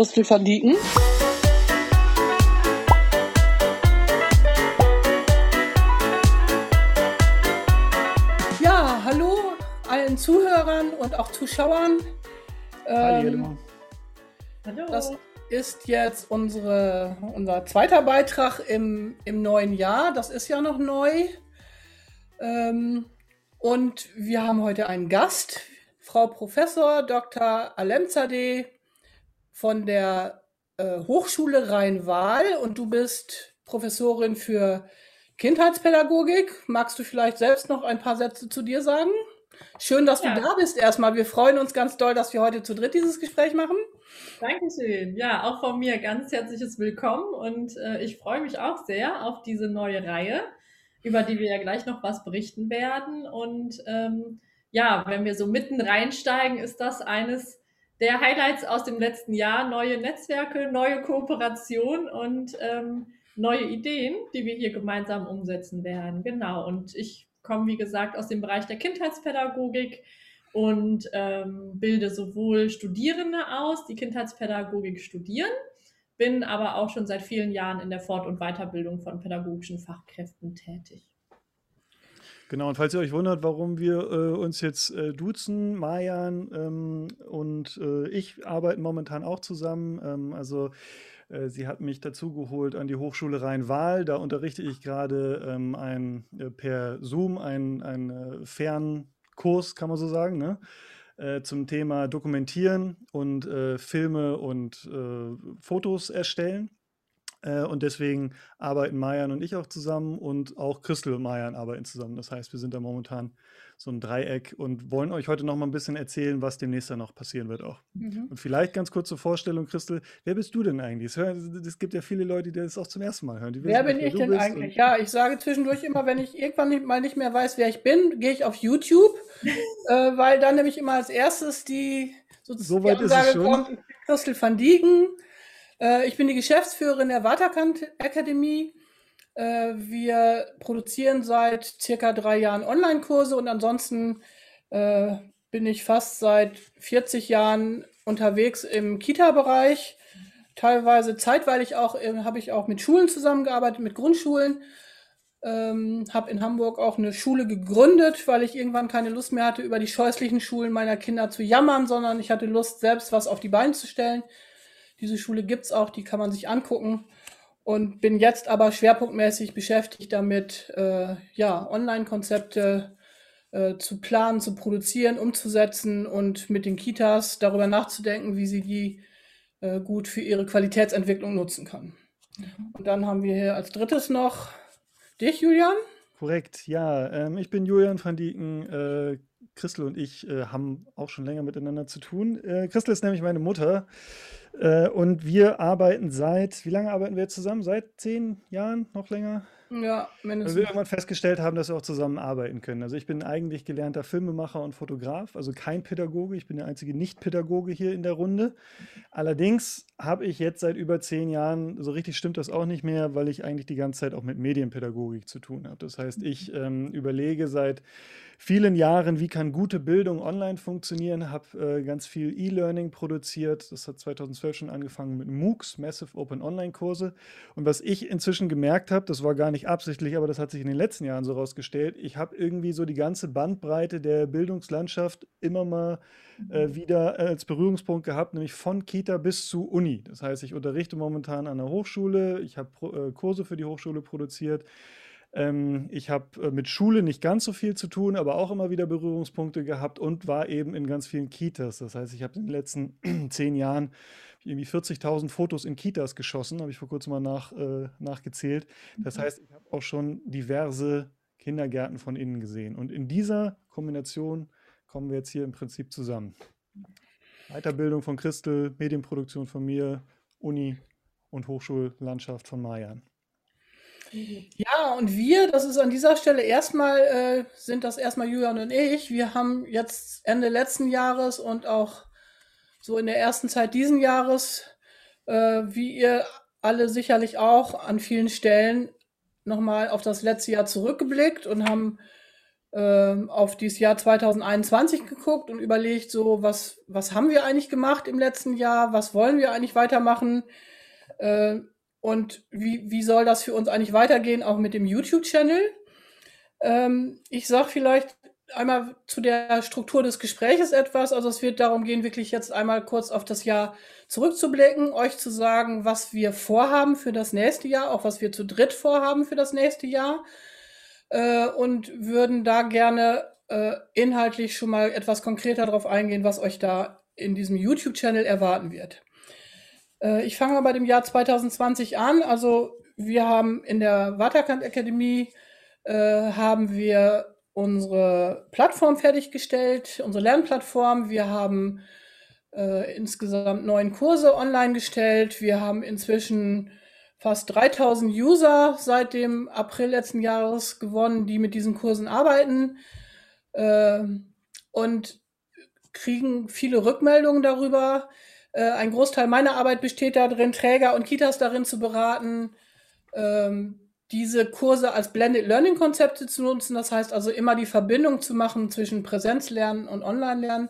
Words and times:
Christel 0.00 0.24
van 0.24 0.44
Dieken. 0.46 0.76
Ja, 8.60 9.02
hallo 9.04 9.36
allen 9.90 10.16
Zuhörern 10.16 10.94
und 10.94 11.18
auch 11.18 11.30
Zuschauern. 11.32 11.98
Ähm, 12.86 13.58
Hallo. 14.64 14.86
das 14.88 15.12
ist 15.50 15.86
jetzt 15.86 16.30
unsere, 16.30 17.18
unser 17.34 17.66
zweiter 17.66 18.00
Beitrag 18.00 18.60
im, 18.70 19.16
im 19.26 19.42
neuen 19.42 19.74
Jahr. 19.74 20.14
Das 20.14 20.30
ist 20.30 20.48
ja 20.48 20.62
noch 20.62 20.78
neu. 20.78 21.26
Ähm, 22.40 23.04
und 23.58 24.08
wir 24.16 24.44
haben 24.44 24.62
heute 24.62 24.88
einen 24.88 25.10
Gast, 25.10 25.60
Frau 25.98 26.26
Professor 26.28 27.02
Dr. 27.02 27.78
Alemzadeh 27.78 28.79
von 29.60 29.84
der 29.84 30.42
äh, 30.78 31.00
Hochschule 31.00 31.70
Rhein-Waal 31.70 32.56
und 32.62 32.78
du 32.78 32.88
bist 32.88 33.54
Professorin 33.66 34.34
für 34.34 34.88
Kindheitspädagogik. 35.36 36.50
Magst 36.66 36.98
du 36.98 37.04
vielleicht 37.04 37.36
selbst 37.36 37.68
noch 37.68 37.82
ein 37.82 37.98
paar 37.98 38.16
Sätze 38.16 38.48
zu 38.48 38.62
dir 38.62 38.80
sagen? 38.80 39.10
Schön, 39.78 40.06
dass 40.06 40.22
Ja. 40.24 40.34
du 40.34 40.40
da 40.40 40.54
bist 40.56 40.78
erstmal. 40.78 41.14
Wir 41.14 41.26
freuen 41.26 41.58
uns 41.58 41.74
ganz 41.74 41.98
doll, 41.98 42.14
dass 42.14 42.32
wir 42.32 42.40
heute 42.40 42.62
zu 42.62 42.74
dritt 42.74 42.94
dieses 42.94 43.20
Gespräch 43.20 43.52
machen. 43.52 43.76
Dankeschön. 44.40 45.14
Ja, 45.16 45.44
auch 45.44 45.60
von 45.60 45.78
mir 45.78 45.98
ganz 45.98 46.32
herzliches 46.32 46.78
Willkommen 46.78 47.34
und 47.34 47.76
äh, 47.76 48.02
ich 48.02 48.16
freue 48.16 48.40
mich 48.40 48.58
auch 48.58 48.86
sehr 48.86 49.26
auf 49.26 49.42
diese 49.42 49.68
neue 49.68 50.02
Reihe, 50.02 50.42
über 51.02 51.22
die 51.22 51.38
wir 51.38 51.50
ja 51.50 51.58
gleich 51.60 51.84
noch 51.84 52.02
was 52.02 52.24
berichten 52.24 52.70
werden. 52.70 53.26
Und 53.26 53.76
ähm, 53.86 54.40
ja, 54.70 55.04
wenn 55.06 55.26
wir 55.26 55.34
so 55.34 55.46
mitten 55.46 55.82
reinsteigen, 55.82 56.56
ist 56.56 56.80
das 56.80 57.02
eines 57.02 57.59
der 58.00 58.20
Highlights 58.20 58.64
aus 58.64 58.84
dem 58.84 58.98
letzten 58.98 59.34
Jahr. 59.34 59.68
Neue 59.68 59.98
Netzwerke, 59.98 60.70
neue 60.72 61.02
Kooperation 61.02 62.08
und 62.08 62.56
ähm, 62.60 63.06
neue 63.36 63.64
Ideen, 63.64 64.14
die 64.34 64.44
wir 64.44 64.54
hier 64.54 64.72
gemeinsam 64.72 65.26
umsetzen 65.26 65.84
werden. 65.84 66.22
Genau. 66.22 66.66
Und 66.66 66.94
ich 66.94 67.28
komme, 67.42 67.66
wie 67.66 67.76
gesagt, 67.76 68.16
aus 68.16 68.28
dem 68.28 68.40
Bereich 68.40 68.66
der 68.66 68.76
Kindheitspädagogik 68.76 70.02
und 70.52 71.08
ähm, 71.12 71.72
bilde 71.74 72.10
sowohl 72.10 72.70
Studierende 72.70 73.46
aus, 73.48 73.86
die 73.86 73.94
Kindheitspädagogik 73.94 75.00
studieren, 75.00 75.50
bin 76.16 76.42
aber 76.42 76.76
auch 76.76 76.90
schon 76.90 77.06
seit 77.06 77.22
vielen 77.22 77.52
Jahren 77.52 77.80
in 77.80 77.90
der 77.90 78.00
Fort- 78.00 78.26
und 78.26 78.40
Weiterbildung 78.40 79.00
von 79.00 79.20
pädagogischen 79.20 79.78
Fachkräften 79.78 80.54
tätig. 80.54 81.09
Genau, 82.50 82.68
und 82.68 82.74
falls 82.74 82.92
ihr 82.94 82.98
euch 82.98 83.12
wundert, 83.12 83.44
warum 83.44 83.78
wir 83.78 84.10
äh, 84.10 84.36
uns 84.36 84.60
jetzt 84.60 84.90
äh, 84.90 85.12
duzen, 85.12 85.76
Mayan 85.76 86.50
ähm, 86.52 87.06
und 87.28 87.78
äh, 87.80 88.08
ich 88.08 88.44
arbeiten 88.44 88.82
momentan 88.82 89.22
auch 89.22 89.38
zusammen. 89.38 90.00
Ähm, 90.04 90.32
also 90.32 90.72
äh, 91.28 91.48
sie 91.48 91.68
hat 91.68 91.80
mich 91.80 92.00
dazugeholt 92.00 92.74
an 92.74 92.88
die 92.88 92.96
Hochschule 92.96 93.40
Rhein-Waal. 93.40 94.04
Da 94.04 94.16
unterrichte 94.16 94.62
ich 94.62 94.80
gerade 94.80 95.48
ähm, 95.48 95.76
ein, 95.76 96.24
äh, 96.40 96.50
per 96.50 96.98
Zoom 97.00 97.38
einen 97.38 97.84
ein, 97.84 98.10
äh, 98.10 98.44
Fernkurs, 98.44 99.76
kann 99.76 99.88
man 99.88 99.96
so 99.96 100.08
sagen, 100.08 100.36
ne? 100.36 100.58
zum 101.42 101.66
Thema 101.66 102.08
Dokumentieren 102.08 102.96
und 103.12 103.46
Filme 103.76 104.38
und 104.38 104.88
Fotos 105.60 106.08
erstellen. 106.08 106.70
Äh, 107.42 107.62
und 107.62 107.82
deswegen 107.82 108.32
arbeiten 108.58 108.98
Mayan 108.98 109.32
und 109.32 109.42
ich 109.42 109.56
auch 109.56 109.66
zusammen 109.66 110.18
und 110.18 110.56
auch 110.58 110.82
Christel 110.82 111.14
und 111.14 111.22
Mayan 111.22 111.54
arbeiten 111.54 111.84
zusammen. 111.84 112.16
Das 112.16 112.30
heißt, 112.30 112.52
wir 112.52 112.60
sind 112.60 112.74
da 112.74 112.80
momentan 112.80 113.32
so 113.80 113.90
ein 113.90 113.98
Dreieck 113.98 114.54
und 114.58 114.90
wollen 114.90 115.10
euch 115.10 115.26
heute 115.26 115.46
noch 115.46 115.56
mal 115.56 115.64
ein 115.64 115.70
bisschen 115.70 115.96
erzählen, 115.96 116.42
was 116.42 116.58
demnächst 116.58 116.90
dann 116.90 116.98
noch 116.98 117.14
passieren 117.14 117.48
wird 117.48 117.62
auch. 117.62 117.80
Und 118.28 118.38
vielleicht 118.38 118.74
ganz 118.74 118.90
kurz 118.90 119.08
zur 119.08 119.16
Vorstellung, 119.16 119.64
Christel, 119.64 120.02
wer 120.24 120.34
bist 120.34 120.54
du 120.54 120.62
denn 120.62 120.80
eigentlich? 120.80 121.16
Es 121.16 121.78
gibt 121.78 121.94
ja 121.94 122.02
viele 122.02 122.24
Leute, 122.24 122.52
die 122.52 122.60
das 122.60 122.76
auch 122.76 122.86
zum 122.86 123.00
ersten 123.00 123.24
Mal 123.24 123.40
hören. 123.40 123.54
Die 123.54 123.64
Wer 123.64 123.86
wissen 123.86 123.98
bin 123.98 124.06
ich 124.06 124.14
denn 124.14 124.34
eigentlich? 124.34 124.74
Ja, 124.74 124.98
ich 124.98 125.08
sage 125.08 125.38
zwischendurch 125.38 125.82
immer, 125.82 126.04
wenn 126.04 126.18
ich 126.18 126.38
irgendwann 126.38 126.68
nicht, 126.68 126.84
mal 126.84 127.00
nicht 127.00 127.16
mehr 127.16 127.32
weiß, 127.32 127.56
wer 127.56 127.70
ich 127.70 127.82
bin, 127.82 128.20
gehe 128.20 128.32
ich 128.32 128.44
auf 128.44 128.56
YouTube, 128.56 129.16
äh, 129.88 129.94
weil 129.94 130.40
dann 130.40 130.56
nämlich 130.56 130.76
immer 130.76 130.92
als 130.92 131.08
erstes 131.08 131.64
die, 131.64 132.14
So 132.42 132.54
die 132.80 132.84
weit 132.84 133.00
ist 133.00 133.12
es 133.12 133.32
schon. 133.32 133.44
kommt, 134.06 134.42
van 134.42 134.58
Dieken. 134.58 135.06
Äh, 135.80 136.06
ich 136.06 136.16
bin 136.16 136.28
die 136.28 136.34
Geschäftsführerin 136.34 137.08
der 137.08 137.24
Waterkant 137.24 137.90
Akademie. 137.98 138.74
Äh, 139.34 139.74
wir 139.76 140.46
produzieren 140.60 141.22
seit 141.22 141.64
circa 141.64 142.12
drei 142.12 142.38
Jahren 142.38 142.62
Online-Kurse 142.62 143.36
und 143.36 143.48
ansonsten 143.48 144.22
äh, 144.70 145.16
bin 145.50 145.66
ich 145.66 145.84
fast 145.84 146.20
seit 146.20 146.58
40 146.78 147.28
Jahren 147.28 147.84
unterwegs 148.04 148.64
im 148.64 148.98
Kita-Bereich. 148.98 149.96
Teilweise 150.56 151.16
zeitweilig 151.16 151.76
auch 151.76 151.94
habe 151.94 152.38
ich 152.38 152.52
auch 152.52 152.68
mit 152.68 152.80
Schulen 152.80 153.08
zusammengearbeitet, 153.08 153.80
mit 153.80 153.94
Grundschulen. 153.94 154.62
Ähm, 155.42 156.04
habe 156.12 156.30
in 156.30 156.42
Hamburg 156.42 156.78
auch 156.78 156.98
eine 156.98 157.14
Schule 157.14 157.46
gegründet, 157.46 158.28
weil 158.28 158.42
ich 158.42 158.54
irgendwann 158.54 158.88
keine 158.88 159.08
Lust 159.08 159.32
mehr 159.32 159.46
hatte, 159.46 159.62
über 159.62 159.78
die 159.78 159.86
scheußlichen 159.86 160.38
Schulen 160.40 160.70
meiner 160.70 160.98
Kinder 160.98 161.30
zu 161.30 161.42
jammern, 161.42 161.86
sondern 161.86 162.20
ich 162.20 162.30
hatte 162.30 162.44
Lust, 162.44 162.80
selbst 162.80 163.10
was 163.10 163.26
auf 163.26 163.40
die 163.40 163.48
Beine 163.48 163.72
zu 163.72 163.86
stellen. 163.86 164.22
Diese 165.00 165.18
Schule 165.18 165.42
gibt's 165.42 165.72
auch, 165.72 165.90
die 165.90 166.04
kann 166.04 166.18
man 166.18 166.32
sich 166.32 166.48
angucken. 166.48 167.04
Und 167.62 168.00
bin 168.00 168.18
jetzt 168.18 168.48
aber 168.48 168.72
schwerpunktmäßig 168.72 169.54
beschäftigt 169.54 170.12
damit, 170.12 170.72
äh, 170.76 171.16
ja, 171.34 171.70
Online-Konzepte 171.70 172.96
äh, 173.52 173.76
zu 173.76 174.00
planen, 174.00 174.40
zu 174.40 174.54
produzieren, 174.54 175.18
umzusetzen 175.18 176.06
und 176.06 176.50
mit 176.50 176.64
den 176.64 176.76
Kitas 176.76 177.38
darüber 177.38 177.66
nachzudenken, 177.66 178.36
wie 178.36 178.46
sie 178.46 178.62
die 178.62 179.04
äh, 179.60 179.80
gut 179.80 180.08
für 180.08 180.20
ihre 180.20 180.46
Qualitätsentwicklung 180.46 181.34
nutzen 181.34 181.66
können. 181.66 181.96
Und 182.72 182.86
dann 182.86 183.06
haben 183.06 183.22
wir 183.22 183.34
hier 183.34 183.54
als 183.54 183.70
drittes 183.70 184.08
noch 184.08 184.48
dich, 185.20 185.40
Julian. 185.40 185.74
Korrekt, 186.18 186.66
ja. 186.66 187.10
Ähm, 187.12 187.38
ich 187.38 187.50
bin 187.50 187.66
Julian 187.66 188.02
van 188.02 188.16
Dieken. 188.16 189.20
Christel 189.60 189.84
und 189.84 189.98
ich 189.98 190.26
äh, 190.28 190.46
haben 190.46 190.86
auch 190.96 191.10
schon 191.10 191.26
länger 191.26 191.42
miteinander 191.42 191.86
zu 191.86 192.00
tun. 192.00 192.42
Äh, 192.42 192.68
Christel 192.68 192.92
ist 192.92 193.04
nämlich 193.04 193.20
meine 193.20 193.38
Mutter. 193.38 193.86
Äh, 194.58 194.88
und 194.88 195.24
wir 195.24 195.60
arbeiten 195.60 196.10
seit, 196.10 196.64
wie 196.64 196.70
lange 196.70 196.90
arbeiten 196.90 197.14
wir 197.14 197.24
jetzt 197.24 197.34
zusammen? 197.34 197.62
Seit 197.62 197.84
zehn 197.98 198.40
Jahren? 198.50 198.86
Noch 198.94 199.10
länger? 199.10 199.46
Ja, 199.70 199.76
Weil 199.76 199.78
wir 199.82 200.28
mindestens. 200.36 200.60
irgendwann 200.60 200.86
festgestellt 200.86 201.38
haben, 201.38 201.54
dass 201.54 201.68
wir 201.68 201.76
auch 201.76 201.82
zusammen 201.82 202.18
arbeiten 202.18 202.60
können. 202.60 202.82
Also 202.82 202.96
ich 202.96 203.06
bin 203.06 203.22
eigentlich 203.22 203.64
gelernter 203.64 204.02
Filmemacher 204.02 204.60
und 204.60 204.74
Fotograf, 204.74 205.36
also 205.36 205.52
kein 205.54 205.84
Pädagoge. 205.84 206.36
Ich 206.36 206.48
bin 206.48 206.56
der 206.56 206.66
einzige 206.66 206.92
Nicht-Pädagoge 206.92 207.70
hier 207.70 207.92
in 207.92 208.02
der 208.02 208.12
Runde. 208.12 208.56
Allerdings 209.12 209.86
habe 209.96 210.26
ich 210.26 210.40
jetzt 210.40 210.58
seit 210.60 210.76
über 210.76 211.00
zehn 211.00 211.30
Jahren, 211.30 211.80
so 211.80 211.92
richtig 211.92 212.16
stimmt 212.16 212.36
das 212.36 212.50
auch 212.50 212.66
nicht 212.66 212.82
mehr, 212.82 213.14
weil 213.14 213.28
ich 213.28 213.44
eigentlich 213.44 213.66
die 213.66 213.76
ganze 213.76 214.00
Zeit 214.00 214.14
auch 214.14 214.24
mit 214.24 214.38
Medienpädagogik 214.38 215.28
zu 215.28 215.38
tun 215.38 215.68
habe. 215.68 215.76
Das 215.78 215.98
heißt, 215.98 216.24
ich 216.24 216.52
ähm, 216.52 216.88
überlege 216.88 217.46
seit 217.46 217.82
vielen 218.42 218.74
Jahren, 218.74 219.20
wie 219.20 219.28
kann 219.28 219.52
gute 219.52 219.78
Bildung 219.78 220.22
online 220.22 220.56
funktionieren, 220.56 221.30
habe 221.30 221.78
äh, 221.78 221.82
ganz 221.82 222.06
viel 222.06 222.32
E-Learning 222.40 222.90
produziert. 222.90 223.70
Das 223.70 223.86
hat 223.86 223.98
2012 224.00 224.56
schon 224.56 224.70
angefangen 224.70 225.18
mit 225.18 225.28
MOOCs, 225.28 225.76
Massive 225.76 226.16
Open 226.16 226.40
Online 226.40 226.72
Kurse. 226.72 227.12
Und 227.54 227.66
was 227.66 227.82
ich 227.82 228.08
inzwischen 228.08 228.48
gemerkt 228.48 228.90
habe, 228.90 229.04
das 229.04 229.22
war 229.22 229.34
gar 229.34 229.50
nicht 229.50 229.68
absichtlich, 229.68 230.16
aber 230.16 230.26
das 230.26 230.38
hat 230.38 230.50
sich 230.50 230.62
in 230.62 230.68
den 230.68 230.76
letzten 230.76 231.04
Jahren 231.04 231.24
so 231.24 231.34
rausgestellt, 231.34 231.98
ich 231.98 232.16
habe 232.16 232.34
irgendwie 232.34 232.72
so 232.72 232.86
die 232.86 232.94
ganze 232.94 233.28
Bandbreite 233.28 234.00
der 234.00 234.26
Bildungslandschaft 234.26 235.26
immer 235.42 235.66
mal 235.66 235.98
äh, 236.48 236.74
wieder 236.74 237.18
als 237.18 237.44
Berührungspunkt 237.44 238.06
gehabt, 238.06 238.32
nämlich 238.32 238.54
von 238.54 238.86
Kita 238.86 239.18
bis 239.18 239.48
zu 239.48 239.68
Uni. 239.68 240.02
Das 240.02 240.22
heißt, 240.22 240.44
ich 240.44 240.54
unterrichte 240.54 240.96
momentan 240.96 241.46
an 241.46 241.58
der 241.58 241.68
Hochschule, 241.68 242.40
ich 242.40 242.56
habe 242.56 242.70
äh, 242.84 243.12
Kurse 243.12 243.44
für 243.44 243.58
die 243.58 243.66
Hochschule 243.66 244.00
produziert. 244.00 244.64
Ähm, 245.32 245.88
ich 245.90 246.10
habe 246.10 246.42
äh, 246.42 246.50
mit 246.50 246.68
Schule 246.68 247.02
nicht 247.02 247.20
ganz 247.20 247.44
so 247.44 247.52
viel 247.52 247.76
zu 247.76 247.86
tun, 247.86 248.16
aber 248.16 248.34
auch 248.34 248.50
immer 248.50 248.70
wieder 248.70 248.86
Berührungspunkte 248.86 249.64
gehabt 249.64 249.98
und 249.98 250.26
war 250.26 250.48
eben 250.48 250.74
in 250.74 250.86
ganz 250.86 251.06
vielen 251.06 251.30
Kitas. 251.30 251.78
Das 251.78 251.94
heißt, 251.94 252.14
ich 252.14 252.22
habe 252.22 252.34
in 252.34 252.46
den 252.46 252.50
letzten 252.50 252.98
zehn 253.30 253.54
Jahren 253.54 253.90
irgendwie 254.44 254.66
40.000 254.66 255.28
Fotos 255.28 255.64
in 255.64 255.76
Kitas 255.76 256.14
geschossen, 256.14 256.60
habe 256.60 256.70
ich 256.70 256.78
vor 256.78 256.88
kurzem 256.88 257.12
mal 257.12 257.20
nach, 257.20 257.52
äh, 257.52 257.88
nachgezählt. 257.98 258.66
Das 258.96 259.18
heißt, 259.18 259.40
ich 259.40 259.52
habe 259.52 259.64
auch 259.70 259.82
schon 259.82 260.22
diverse 260.24 261.10
Kindergärten 261.38 261.98
von 261.98 262.16
innen 262.16 262.40
gesehen. 262.40 262.76
Und 262.76 262.90
in 262.90 263.06
dieser 263.06 263.58
Kombination 263.68 264.48
kommen 264.86 265.10
wir 265.10 265.18
jetzt 265.18 265.30
hier 265.30 265.44
im 265.44 265.52
Prinzip 265.52 265.92
zusammen. 265.92 266.34
Weiterbildung 267.48 268.02
von 268.02 268.16
Christel, 268.16 268.74
Medienproduktion 268.78 269.46
von 269.46 269.64
mir, 269.64 270.02
Uni 270.38 270.78
und 271.30 271.48
Hochschullandschaft 271.48 272.48
von 272.48 272.62
Mayan. 272.62 273.02
Ja, 274.12 274.69
und 274.98 275.16
wir, 275.16 275.50
das 275.50 275.64
ist 275.64 275.78
an 275.78 275.90
dieser 275.90 276.16
Stelle 276.16 276.42
erstmal, 276.42 276.98
äh, 277.00 277.44
sind 277.54 277.84
das 277.84 277.98
erstmal 277.98 278.28
Julian 278.28 278.58
und 278.58 278.72
ich. 278.72 279.10
Wir 279.10 279.34
haben 279.34 279.64
jetzt 279.66 280.20
Ende 280.24 280.48
letzten 280.48 280.88
Jahres 280.88 281.38
und 281.38 281.66
auch 281.66 282.04
so 282.80 282.98
in 282.98 283.06
der 283.06 283.18
ersten 283.18 283.48
Zeit 283.48 283.74
diesen 283.74 284.00
Jahres, 284.00 284.64
äh, 285.26 285.62
wie 285.66 285.96
ihr 285.96 286.24
alle 286.62 286.88
sicherlich 286.88 287.38
auch 287.38 287.86
an 287.86 288.00
vielen 288.00 288.28
Stellen 288.28 288.90
nochmal 289.44 289.88
auf 289.88 290.02
das 290.02 290.22
letzte 290.22 290.52
Jahr 290.52 290.66
zurückgeblickt 290.66 291.46
und 291.46 291.68
haben 291.68 291.98
äh, 292.72 293.16
auf 293.28 293.56
dieses 293.56 293.78
Jahr 293.78 293.96
2021 293.96 295.06
geguckt 295.06 295.50
und 295.50 295.58
überlegt, 295.58 296.10
so 296.10 296.42
was, 296.42 296.80
was 296.86 297.12
haben 297.12 297.30
wir 297.30 297.44
eigentlich 297.44 297.68
gemacht 297.68 298.08
im 298.08 298.18
letzten 298.18 298.54
Jahr, 298.54 298.92
was 298.92 299.14
wollen 299.14 299.38
wir 299.38 299.52
eigentlich 299.52 299.74
weitermachen 299.74 300.44
äh, 301.18 301.60
und 302.00 302.44
wie, 302.50 302.90
wie 302.90 303.02
soll 303.02 303.24
das 303.24 303.42
für 303.42 303.54
uns 303.54 303.68
eigentlich 303.68 303.92
weitergehen, 303.92 304.42
auch 304.42 304.58
mit 304.58 304.74
dem 304.74 304.86
YouTube-Channel. 304.86 305.60
Ähm, 306.62 307.20
ich 307.28 307.46
sage 307.46 307.68
vielleicht 307.68 308.16
einmal 308.54 308.96
zu 309.06 309.20
der 309.20 309.62
Struktur 309.62 310.02
des 310.02 310.18
Gespräches 310.18 310.72
etwas. 310.72 311.12
Also 311.12 311.28
es 311.28 311.42
wird 311.42 311.60
darum 311.60 311.84
gehen, 311.84 312.02
wirklich 312.02 312.30
jetzt 312.30 312.52
einmal 312.52 312.84
kurz 312.84 313.10
auf 313.10 313.24
das 313.24 313.44
Jahr 313.44 313.76
zurückzublicken, 314.08 314.92
euch 314.92 315.18
zu 315.18 315.30
sagen, 315.30 315.84
was 315.84 316.12
wir 316.12 316.32
vorhaben 316.32 316.96
für 316.96 317.12
das 317.12 317.32
nächste 317.32 317.68
Jahr, 317.68 317.90
auch 317.90 318.04
was 318.04 318.20
wir 318.20 318.32
zu 318.32 318.44
dritt 318.44 318.72
vorhaben 318.72 319.24
für 319.24 319.36
das 319.36 319.52
nächste 319.52 319.86
Jahr. 319.86 320.24
Äh, 321.10 321.46
und 321.48 321.92
würden 321.98 322.44
da 322.44 322.62
gerne 322.62 323.24
äh, 323.48 323.74
inhaltlich 323.94 324.56
schon 324.56 324.70
mal 324.70 324.92
etwas 324.92 325.22
konkreter 325.22 325.66
darauf 325.66 325.86
eingehen, 325.86 326.24
was 326.24 326.38
euch 326.38 326.58
da 326.58 327.02
in 327.16 327.34
diesem 327.34 327.56
YouTube-Channel 327.56 328.24
erwarten 328.24 328.70
wird. 328.70 329.02
Äh, 330.02 330.24
ich 330.24 330.36
fange 330.36 330.54
mal 330.54 330.62
bei 330.62 330.72
dem 330.72 330.84
Jahr 330.84 331.02
2020 331.02 331.98
an. 331.98 332.22
Also 332.22 332.72
wir 332.96 333.26
haben 333.26 333.64
in 333.64 333.80
der 333.80 334.18
Waterkant 334.18 334.64
Akademie 334.64 335.32
äh, 335.84 336.32
haben 336.32 336.72
wir 336.72 337.36
unsere 337.52 338.48
Plattform 338.52 338.96
fertiggestellt, 338.96 340.00
unsere 340.04 340.22
Lernplattform. 340.24 341.08
Wir 341.10 341.28
haben 341.28 341.80
äh, 342.52 342.96
insgesamt 342.96 343.64
neun 343.64 343.92
Kurse 343.92 344.34
online 344.34 344.74
gestellt. 344.74 345.40
Wir 345.40 345.60
haben 345.60 345.82
inzwischen 345.82 346.70
fast 347.18 347.54
3000 347.54 348.12
User 348.12 348.76
seit 348.78 349.12
dem 349.12 349.48
April 349.48 349.90
letzten 349.90 350.20
Jahres 350.20 350.80
gewonnen, 350.80 351.26
die 351.26 351.38
mit 351.38 351.54
diesen 351.54 351.74
Kursen 351.74 352.08
arbeiten 352.08 352.78
äh, 353.52 354.00
und 354.70 355.20
kriegen 355.92 356.48
viele 356.48 356.84
Rückmeldungen 356.84 357.42
darüber. 357.42 358.08
Äh, 358.52 358.70
ein 358.70 358.90
Großteil 358.90 359.26
meiner 359.26 359.54
Arbeit 359.54 359.80
besteht 359.80 360.16
darin, 360.16 360.52
Träger 360.52 360.94
und 360.94 361.04
Kitas 361.04 361.38
darin 361.38 361.64
zu 361.64 361.78
beraten, 361.78 362.50
ähm, 363.12 363.80
diese 364.12 364.46
Kurse 364.46 364.92
als 364.92 365.12
Blended 365.12 365.46
Learning 365.46 365.76
Konzepte 365.76 366.26
zu 366.26 366.42
nutzen. 366.42 366.74
Das 366.74 366.90
heißt 366.90 367.12
also 367.12 367.30
immer 367.30 367.54
die 367.54 367.66
Verbindung 367.66 368.20
zu 368.20 368.34
machen 368.34 368.70
zwischen 368.70 369.02
Präsenzlernen 369.02 369.86
und 369.86 370.02
Online-Lernen. 370.02 370.68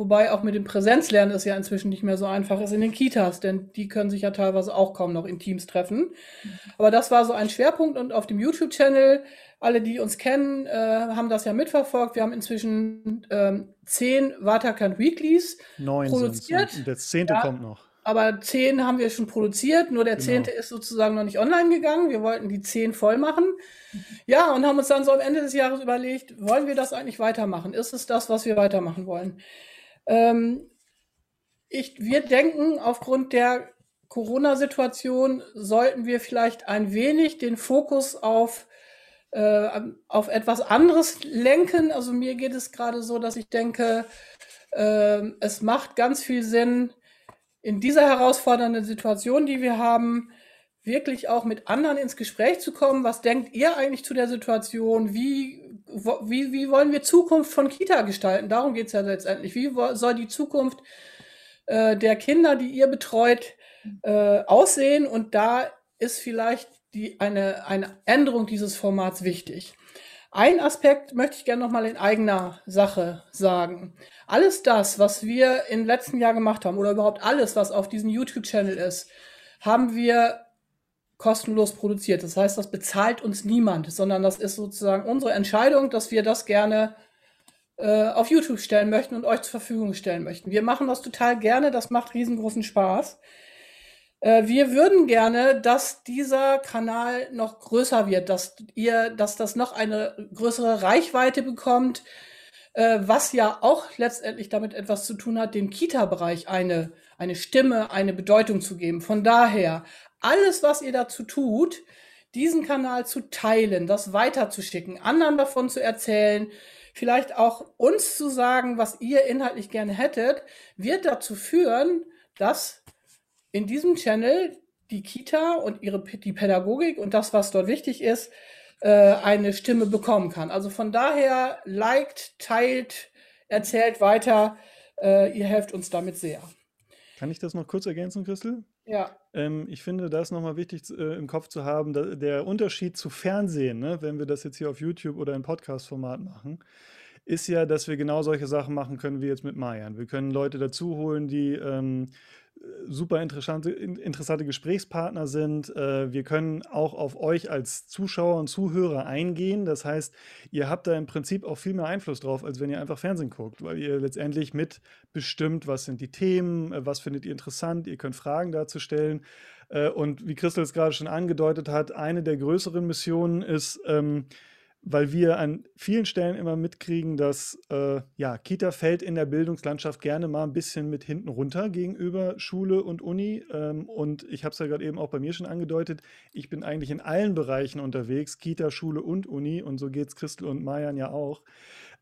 Wobei 0.00 0.32
auch 0.32 0.42
mit 0.42 0.54
dem 0.54 0.64
Präsenzlernen 0.64 1.34
es 1.36 1.44
ja 1.44 1.54
inzwischen 1.54 1.90
nicht 1.90 2.02
mehr 2.02 2.16
so 2.16 2.24
einfach 2.24 2.58
ist 2.62 2.72
in 2.72 2.80
den 2.80 2.90
Kitas, 2.90 3.38
denn 3.38 3.70
die 3.76 3.86
können 3.86 4.08
sich 4.08 4.22
ja 4.22 4.30
teilweise 4.30 4.74
auch 4.74 4.94
kaum 4.94 5.12
noch 5.12 5.26
in 5.26 5.38
Teams 5.38 5.66
treffen. 5.66 6.14
Aber 6.78 6.90
das 6.90 7.10
war 7.10 7.26
so 7.26 7.34
ein 7.34 7.50
Schwerpunkt 7.50 7.98
und 7.98 8.10
auf 8.10 8.26
dem 8.26 8.38
YouTube-Channel, 8.40 9.22
alle, 9.60 9.82
die 9.82 9.98
uns 10.00 10.16
kennen, 10.16 10.64
äh, 10.64 10.70
haben 10.72 11.28
das 11.28 11.44
ja 11.44 11.52
mitverfolgt. 11.52 12.14
Wir 12.14 12.22
haben 12.22 12.32
inzwischen 12.32 13.26
ähm, 13.28 13.74
zehn 13.84 14.32
Waterkant 14.40 14.98
Weeklies 14.98 15.58
Neun 15.76 16.08
produziert. 16.08 16.74
Und 16.78 16.86
der 16.86 16.96
zehnte 16.96 17.34
Ja. 17.34 17.42
kommt 17.42 17.60
noch. 17.60 17.84
Aber 18.02 18.40
zehn 18.40 18.86
haben 18.86 18.96
wir 18.98 19.10
schon 19.10 19.26
produziert, 19.26 19.90
nur 19.90 20.04
der 20.04 20.14
Genau. 20.16 20.24
zehnte 20.24 20.50
ist 20.50 20.70
sozusagen 20.70 21.14
noch 21.14 21.24
nicht 21.24 21.38
online 21.38 21.68
gegangen. 21.68 22.08
Wir 22.08 22.22
wollten 22.22 22.48
die 22.48 22.62
zehn 22.62 22.94
voll 22.94 23.18
machen. 23.18 23.44
Ja, 24.26 24.54
und 24.54 24.64
haben 24.64 24.78
uns 24.78 24.88
dann 24.88 25.04
so 25.04 25.12
am 25.12 25.20
Ende 25.20 25.42
des 25.42 25.52
Jahres 25.52 25.82
überlegt, 25.82 26.40
wollen 26.40 26.66
wir 26.66 26.74
das 26.74 26.94
eigentlich 26.94 27.18
weitermachen? 27.18 27.74
Ist 27.74 27.92
es 27.92 28.06
das, 28.06 28.30
was 28.30 28.46
wir 28.46 28.56
weitermachen 28.56 29.04
wollen? 29.04 29.42
Ähm, 30.06 30.70
ich, 31.68 31.98
wir 32.00 32.20
denken, 32.20 32.78
aufgrund 32.78 33.32
der 33.32 33.68
Corona-Situation 34.08 35.42
sollten 35.54 36.04
wir 36.04 36.20
vielleicht 36.20 36.68
ein 36.68 36.92
wenig 36.92 37.38
den 37.38 37.56
Fokus 37.56 38.16
auf, 38.16 38.66
äh, 39.30 39.80
auf 40.08 40.28
etwas 40.28 40.60
anderes 40.60 41.22
lenken. 41.22 41.92
Also 41.92 42.12
mir 42.12 42.34
geht 42.34 42.54
es 42.54 42.72
gerade 42.72 43.02
so, 43.02 43.20
dass 43.20 43.36
ich 43.36 43.48
denke, 43.48 44.04
ähm, 44.72 45.36
es 45.40 45.62
macht 45.62 45.94
ganz 45.96 46.22
viel 46.22 46.42
Sinn, 46.42 46.92
in 47.62 47.80
dieser 47.80 48.06
herausfordernden 48.06 48.84
Situation, 48.84 49.46
die 49.46 49.60
wir 49.60 49.78
haben, 49.78 50.30
wirklich 50.82 51.28
auch 51.28 51.44
mit 51.44 51.68
anderen 51.68 51.98
ins 51.98 52.16
Gespräch 52.16 52.60
zu 52.60 52.72
kommen. 52.72 53.04
Was 53.04 53.20
denkt 53.20 53.54
ihr 53.54 53.76
eigentlich 53.76 54.04
zu 54.04 54.14
der 54.14 54.28
Situation? 54.28 55.12
Wie, 55.12 55.69
wie, 55.92 56.52
wie 56.52 56.70
wollen 56.70 56.92
wir 56.92 57.02
Zukunft 57.02 57.52
von 57.52 57.68
Kita 57.68 58.02
gestalten? 58.02 58.48
Darum 58.48 58.74
geht 58.74 58.88
es 58.88 58.92
ja 58.92 59.00
letztendlich. 59.00 59.54
Wie 59.54 59.70
soll 59.94 60.14
die 60.14 60.28
Zukunft 60.28 60.78
äh, 61.66 61.96
der 61.96 62.16
Kinder, 62.16 62.56
die 62.56 62.68
ihr 62.68 62.86
betreut, 62.86 63.54
äh, 64.02 64.40
aussehen? 64.46 65.06
Und 65.06 65.34
da 65.34 65.70
ist 65.98 66.18
vielleicht 66.20 66.68
die, 66.94 67.20
eine, 67.20 67.66
eine 67.66 67.98
Änderung 68.04 68.46
dieses 68.46 68.76
Formats 68.76 69.22
wichtig. 69.22 69.74
Ein 70.32 70.60
Aspekt 70.60 71.14
möchte 71.14 71.36
ich 71.36 71.44
gerne 71.44 71.64
noch 71.64 71.72
mal 71.72 71.86
in 71.86 71.96
eigener 71.96 72.60
Sache 72.64 73.24
sagen. 73.32 73.94
Alles 74.28 74.62
das, 74.62 74.98
was 75.00 75.24
wir 75.24 75.64
im 75.68 75.84
letzten 75.84 76.20
Jahr 76.20 76.34
gemacht 76.34 76.64
haben, 76.64 76.78
oder 76.78 76.92
überhaupt 76.92 77.24
alles, 77.24 77.56
was 77.56 77.72
auf 77.72 77.88
diesem 77.88 78.10
YouTube-Channel 78.10 78.76
ist, 78.76 79.10
haben 79.60 79.94
wir 79.94 80.46
kostenlos 81.20 81.74
produziert. 81.74 82.22
Das 82.22 82.36
heißt, 82.36 82.56
das 82.56 82.70
bezahlt 82.70 83.20
uns 83.20 83.44
niemand, 83.44 83.92
sondern 83.92 84.22
das 84.22 84.38
ist 84.38 84.56
sozusagen 84.56 85.08
unsere 85.08 85.32
Entscheidung, 85.32 85.90
dass 85.90 86.10
wir 86.10 86.22
das 86.22 86.46
gerne 86.46 86.96
äh, 87.76 88.08
auf 88.08 88.30
YouTube 88.30 88.58
stellen 88.58 88.88
möchten 88.88 89.14
und 89.14 89.26
euch 89.26 89.42
zur 89.42 89.60
Verfügung 89.60 89.92
stellen 89.92 90.24
möchten. 90.24 90.50
Wir 90.50 90.62
machen 90.62 90.88
das 90.88 91.02
total 91.02 91.38
gerne, 91.38 91.70
das 91.70 91.90
macht 91.90 92.14
riesengroßen 92.14 92.62
Spaß. 92.62 93.20
Äh, 94.20 94.46
wir 94.46 94.72
würden 94.72 95.06
gerne, 95.06 95.60
dass 95.60 96.02
dieser 96.04 96.58
Kanal 96.58 97.28
noch 97.32 97.60
größer 97.60 98.06
wird, 98.06 98.30
dass 98.30 98.56
ihr, 98.74 99.10
dass 99.10 99.36
das 99.36 99.56
noch 99.56 99.72
eine 99.72 100.30
größere 100.34 100.80
Reichweite 100.82 101.42
bekommt, 101.42 102.02
äh, 102.72 103.00
was 103.02 103.32
ja 103.34 103.58
auch 103.60 103.84
letztendlich 103.98 104.48
damit 104.48 104.72
etwas 104.72 105.04
zu 105.06 105.12
tun 105.14 105.38
hat, 105.38 105.54
dem 105.54 105.68
Kita-Bereich 105.68 106.48
eine, 106.48 106.92
eine 107.18 107.34
Stimme, 107.34 107.90
eine 107.90 108.14
Bedeutung 108.14 108.62
zu 108.62 108.78
geben. 108.78 109.02
Von 109.02 109.22
daher, 109.22 109.84
alles, 110.20 110.62
was 110.62 110.82
ihr 110.82 110.92
dazu 110.92 111.22
tut, 111.24 111.82
diesen 112.34 112.64
Kanal 112.64 113.06
zu 113.06 113.28
teilen, 113.30 113.86
das 113.86 114.12
weiterzuschicken, 114.12 114.98
anderen 115.00 115.36
davon 115.36 115.68
zu 115.68 115.82
erzählen, 115.82 116.50
vielleicht 116.94 117.36
auch 117.36 117.72
uns 117.76 118.16
zu 118.16 118.28
sagen, 118.28 118.78
was 118.78 119.00
ihr 119.00 119.24
inhaltlich 119.24 119.70
gerne 119.70 119.92
hättet, 119.92 120.42
wird 120.76 121.06
dazu 121.06 121.34
führen, 121.34 122.04
dass 122.36 122.82
in 123.52 123.66
diesem 123.66 123.96
Channel 123.96 124.56
die 124.90 125.02
Kita 125.02 125.54
und 125.54 125.82
ihre, 125.82 126.02
die 126.02 126.32
Pädagogik 126.32 126.98
und 126.98 127.14
das, 127.14 127.32
was 127.32 127.50
dort 127.50 127.66
wichtig 127.66 128.02
ist, 128.02 128.30
äh, 128.80 128.88
eine 128.90 129.52
Stimme 129.52 129.86
bekommen 129.86 130.30
kann. 130.30 130.50
Also 130.50 130.70
von 130.70 130.92
daher, 130.92 131.58
liked, 131.64 132.38
teilt, 132.38 133.10
erzählt 133.48 134.00
weiter. 134.00 134.56
Äh, 135.00 135.36
ihr 135.36 135.46
helft 135.46 135.72
uns 135.72 135.90
damit 135.90 136.16
sehr. 136.16 136.42
Kann 137.18 137.30
ich 137.30 137.38
das 137.38 137.54
noch 137.54 137.66
kurz 137.66 137.86
ergänzen, 137.86 138.24
Christel? 138.24 138.64
Ja, 138.90 139.16
Ähm, 139.32 139.66
ich 139.68 139.82
finde, 139.82 140.10
da 140.10 140.20
ist 140.20 140.32
nochmal 140.32 140.56
wichtig 140.56 140.82
äh, 140.90 141.14
im 141.16 141.28
Kopf 141.28 141.46
zu 141.48 141.64
haben, 141.64 141.92
da, 141.92 142.16
der 142.16 142.46
Unterschied 142.46 142.96
zu 142.96 143.08
Fernsehen, 143.08 143.78
ne, 143.78 144.02
wenn 144.02 144.18
wir 144.18 144.26
das 144.26 144.42
jetzt 144.42 144.56
hier 144.56 144.68
auf 144.68 144.80
YouTube 144.80 145.16
oder 145.16 145.34
im 145.34 145.42
Podcast-Format 145.42 146.20
machen, 146.20 146.58
ist 147.24 147.46
ja, 147.46 147.66
dass 147.66 147.86
wir 147.86 147.96
genau 147.96 148.22
solche 148.22 148.48
Sachen 148.48 148.74
machen 148.74 148.96
können 148.96 149.20
wie 149.22 149.28
jetzt 149.28 149.44
mit 149.44 149.54
Mayan. 149.56 149.96
Wir 149.96 150.06
können 150.06 150.32
Leute 150.32 150.58
dazu 150.58 150.96
holen, 150.96 151.28
die 151.28 151.52
ähm, 151.54 152.06
äh, 152.06 152.14
super 152.86 153.22
interessante, 153.22 153.70
in, 153.70 153.96
interessante 153.96 154.44
Gesprächspartner 154.44 155.26
sind. 155.26 155.74
Äh, 155.76 156.12
wir 156.12 156.22
können 156.24 156.62
auch 156.66 156.94
auf 156.94 157.16
euch 157.16 157.50
als 157.50 157.86
Zuschauer 157.86 158.38
und 158.38 158.48
Zuhörer 158.48 159.06
eingehen. 159.06 159.64
Das 159.64 159.84
heißt, 159.84 160.14
ihr 160.50 160.68
habt 160.68 160.86
da 160.86 160.96
im 160.96 161.06
Prinzip 161.06 161.44
auch 161.44 161.56
viel 161.56 161.74
mehr 161.74 161.86
Einfluss 161.86 162.20
drauf, 162.20 162.44
als 162.44 162.60
wenn 162.60 162.70
ihr 162.70 162.80
einfach 162.80 162.98
Fernsehen 162.98 163.30
guckt, 163.30 163.62
weil 163.62 163.78
ihr 163.78 163.98
letztendlich 163.98 164.54
mitbestimmt, 164.54 165.66
was 165.66 165.84
sind 165.84 166.00
die 166.00 166.10
Themen, 166.10 166.72
äh, 166.72 166.84
was 166.84 167.00
findet 167.00 167.24
ihr 167.24 167.32
interessant, 167.32 167.86
ihr 167.86 167.96
könnt 167.96 168.16
Fragen 168.16 168.52
dazu 168.52 168.78
stellen. 168.78 169.24
Äh, 169.68 169.88
Und 169.88 170.26
wie 170.26 170.34
Christel 170.34 170.64
es 170.64 170.72
gerade 170.72 170.92
schon 170.92 171.06
angedeutet 171.06 171.68
hat, 171.68 171.92
eine 171.92 172.22
der 172.22 172.36
größeren 172.36 172.86
Missionen 172.86 173.42
ist, 173.42 173.80
ähm, 173.86 174.26
weil 174.82 175.12
wir 175.12 175.38
an 175.38 175.64
vielen 175.76 176.06
Stellen 176.06 176.36
immer 176.36 176.56
mitkriegen, 176.56 177.16
dass 177.16 177.58
äh, 177.70 178.00
ja, 178.16 178.38
Kita 178.38 178.70
fällt 178.70 179.02
in 179.02 179.14
der 179.14 179.26
Bildungslandschaft 179.26 180.00
gerne 180.00 180.26
mal 180.26 180.44
ein 180.44 180.52
bisschen 180.52 180.88
mit 180.88 181.04
hinten 181.04 181.28
runter 181.28 181.68
gegenüber 181.68 182.34
Schule 182.38 182.82
und 182.82 183.02
Uni. 183.02 183.44
Ähm, 183.52 183.88
und 183.88 184.24
ich 184.30 184.44
habe 184.44 184.52
es 184.52 184.58
ja 184.58 184.66
gerade 184.66 184.84
eben 184.84 184.98
auch 184.98 185.10
bei 185.10 185.18
mir 185.18 185.32
schon 185.32 185.46
angedeutet, 185.46 186.02
ich 186.32 186.48
bin 186.48 186.62
eigentlich 186.62 186.90
in 186.90 187.00
allen 187.00 187.34
Bereichen 187.34 187.80
unterwegs, 187.80 188.38
Kita, 188.38 188.70
Schule 188.70 189.02
und 189.02 189.26
Uni. 189.26 189.62
Und 189.62 189.78
so 189.78 189.90
geht 189.90 190.08
es 190.08 190.16
Christel 190.16 190.46
und 190.46 190.64
Mayan 190.64 190.96
ja 190.96 191.10
auch. 191.10 191.42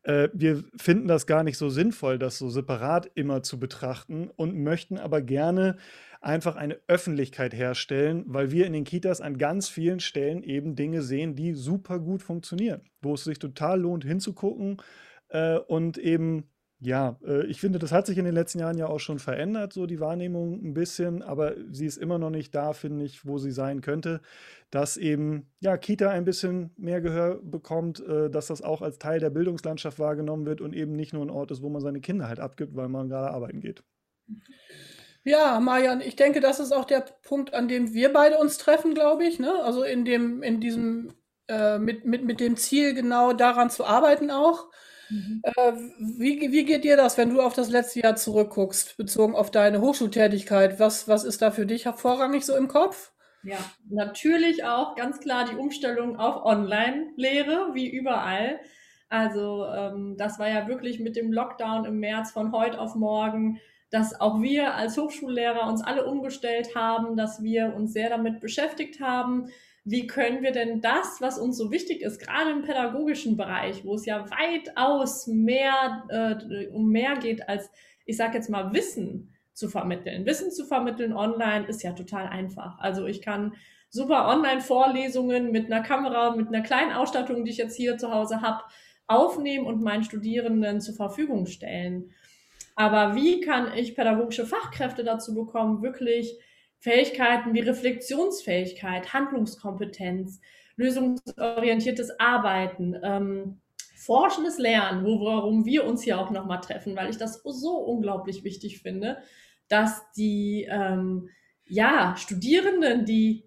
Äh, 0.03 0.29
wir 0.33 0.63
finden 0.77 1.07
das 1.07 1.27
gar 1.27 1.43
nicht 1.43 1.57
so 1.57 1.69
sinnvoll, 1.69 2.17
das 2.17 2.37
so 2.37 2.49
separat 2.49 3.11
immer 3.15 3.43
zu 3.43 3.59
betrachten 3.59 4.29
und 4.35 4.57
möchten 4.57 4.97
aber 4.97 5.21
gerne 5.21 5.77
einfach 6.21 6.55
eine 6.55 6.79
Öffentlichkeit 6.87 7.53
herstellen, 7.53 8.23
weil 8.27 8.51
wir 8.51 8.65
in 8.65 8.73
den 8.73 8.83
Kitas 8.83 9.21
an 9.21 9.37
ganz 9.37 9.69
vielen 9.69 9.99
Stellen 9.99 10.43
eben 10.43 10.75
Dinge 10.75 11.01
sehen, 11.01 11.35
die 11.35 11.53
super 11.53 11.99
gut 11.99 12.21
funktionieren, 12.23 12.81
wo 13.01 13.13
es 13.13 13.23
sich 13.23 13.39
total 13.39 13.81
lohnt 13.81 14.03
hinzugucken 14.03 14.77
äh, 15.29 15.57
und 15.59 15.97
eben 15.97 16.49
Ja, 16.81 17.19
äh, 17.25 17.45
ich 17.47 17.59
finde, 17.59 17.77
das 17.77 17.91
hat 17.91 18.05
sich 18.05 18.17
in 18.17 18.23
den 18.23 18.33
letzten 18.33 18.59
Jahren 18.59 18.77
ja 18.77 18.87
auch 18.87 18.99
schon 19.01 19.19
verändert, 19.19 19.73
so 19.73 19.85
die 19.85 19.99
Wahrnehmung 19.99 20.63
ein 20.63 20.73
bisschen, 20.73 21.21
aber 21.21 21.55
sie 21.71 21.85
ist 21.85 21.97
immer 21.97 22.17
noch 22.17 22.29
nicht 22.29 22.55
da, 22.55 22.71
finde 22.71 23.03
ich, 23.03 23.25
wo 23.25 23.37
sie 23.37 23.51
sein 23.51 23.81
könnte, 23.81 24.21
dass 24.71 24.95
eben 24.95 25.51
ja 25.59 25.75
Kita 25.77 26.09
ein 26.09 26.23
bisschen 26.23 26.71
mehr 26.77 27.01
Gehör 27.01 27.41
bekommt, 27.43 27.99
äh, 27.99 28.29
dass 28.29 28.47
das 28.47 28.61
auch 28.61 28.81
als 28.81 28.97
Teil 28.97 29.19
der 29.19 29.29
Bildungslandschaft 29.29 29.99
wahrgenommen 29.99 30.45
wird 30.45 30.61
und 30.61 30.73
eben 30.73 30.93
nicht 30.95 31.11
nur 31.13 31.25
ein 31.25 31.29
Ort 31.29 31.51
ist, 31.51 31.61
wo 31.61 31.69
man 31.69 31.81
seine 31.81 31.99
Kinder 32.01 32.27
halt 32.29 32.39
abgibt, 32.39 32.75
weil 32.75 32.87
man 32.87 33.09
gerade 33.09 33.31
arbeiten 33.31 33.59
geht. 33.59 33.83
Ja, 35.29 35.59
Marian, 35.59 36.01
ich 36.01 36.15
denke, 36.15 36.39
das 36.39 36.59
ist 36.59 36.71
auch 36.71 36.85
der 36.85 37.01
Punkt, 37.01 37.53
an 37.53 37.67
dem 37.67 37.93
wir 37.93 38.11
beide 38.11 38.39
uns 38.39 38.57
treffen, 38.57 38.95
glaube 38.95 39.25
ich, 39.25 39.37
ne? 39.37 39.61
Also 39.61 39.83
in 39.83 40.03
dem, 40.03 40.41
in 40.41 40.59
diesem, 40.59 41.13
äh, 41.47 41.77
mit, 41.77 42.03
mit, 42.03 42.25
mit 42.25 42.39
dem 42.39 42.57
Ziel, 42.57 42.95
genau 42.95 43.33
daran 43.33 43.69
zu 43.69 43.85
arbeiten 43.85 44.31
auch. 44.31 44.71
Mhm. 45.11 45.41
Äh, 45.43 45.73
wie, 45.99 46.51
wie 46.51 46.65
geht 46.65 46.83
dir 46.83 46.97
das, 46.97 47.19
wenn 47.19 47.29
du 47.29 47.41
auf 47.41 47.53
das 47.53 47.69
letzte 47.69 47.99
Jahr 47.99 48.15
zurückguckst, 48.15 48.97
bezogen 48.97 49.35
auf 49.35 49.51
deine 49.51 49.81
Hochschultätigkeit? 49.81 50.79
Was, 50.79 51.07
was 51.07 51.23
ist 51.25 51.43
da 51.43 51.51
für 51.51 51.67
dich 51.67 51.85
hervorrangig 51.85 52.43
so 52.43 52.55
im 52.55 52.67
Kopf? 52.67 53.11
Ja, 53.43 53.59
natürlich 53.87 54.63
auch 54.63 54.95
ganz 54.95 55.19
klar 55.19 55.45
die 55.45 55.57
Umstellung 55.57 56.17
auf 56.17 56.43
Online-Lehre, 56.43 57.75
wie 57.75 57.87
überall. 57.87 58.59
Also 59.09 59.67
ähm, 59.67 60.15
das 60.17 60.39
war 60.39 60.49
ja 60.49 60.67
wirklich 60.67 60.99
mit 60.99 61.15
dem 61.15 61.31
Lockdown 61.31 61.85
im 61.85 61.99
März 61.99 62.31
von 62.31 62.51
heute 62.51 62.79
auf 62.79 62.95
morgen, 62.95 63.59
dass 63.91 64.19
auch 64.19 64.41
wir 64.41 64.75
als 64.75 64.97
Hochschullehrer 64.97 65.67
uns 65.67 65.83
alle 65.83 66.05
umgestellt 66.05 66.75
haben, 66.75 67.15
dass 67.15 67.41
wir 67.41 67.73
uns 67.75 67.93
sehr 67.93 68.09
damit 68.09 68.39
beschäftigt 68.39 68.99
haben, 68.99 69.49
wie 69.83 70.05
können 70.05 70.43
wir 70.43 70.51
denn 70.51 70.81
das, 70.81 71.19
was 71.19 71.39
uns 71.39 71.57
so 71.57 71.71
wichtig 71.71 72.01
ist, 72.01 72.19
gerade 72.19 72.51
im 72.51 72.61
pädagogischen 72.61 73.37
Bereich, 73.37 73.85
wo 73.85 73.95
es 73.95 74.05
ja 74.05 74.25
weitaus 74.29 75.25
mehr 75.25 76.03
äh, 76.09 76.67
um 76.67 76.89
mehr 76.89 77.15
geht 77.15 77.49
als, 77.49 77.71
ich 78.05 78.17
sage 78.17 78.35
jetzt 78.35 78.49
mal, 78.49 78.73
Wissen 78.73 79.33
zu 79.53 79.67
vermitteln. 79.67 80.25
Wissen 80.25 80.51
zu 80.51 80.65
vermitteln 80.65 81.13
online 81.13 81.65
ist 81.67 81.81
ja 81.81 81.93
total 81.93 82.27
einfach. 82.27 82.77
Also 82.79 83.07
ich 83.07 83.21
kann 83.21 83.53
super 83.89 84.27
Online-Vorlesungen 84.27 85.51
mit 85.51 85.65
einer 85.65 85.81
Kamera, 85.81 86.35
mit 86.35 86.49
einer 86.49 86.61
kleinen 86.61 86.91
Ausstattung, 86.91 87.43
die 87.43 87.51
ich 87.51 87.57
jetzt 87.57 87.75
hier 87.75 87.97
zu 87.97 88.13
Hause 88.13 88.41
habe, 88.41 88.63
aufnehmen 89.07 89.65
und 89.65 89.81
meinen 89.81 90.03
Studierenden 90.03 90.81
zur 90.81 90.93
Verfügung 90.93 91.47
stellen. 91.47 92.11
Aber 92.79 93.13
wie 93.13 93.41
kann 93.41 93.73
ich 93.73 93.93
pädagogische 93.93 94.45
Fachkräfte 94.45 95.03
dazu 95.03 95.33
bekommen, 95.33 95.81
wirklich 95.81 96.39
Fähigkeiten 96.77 97.53
wie 97.53 97.59
Reflexionsfähigkeit, 97.59 99.11
Handlungskompetenz, 99.11 100.39
lösungsorientiertes 100.77 102.21
Arbeiten, 102.21 102.95
ähm, 103.03 103.59
forschendes 103.97 104.59
Lernen, 104.59 105.03
worum 105.03 105.65
wir 105.65 105.83
uns 105.83 106.03
hier 106.03 106.21
auch 106.21 106.29
nochmal 106.29 106.61
treffen, 106.61 106.95
weil 106.95 107.09
ich 107.09 107.17
das 107.17 107.43
so 107.43 107.79
unglaublich 107.79 108.45
wichtig 108.45 108.81
finde, 108.81 109.17
dass 109.67 110.09
die 110.13 110.65
ähm, 110.71 111.27
ja, 111.65 112.15
Studierenden, 112.15 113.03
die 113.03 113.43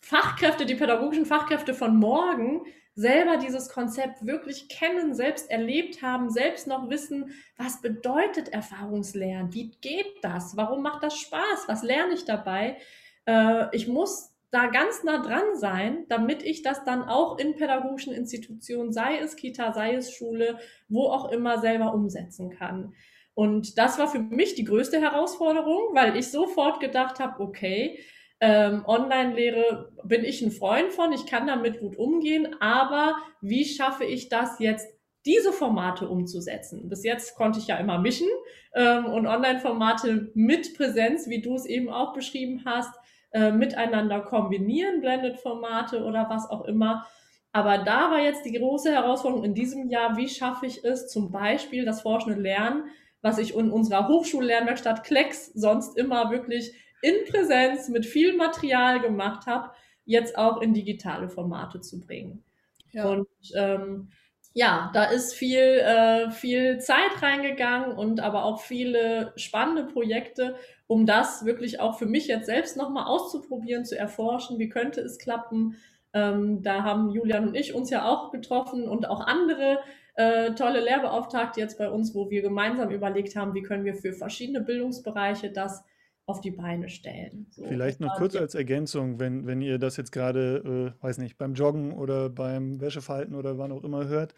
Fachkräfte, 0.00 0.66
die 0.66 0.74
pädagogischen 0.74 1.26
Fachkräfte 1.26 1.74
von 1.74 1.96
morgen 1.96 2.62
selber 2.98 3.36
dieses 3.36 3.68
Konzept 3.68 4.26
wirklich 4.26 4.68
kennen, 4.68 5.14
selbst 5.14 5.48
erlebt 5.52 6.02
haben, 6.02 6.30
selbst 6.30 6.66
noch 6.66 6.90
wissen, 6.90 7.30
was 7.56 7.80
bedeutet 7.80 8.48
Erfahrungslernen, 8.48 9.54
wie 9.54 9.70
geht 9.80 10.16
das, 10.22 10.56
warum 10.56 10.82
macht 10.82 11.04
das 11.04 11.16
Spaß, 11.16 11.68
was 11.68 11.84
lerne 11.84 12.14
ich 12.14 12.24
dabei. 12.24 12.76
Äh, 13.24 13.66
ich 13.70 13.86
muss 13.86 14.34
da 14.50 14.66
ganz 14.66 15.04
nah 15.04 15.22
dran 15.22 15.54
sein, 15.54 16.06
damit 16.08 16.42
ich 16.42 16.62
das 16.62 16.82
dann 16.82 17.04
auch 17.04 17.38
in 17.38 17.54
pädagogischen 17.54 18.12
Institutionen, 18.12 18.92
sei 18.92 19.18
es 19.18 19.36
Kita, 19.36 19.72
sei 19.72 19.94
es 19.94 20.12
Schule, 20.12 20.58
wo 20.88 21.04
auch 21.04 21.30
immer 21.30 21.60
selber 21.60 21.94
umsetzen 21.94 22.50
kann. 22.50 22.94
Und 23.32 23.78
das 23.78 24.00
war 24.00 24.08
für 24.08 24.18
mich 24.18 24.56
die 24.56 24.64
größte 24.64 25.00
Herausforderung, 25.00 25.94
weil 25.94 26.16
ich 26.16 26.32
sofort 26.32 26.80
gedacht 26.80 27.20
habe, 27.20 27.40
okay, 27.40 28.00
ähm, 28.40 28.84
Online-Lehre 28.86 29.92
bin 30.04 30.24
ich 30.24 30.42
ein 30.42 30.50
Freund 30.50 30.92
von, 30.92 31.12
ich 31.12 31.26
kann 31.26 31.46
damit 31.46 31.80
gut 31.80 31.96
umgehen, 31.96 32.56
aber 32.60 33.16
wie 33.40 33.64
schaffe 33.64 34.04
ich 34.04 34.28
das 34.28 34.58
jetzt, 34.58 34.88
diese 35.26 35.52
Formate 35.52 36.08
umzusetzen? 36.08 36.88
Bis 36.88 37.04
jetzt 37.04 37.34
konnte 37.34 37.58
ich 37.58 37.66
ja 37.66 37.76
immer 37.76 37.98
mischen 37.98 38.28
ähm, 38.74 39.06
und 39.06 39.26
Online-Formate 39.26 40.30
mit 40.34 40.76
Präsenz, 40.76 41.28
wie 41.28 41.42
du 41.42 41.54
es 41.54 41.66
eben 41.66 41.90
auch 41.90 42.12
beschrieben 42.12 42.62
hast, 42.64 42.94
äh, 43.32 43.50
miteinander 43.50 44.20
kombinieren, 44.20 45.00
Blended-Formate 45.00 46.04
oder 46.04 46.30
was 46.30 46.48
auch 46.48 46.64
immer. 46.64 47.06
Aber 47.52 47.78
da 47.78 48.10
war 48.10 48.20
jetzt 48.20 48.44
die 48.44 48.52
große 48.52 48.92
Herausforderung 48.92 49.44
in 49.44 49.54
diesem 49.54 49.90
Jahr, 49.90 50.16
wie 50.16 50.28
schaffe 50.28 50.66
ich 50.66 50.84
es, 50.84 51.08
zum 51.08 51.30
Beispiel 51.30 51.84
das 51.84 52.02
forschende 52.02 52.40
Lernen, 52.40 52.84
was 53.20 53.38
ich 53.38 53.54
in 53.54 53.70
unserer 53.70 54.06
Hochschullernwerkstatt 54.06 55.02
Klecks 55.02 55.52
sonst 55.54 55.98
immer 55.98 56.30
wirklich 56.30 56.72
in 57.02 57.14
Präsenz 57.30 57.88
mit 57.88 58.06
viel 58.06 58.36
Material 58.36 59.00
gemacht 59.00 59.46
habe, 59.46 59.70
jetzt 60.04 60.36
auch 60.38 60.60
in 60.60 60.74
digitale 60.74 61.28
Formate 61.28 61.80
zu 61.80 62.00
bringen. 62.00 62.44
Ja. 62.92 63.08
Und 63.08 63.28
ähm, 63.54 64.08
ja, 64.54 64.90
da 64.94 65.04
ist 65.04 65.34
viel, 65.34 65.58
äh, 65.58 66.30
viel 66.30 66.78
Zeit 66.78 67.22
reingegangen 67.22 67.96
und 67.96 68.20
aber 68.20 68.44
auch 68.44 68.60
viele 68.60 69.32
spannende 69.36 69.84
Projekte, 69.84 70.56
um 70.86 71.06
das 71.06 71.44
wirklich 71.44 71.80
auch 71.80 71.98
für 71.98 72.06
mich 72.06 72.26
jetzt 72.26 72.46
selbst 72.46 72.76
nochmal 72.76 73.04
auszuprobieren, 73.04 73.84
zu 73.84 73.96
erforschen, 73.96 74.58
wie 74.58 74.68
könnte 74.68 75.00
es 75.00 75.18
klappen. 75.18 75.76
Ähm, 76.14 76.62
da 76.62 76.82
haben 76.82 77.10
Julian 77.10 77.48
und 77.48 77.54
ich 77.54 77.74
uns 77.74 77.90
ja 77.90 78.08
auch 78.08 78.32
getroffen 78.32 78.88
und 78.88 79.08
auch 79.08 79.20
andere 79.20 79.78
äh, 80.14 80.52
tolle 80.54 80.80
Lehrbeauftragte 80.80 81.60
jetzt 81.60 81.78
bei 81.78 81.90
uns, 81.90 82.14
wo 82.14 82.30
wir 82.30 82.42
gemeinsam 82.42 82.90
überlegt 82.90 83.36
haben, 83.36 83.54
wie 83.54 83.62
können 83.62 83.84
wir 83.84 83.94
für 83.94 84.12
verschiedene 84.12 84.60
Bildungsbereiche 84.60 85.52
das 85.52 85.84
auf 86.28 86.40
die 86.42 86.50
Beine 86.50 86.88
stellen. 86.90 87.46
So, 87.50 87.64
Vielleicht 87.64 88.00
noch 88.00 88.16
kurz 88.16 88.36
als 88.36 88.54
Ergänzung, 88.54 89.18
wenn, 89.18 89.46
wenn 89.46 89.62
ihr 89.62 89.78
das 89.78 89.96
jetzt 89.96 90.12
gerade, 90.12 90.94
äh, 91.00 91.02
weiß 91.02 91.18
nicht, 91.18 91.38
beim 91.38 91.54
Joggen 91.54 91.92
oder 91.92 92.28
beim 92.28 92.80
Wäschefalten 92.80 93.34
oder 93.34 93.56
wann 93.56 93.72
auch 93.72 93.82
immer 93.82 94.06
hört 94.08 94.34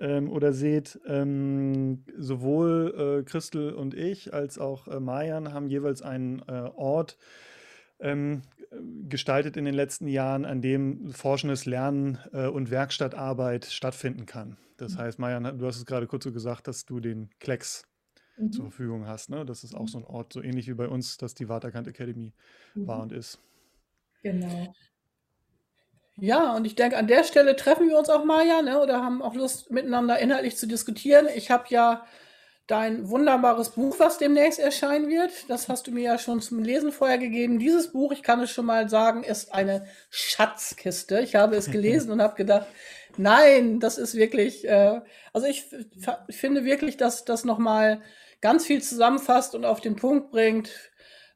ähm, 0.00 0.30
oder 0.30 0.52
seht, 0.52 1.00
ähm, 1.06 2.04
sowohl 2.16 3.20
äh, 3.20 3.22
Christel 3.24 3.72
und 3.72 3.94
ich 3.94 4.34
als 4.34 4.58
auch 4.58 4.88
äh, 4.88 4.98
Marian 4.98 5.52
haben 5.52 5.68
jeweils 5.68 6.02
einen 6.02 6.40
äh, 6.48 6.70
Ort 6.74 7.16
ähm, 8.00 8.42
gestaltet 9.08 9.56
in 9.56 9.64
den 9.64 9.74
letzten 9.74 10.08
Jahren, 10.08 10.44
an 10.44 10.60
dem 10.60 11.12
forschendes 11.12 11.66
Lernen 11.66 12.18
äh, 12.32 12.48
und 12.48 12.72
Werkstattarbeit 12.72 13.64
stattfinden 13.64 14.26
kann. 14.26 14.56
Das 14.76 14.94
mhm. 14.94 14.98
heißt, 14.98 15.18
Marian, 15.20 15.56
du 15.56 15.66
hast 15.66 15.76
es 15.76 15.86
gerade 15.86 16.08
kurz 16.08 16.24
so 16.24 16.32
gesagt, 16.32 16.66
dass 16.66 16.84
du 16.84 16.98
den 16.98 17.30
Klecks 17.38 17.84
mhm. 18.38 18.52
zur 18.52 18.64
Verfügung 18.66 19.06
hast. 19.06 19.30
Ne? 19.30 19.44
Das 19.44 19.64
ist 19.64 19.74
auch 19.74 19.82
mhm. 19.82 19.88
so 19.88 19.98
ein 19.98 20.04
Ort, 20.04 20.32
so 20.32 20.42
ähnlich 20.42 20.68
wie 20.68 20.74
bei 20.74 20.88
uns, 20.88 21.16
dass 21.18 21.34
die 21.34 21.48
Waterkant 21.48 21.88
Academy 21.88 22.32
mhm. 22.74 22.86
war 22.86 23.00
und 23.02 23.12
ist. 23.12 23.38
Genau. 24.22 24.72
Ja, 26.20 26.56
und 26.56 26.64
ich 26.64 26.74
denke, 26.74 26.96
an 26.96 27.06
der 27.06 27.22
Stelle 27.22 27.54
treffen 27.54 27.88
wir 27.88 27.96
uns 27.96 28.10
auch 28.10 28.24
mal 28.24 28.46
ja, 28.46 28.60
ne? 28.60 28.80
oder 28.80 29.04
haben 29.04 29.22
auch 29.22 29.34
Lust, 29.34 29.70
miteinander 29.70 30.18
inhaltlich 30.18 30.56
zu 30.56 30.66
diskutieren. 30.66 31.28
Ich 31.34 31.50
habe 31.50 31.66
ja 31.68 32.04
dein 32.66 33.08
wunderbares 33.08 33.70
Buch, 33.70 33.98
was 33.98 34.18
demnächst 34.18 34.58
erscheinen 34.58 35.08
wird. 35.08 35.32
Das 35.48 35.68
hast 35.68 35.86
du 35.86 35.92
mir 35.92 36.02
ja 36.02 36.18
schon 36.18 36.40
zum 36.40 36.62
Lesen 36.62 36.92
vorher 36.92 37.18
gegeben. 37.18 37.58
Dieses 37.58 37.92
Buch, 37.92 38.12
ich 38.12 38.22
kann 38.22 38.40
es 38.40 38.50
schon 38.50 38.66
mal 38.66 38.88
sagen, 38.88 39.22
ist 39.22 39.54
eine 39.54 39.86
Schatzkiste. 40.10 41.20
Ich 41.20 41.34
habe 41.34 41.56
es 41.56 41.70
gelesen 41.70 42.10
und 42.10 42.20
habe 42.20 42.34
gedacht, 42.34 42.66
nein, 43.16 43.80
das 43.80 43.96
ist 43.96 44.14
wirklich, 44.14 44.68
äh, 44.68 45.00
also 45.32 45.46
ich 45.46 45.66
finde 46.30 46.64
wirklich, 46.64 46.96
dass 46.96 47.24
das 47.24 47.44
nochmal 47.44 48.02
ganz 48.40 48.66
viel 48.66 48.82
zusammenfasst 48.82 49.54
und 49.54 49.64
auf 49.64 49.80
den 49.80 49.96
Punkt 49.96 50.30
bringt 50.30 50.70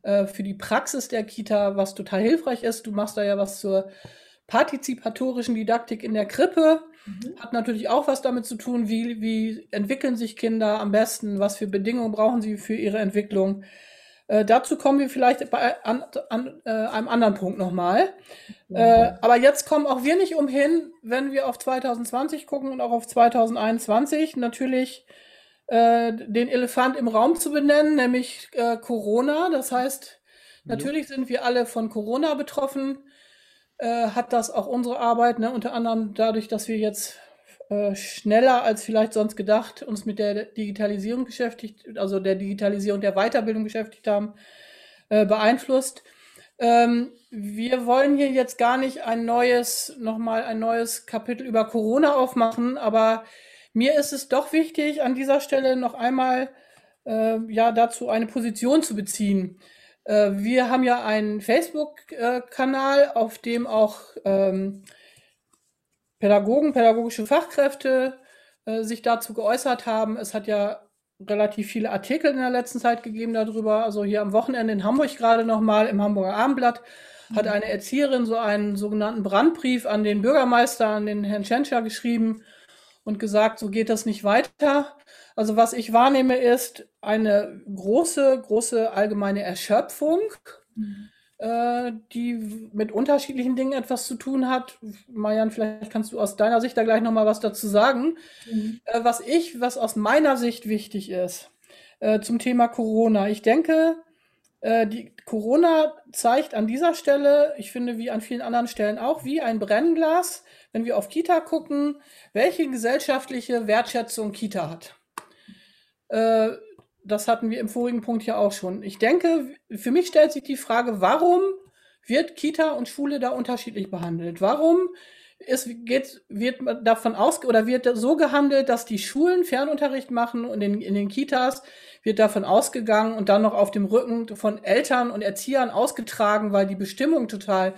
äh, 0.03 0.27
für 0.27 0.43
die 0.43 0.55
Praxis 0.55 1.09
der 1.09 1.25
Kita, 1.25 1.77
was 1.77 1.95
total 1.95 2.21
hilfreich 2.21 2.63
ist. 2.63 2.87
Du 2.87 2.93
machst 2.93 3.17
da 3.17 3.23
ja 3.23 3.39
was 3.39 3.61
zur 3.61 3.91
partizipatorischen 4.47 5.55
Didaktik 5.55 6.03
in 6.03 6.15
der 6.15 6.27
Krippe. 6.27 6.83
Mhm. 7.07 7.37
Hat 7.39 7.53
natürlich 7.53 7.89
auch 7.89 8.07
was 8.09 8.23
damit 8.23 8.45
zu 8.45 8.57
tun, 8.57 8.89
wie, 8.89 9.21
wie 9.21 9.69
entwickeln 9.71 10.17
sich 10.17 10.37
Kinder 10.37 10.81
am 10.81 10.93
besten, 10.93 11.39
was 11.39 11.57
für 11.57 11.67
Bedingungen 11.67 12.13
brauchen 12.13 12.43
sie 12.43 12.57
für 12.57 12.75
ihre 12.75 12.99
Entwicklung. 12.99 13.65
Äh, 14.29 14.45
dazu 14.45 14.77
kommen 14.77 14.99
wir 14.99 15.09
vielleicht 15.11 15.51
bei 15.51 15.83
an, 15.85 16.05
an 16.31 16.61
äh, 16.65 16.71
einem 16.71 17.09
anderen 17.09 17.35
Punkt 17.35 17.59
nochmal. 17.59 18.13
Mhm. 18.69 18.77
Äh, 18.77 19.15
aber 19.21 19.37
jetzt 19.37 19.69
kommen 19.69 19.87
auch 19.87 20.05
wir 20.05 20.17
nicht 20.17 20.37
umhin, 20.37 20.93
wenn 21.03 21.33
wir 21.33 21.49
auf 21.49 21.59
2020 21.59 22.47
gucken 22.47 22.71
und 22.71 22.81
auch 22.81 22.93
auf 22.93 23.07
2021, 23.07 24.37
natürlich 24.37 25.07
äh, 25.73 26.13
den 26.13 26.49
Elefant 26.49 26.97
im 26.99 27.09
Raum 27.09 27.35
zu 27.37 27.51
benennen, 27.51 27.97
nämlich 27.97 28.49
äh, 28.53 28.77
Corona. 28.77 29.49
Das 29.51 29.73
heißt, 29.73 30.21
natürlich 30.65 31.09
sind 31.09 31.31
wir 31.31 31.47
alle 31.47 31.65
von 31.65 31.89
Corona 31.89 32.35
betroffen. 32.35 32.99
Äh, 33.79 34.09
hat 34.09 34.35
das 34.35 34.51
auch 34.51 34.67
unsere 34.67 34.99
Arbeit, 34.99 35.39
ne, 35.39 35.51
unter 35.51 35.73
anderem 35.73 36.13
dadurch, 36.13 36.47
dass 36.47 36.69
wir 36.69 36.77
jetzt 36.77 37.19
äh, 37.71 37.95
schneller 37.95 38.65
als 38.65 38.85
vielleicht 38.85 39.15
sonst 39.15 39.35
gedacht 39.35 39.83
uns 39.83 40.05
mit 40.05 40.19
der 40.19 40.45
Digitalisierung 40.45 41.25
beschäftigt, 41.25 41.97
also 41.97 42.21
der 42.21 42.35
Digitalisierung 42.35 43.01
der 43.01 43.13
Weiterbildung 43.13 43.65
beschäftigt 43.65 44.07
haben, 44.07 44.35
äh, 45.09 45.25
beeinflusst. 45.25 46.03
Ähm, 46.59 47.13
wir 47.31 47.87
wollen 47.87 48.19
hier 48.19 48.31
jetzt 48.31 48.59
gar 48.59 48.77
nicht 48.77 49.05
ein 49.05 49.25
neues, 49.25 49.97
nochmal 49.99 50.43
ein 50.43 50.59
neues 50.59 51.07
Kapitel 51.07 51.47
über 51.47 51.67
Corona 51.67 52.15
aufmachen, 52.15 52.77
aber 52.77 53.25
mir 53.73 53.95
ist 53.95 54.13
es 54.13 54.29
doch 54.29 54.53
wichtig, 54.53 55.03
an 55.03 55.15
dieser 55.15 55.41
Stelle 55.41 55.77
noch 55.77 55.95
einmal 55.95 56.51
äh, 57.05 57.39
ja 57.49 57.73
dazu 57.73 58.09
eine 58.09 58.27
Position 58.27 58.83
zu 58.83 58.95
beziehen. 58.95 59.61
Äh, 60.05 60.33
wir 60.35 60.69
haben 60.71 60.85
ja 60.85 61.05
einen 61.05 61.41
Facebook-Kanal, 61.41 63.13
auf 63.15 63.39
dem 63.39 63.67
auch 63.67 64.01
ähm, 64.25 64.83
Pädagogen, 66.19 66.73
pädagogische 66.73 67.27
Fachkräfte 67.27 68.19
äh, 68.65 68.83
sich 68.83 69.03
dazu 69.03 69.35
geäußert 69.35 69.87
haben. 69.87 70.17
Es 70.17 70.35
hat 70.35 70.47
ja 70.47 70.83
relativ 71.21 71.69
viele 71.69 71.91
Artikel 71.91 72.31
in 72.31 72.39
der 72.39 72.51
letzten 72.51 72.81
Zeit 72.81 73.03
gegeben 73.03 73.33
darüber. 73.33 73.85
Also 73.85 74.05
hier 74.05 74.23
am 74.23 74.33
Wochenende 74.33 74.73
in 74.73 74.85
Hamburg 74.85 75.17
gerade 75.17 75.45
nochmal 75.45 75.87
im 75.87 76.03
Hamburger 76.03 76.35
Abendblatt 76.35 76.83
hat 77.35 77.47
mhm. 77.47 77.53
eine 77.53 77.65
Erzieherin 77.67 78.27
so 78.27 78.37
einen 78.37 78.77
sogenannten 78.77 79.23
Brandbrief 79.23 79.87
an 79.87 80.05
den 80.05 80.23
Bürgermeister, 80.23 80.89
an 80.89 81.07
den 81.07 81.25
Herrn 81.25 81.45
Tschentscher 81.45 81.83
geschrieben 81.83 82.43
und 83.05 83.19
gesagt, 83.19 83.59
so 83.59 83.69
geht 83.69 83.89
das 83.89 84.07
nicht 84.07 84.25
weiter. 84.25 84.97
Also 85.37 85.57
was 85.57 85.73
ich 85.73 85.93
wahrnehme, 85.93 86.37
ist 86.37 86.89
eine 87.01 87.61
große, 87.75 88.43
große 88.43 88.93
allgemeine 88.93 89.43
Erschöpfung, 89.43 90.21
mhm. 90.75 91.09
äh, 91.39 91.93
die 92.13 92.35
mit 92.73 92.93
unterschiedlichen 92.93 93.57
Dingen 93.57 93.73
etwas 93.73 94.07
zu 94.07 94.15
tun 94.15 94.49
hat. 94.49 94.79
Marian, 95.09 95.51
vielleicht 95.51 95.91
kannst 95.91 96.13
du 96.13 96.21
aus 96.21 96.37
deiner 96.37 96.61
Sicht 96.61 96.77
da 96.77 96.85
gleich 96.85 97.03
nochmal 97.03 97.27
was 97.27 97.41
dazu 97.41 97.67
sagen. 97.67 98.17
Mhm. 98.51 98.81
Äh, 98.85 99.03
was 99.03 99.21
ich, 99.21 99.61
was 99.61 99.79
aus 99.79 99.97
meiner 99.97 100.37
Sicht 100.37 100.69
wichtig 100.69 101.11
ist 101.11 101.51
äh, 102.01 102.21
zum 102.21 102.39
Thema 102.39 102.69
Corona. 102.69 103.29
Ich 103.29 103.43
denke, 103.43 103.97
äh, 104.61 104.87
die 104.87 105.15
Corona 105.25 105.95
zeigt 106.13 106.55
an 106.55 106.67
dieser 106.67 106.95
Stelle, 106.95 107.55
ich 107.59 107.73
finde 107.73 107.99
wie 107.99 108.11
an 108.11 108.21
vielen 108.21 108.43
anderen 108.43 108.69
Stellen 108.69 108.99
auch, 108.99 109.25
wie 109.25 109.41
ein 109.41 109.59
Brennglas, 109.59 110.45
wenn 110.73 110.85
wir 110.85 110.97
auf 110.97 111.09
Kita 111.09 111.41
gucken, 111.41 112.01
welche 112.33 112.69
gesellschaftliche 112.69 113.67
Wertschätzung 113.67 114.33
Kita 114.33 114.71
hat. 114.71 114.95
Äh, 116.09 116.51
das 117.05 117.29
hatten 117.29 117.51
wir 117.51 117.61
im 117.61 117.69
vorigen 117.69 118.01
Punkt 118.01 118.25
ja 118.25 118.37
auch 118.37 118.53
schon. 118.53 118.83
Ich 118.83 118.99
denke, 118.99 119.55
für 119.75 119.91
mich 119.91 120.07
stellt 120.07 120.33
sich 120.33 120.45
die 120.45 120.57
Frage, 120.57 121.01
warum 121.01 121.41
wird 122.07 122.37
Kita 122.37 122.73
und 122.73 122.89
Schule 122.89 123.21
da 123.21 123.31
unterschiedlich 123.31 123.91
behandelt? 123.91 124.41
Warum 124.41 124.89
ist, 125.39 125.69
geht, 125.85 126.23
wird 126.29 126.61
davon 126.83 127.15
aus 127.15 127.45
oder 127.45 127.67
wird 127.67 127.89
so 127.95 128.17
gehandelt, 128.17 128.69
dass 128.69 128.85
die 128.85 128.99
Schulen 128.99 129.45
Fernunterricht 129.45 130.11
machen 130.11 130.45
und 130.45 130.63
in, 130.63 130.81
in 130.81 130.95
den 130.95 131.09
Kitas 131.09 131.63
wird 132.03 132.19
davon 132.19 132.45
ausgegangen 132.45 133.15
und 133.17 133.29
dann 133.29 133.43
noch 133.43 133.55
auf 133.55 133.71
dem 133.71 133.85
Rücken 133.87 134.37
von 134.37 134.63
Eltern 134.63 135.11
und 135.11 135.23
Erziehern 135.23 135.71
ausgetragen, 135.71 136.53
weil 136.53 136.67
die 136.67 136.77
Bestimmungen 136.77 137.29
total 137.29 137.75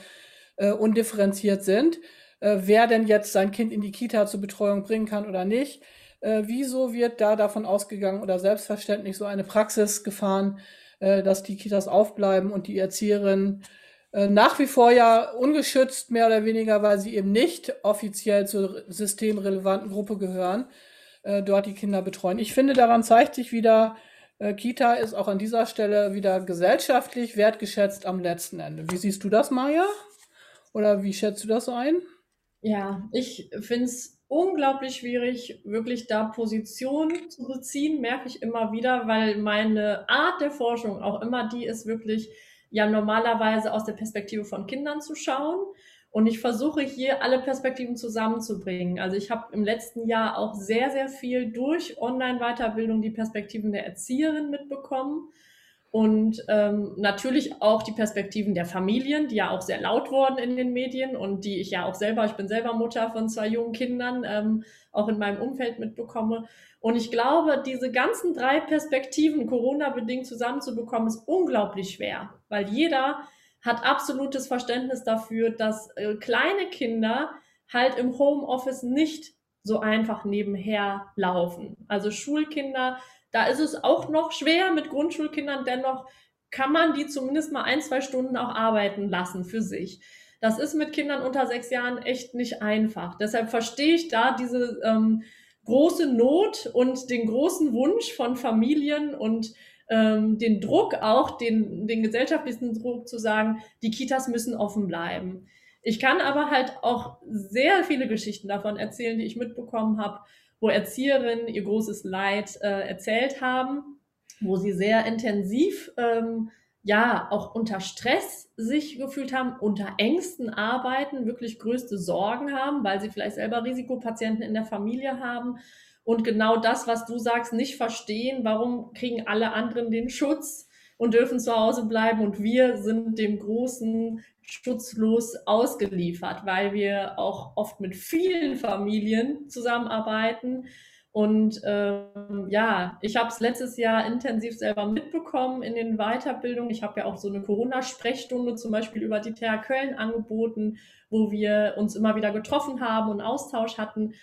äh, 0.56 0.70
undifferenziert 0.70 1.64
sind, 1.64 1.98
äh, 2.44 2.66
wer 2.66 2.86
denn 2.86 3.06
jetzt 3.06 3.32
sein 3.32 3.50
Kind 3.50 3.72
in 3.72 3.80
die 3.80 3.90
Kita 3.90 4.26
zur 4.26 4.40
Betreuung 4.40 4.82
bringen 4.82 5.06
kann 5.06 5.26
oder 5.26 5.44
nicht. 5.44 5.82
Äh, 6.20 6.42
wieso 6.44 6.92
wird 6.92 7.20
da 7.20 7.36
davon 7.36 7.64
ausgegangen 7.64 8.22
oder 8.22 8.38
selbstverständlich 8.38 9.16
so 9.16 9.24
eine 9.24 9.44
Praxis 9.44 10.04
gefahren, 10.04 10.60
äh, 11.00 11.22
dass 11.22 11.42
die 11.42 11.56
Kitas 11.56 11.88
aufbleiben 11.88 12.52
und 12.52 12.66
die 12.66 12.78
Erzieherinnen 12.78 13.62
äh, 14.12 14.28
nach 14.28 14.58
wie 14.58 14.66
vor 14.66 14.92
ja 14.92 15.30
ungeschützt, 15.30 16.10
mehr 16.10 16.26
oder 16.26 16.44
weniger, 16.44 16.82
weil 16.82 16.98
sie 16.98 17.16
eben 17.16 17.32
nicht 17.32 17.74
offiziell 17.82 18.46
zur 18.46 18.84
systemrelevanten 18.88 19.90
Gruppe 19.90 20.18
gehören, 20.18 20.66
äh, 21.22 21.42
dort 21.42 21.64
die 21.66 21.74
Kinder 21.74 22.02
betreuen. 22.02 22.38
Ich 22.38 22.52
finde, 22.52 22.74
daran 22.74 23.02
zeigt 23.02 23.34
sich 23.34 23.52
wieder, 23.52 23.96
äh, 24.38 24.52
Kita 24.52 24.94
ist 24.94 25.14
auch 25.14 25.28
an 25.28 25.38
dieser 25.38 25.64
Stelle 25.64 26.12
wieder 26.12 26.40
gesellschaftlich 26.40 27.38
wertgeschätzt 27.38 28.04
am 28.04 28.20
letzten 28.20 28.60
Ende. 28.60 28.84
Wie 28.90 28.98
siehst 28.98 29.24
du 29.24 29.30
das, 29.30 29.50
Maja? 29.50 29.86
Oder 30.74 31.02
wie 31.02 31.14
schätzt 31.14 31.42
du 31.44 31.48
das 31.48 31.68
ein? 31.68 32.02
Ja, 32.66 33.06
ich 33.12 33.50
finde 33.60 33.84
es 33.84 34.22
unglaublich 34.26 34.96
schwierig, 34.96 35.60
wirklich 35.64 36.06
da 36.06 36.24
Position 36.24 37.28
zu 37.28 37.46
beziehen, 37.46 38.00
merke 38.00 38.26
ich 38.26 38.40
immer 38.40 38.72
wieder, 38.72 39.06
weil 39.06 39.36
meine 39.36 40.08
Art 40.08 40.40
der 40.40 40.50
Forschung 40.50 41.02
auch 41.02 41.20
immer 41.20 41.46
die 41.46 41.66
ist, 41.66 41.84
wirklich 41.84 42.30
ja 42.70 42.88
normalerweise 42.88 43.70
aus 43.70 43.84
der 43.84 43.92
Perspektive 43.92 44.46
von 44.46 44.66
Kindern 44.66 45.02
zu 45.02 45.14
schauen 45.14 45.58
und 46.10 46.26
ich 46.26 46.40
versuche 46.40 46.80
hier 46.80 47.22
alle 47.22 47.42
Perspektiven 47.42 47.96
zusammenzubringen. 47.96 48.98
Also 48.98 49.18
ich 49.18 49.30
habe 49.30 49.52
im 49.52 49.62
letzten 49.62 50.08
Jahr 50.08 50.38
auch 50.38 50.54
sehr, 50.54 50.90
sehr 50.90 51.08
viel 51.08 51.52
durch 51.52 52.00
Online-Weiterbildung 52.00 53.02
die 53.02 53.10
Perspektiven 53.10 53.72
der 53.72 53.84
Erzieherin 53.84 54.48
mitbekommen 54.48 55.28
und 55.94 56.42
ähm, 56.48 56.92
natürlich 56.96 57.62
auch 57.62 57.84
die 57.84 57.92
Perspektiven 57.92 58.52
der 58.52 58.66
Familien, 58.66 59.28
die 59.28 59.36
ja 59.36 59.50
auch 59.50 59.60
sehr 59.60 59.80
laut 59.80 60.10
wurden 60.10 60.38
in 60.38 60.56
den 60.56 60.72
Medien 60.72 61.16
und 61.16 61.44
die 61.44 61.60
ich 61.60 61.70
ja 61.70 61.84
auch 61.84 61.94
selber, 61.94 62.24
ich 62.24 62.32
bin 62.32 62.48
selber 62.48 62.72
Mutter 62.72 63.12
von 63.12 63.28
zwei 63.28 63.46
jungen 63.46 63.70
Kindern, 63.70 64.24
ähm, 64.26 64.64
auch 64.90 65.06
in 65.06 65.18
meinem 65.18 65.40
Umfeld 65.40 65.78
mitbekomme. 65.78 66.48
Und 66.80 66.96
ich 66.96 67.12
glaube, 67.12 67.62
diese 67.64 67.92
ganzen 67.92 68.34
drei 68.34 68.58
Perspektiven 68.58 69.46
Corona-bedingt 69.46 70.26
zusammenzubekommen, 70.26 71.06
ist 71.06 71.22
unglaublich 71.28 71.90
schwer, 71.90 72.34
weil 72.48 72.68
jeder 72.70 73.20
hat 73.62 73.84
absolutes 73.84 74.48
Verständnis 74.48 75.04
dafür, 75.04 75.50
dass 75.50 75.90
äh, 75.94 76.16
kleine 76.16 76.70
Kinder 76.72 77.30
halt 77.72 77.98
im 77.98 78.18
Homeoffice 78.18 78.82
nicht 78.82 79.32
so 79.62 79.78
einfach 79.78 80.24
nebenher 80.24 81.12
laufen. 81.14 81.76
Also 81.86 82.10
Schulkinder, 82.10 82.98
da 83.34 83.46
ist 83.46 83.58
es 83.58 83.82
auch 83.82 84.08
noch 84.08 84.30
schwer 84.30 84.70
mit 84.72 84.90
Grundschulkindern, 84.90 85.64
dennoch 85.64 86.06
kann 86.52 86.70
man 86.70 86.94
die 86.94 87.08
zumindest 87.08 87.50
mal 87.50 87.64
ein, 87.64 87.82
zwei 87.82 88.00
Stunden 88.00 88.36
auch 88.36 88.54
arbeiten 88.54 89.08
lassen 89.08 89.44
für 89.44 89.60
sich. 89.60 89.98
Das 90.40 90.60
ist 90.60 90.74
mit 90.74 90.92
Kindern 90.92 91.20
unter 91.20 91.48
sechs 91.48 91.68
Jahren 91.70 91.98
echt 91.98 92.34
nicht 92.34 92.62
einfach. 92.62 93.18
Deshalb 93.18 93.50
verstehe 93.50 93.96
ich 93.96 94.06
da 94.06 94.36
diese 94.36 94.80
ähm, 94.84 95.24
große 95.64 96.06
Not 96.06 96.70
und 96.74 97.10
den 97.10 97.26
großen 97.26 97.72
Wunsch 97.72 98.12
von 98.12 98.36
Familien 98.36 99.16
und 99.16 99.52
ähm, 99.90 100.38
den 100.38 100.60
Druck 100.60 100.94
auch, 100.94 101.36
den, 101.36 101.88
den 101.88 102.04
gesellschaftlichen 102.04 102.72
Druck 102.80 103.08
zu 103.08 103.18
sagen, 103.18 103.64
die 103.82 103.90
Kitas 103.90 104.28
müssen 104.28 104.54
offen 104.54 104.86
bleiben. 104.86 105.48
Ich 105.82 105.98
kann 105.98 106.20
aber 106.20 106.50
halt 106.50 106.78
auch 106.82 107.16
sehr 107.26 107.82
viele 107.82 108.06
Geschichten 108.06 108.46
davon 108.46 108.76
erzählen, 108.76 109.18
die 109.18 109.24
ich 109.24 109.34
mitbekommen 109.34 110.00
habe, 110.00 110.20
wo 110.64 110.70
Erzieherinnen 110.70 111.46
ihr 111.48 111.62
großes 111.62 112.04
Leid 112.04 112.56
äh, 112.62 112.88
erzählt 112.88 113.42
haben, 113.42 114.00
wo 114.40 114.56
sie 114.56 114.72
sehr 114.72 115.04
intensiv, 115.04 115.92
ähm, 115.98 116.50
ja, 116.82 117.28
auch 117.30 117.54
unter 117.54 117.80
Stress 117.80 118.50
sich 118.56 118.96
gefühlt 118.96 119.34
haben, 119.34 119.60
unter 119.60 119.96
Ängsten 119.98 120.48
arbeiten, 120.48 121.26
wirklich 121.26 121.58
größte 121.58 121.98
Sorgen 121.98 122.54
haben, 122.54 122.82
weil 122.82 122.98
sie 122.98 123.10
vielleicht 123.10 123.34
selber 123.34 123.62
Risikopatienten 123.62 124.42
in 124.42 124.54
der 124.54 124.64
Familie 124.64 125.20
haben. 125.20 125.58
Und 126.02 126.24
genau 126.24 126.56
das, 126.56 126.86
was 126.86 127.04
du 127.04 127.18
sagst, 127.18 127.52
nicht 127.52 127.76
verstehen, 127.76 128.42
warum 128.42 128.94
kriegen 128.94 129.26
alle 129.26 129.52
anderen 129.52 129.90
den 129.90 130.08
Schutz 130.08 130.63
und 130.96 131.14
dürfen 131.14 131.40
zu 131.40 131.54
Hause 131.54 131.86
bleiben 131.86 132.20
und 132.20 132.42
wir 132.42 132.78
sind 132.78 133.18
dem 133.18 133.38
großen 133.38 134.24
schutzlos 134.42 135.36
ausgeliefert, 135.46 136.44
weil 136.44 136.72
wir 136.72 137.18
auch 137.18 137.56
oft 137.56 137.80
mit 137.80 137.96
vielen 137.96 138.56
Familien 138.56 139.48
zusammenarbeiten. 139.48 140.66
Und 141.10 141.60
ähm, 141.64 142.46
ja, 142.48 142.98
ich 143.00 143.16
habe 143.16 143.28
es 143.28 143.38
letztes 143.38 143.76
Jahr 143.76 144.04
intensiv 144.06 144.58
selber 144.58 144.86
mitbekommen 144.86 145.62
in 145.62 145.74
den 145.74 145.96
Weiterbildungen. 145.96 146.70
Ich 146.70 146.82
habe 146.82 147.00
ja 147.00 147.06
auch 147.06 147.16
so 147.16 147.28
eine 147.28 147.40
Corona-Sprechstunde 147.40 148.56
zum 148.56 148.72
Beispiel 148.72 149.02
über 149.02 149.20
die 149.20 149.32
TH 149.32 149.62
Köln 149.62 149.94
angeboten, 149.94 150.78
wo 151.10 151.30
wir 151.30 151.74
uns 151.76 151.94
immer 151.94 152.16
wieder 152.16 152.32
getroffen 152.32 152.80
haben 152.80 153.10
und 153.10 153.20
Austausch 153.20 153.78
hatten. 153.78 154.14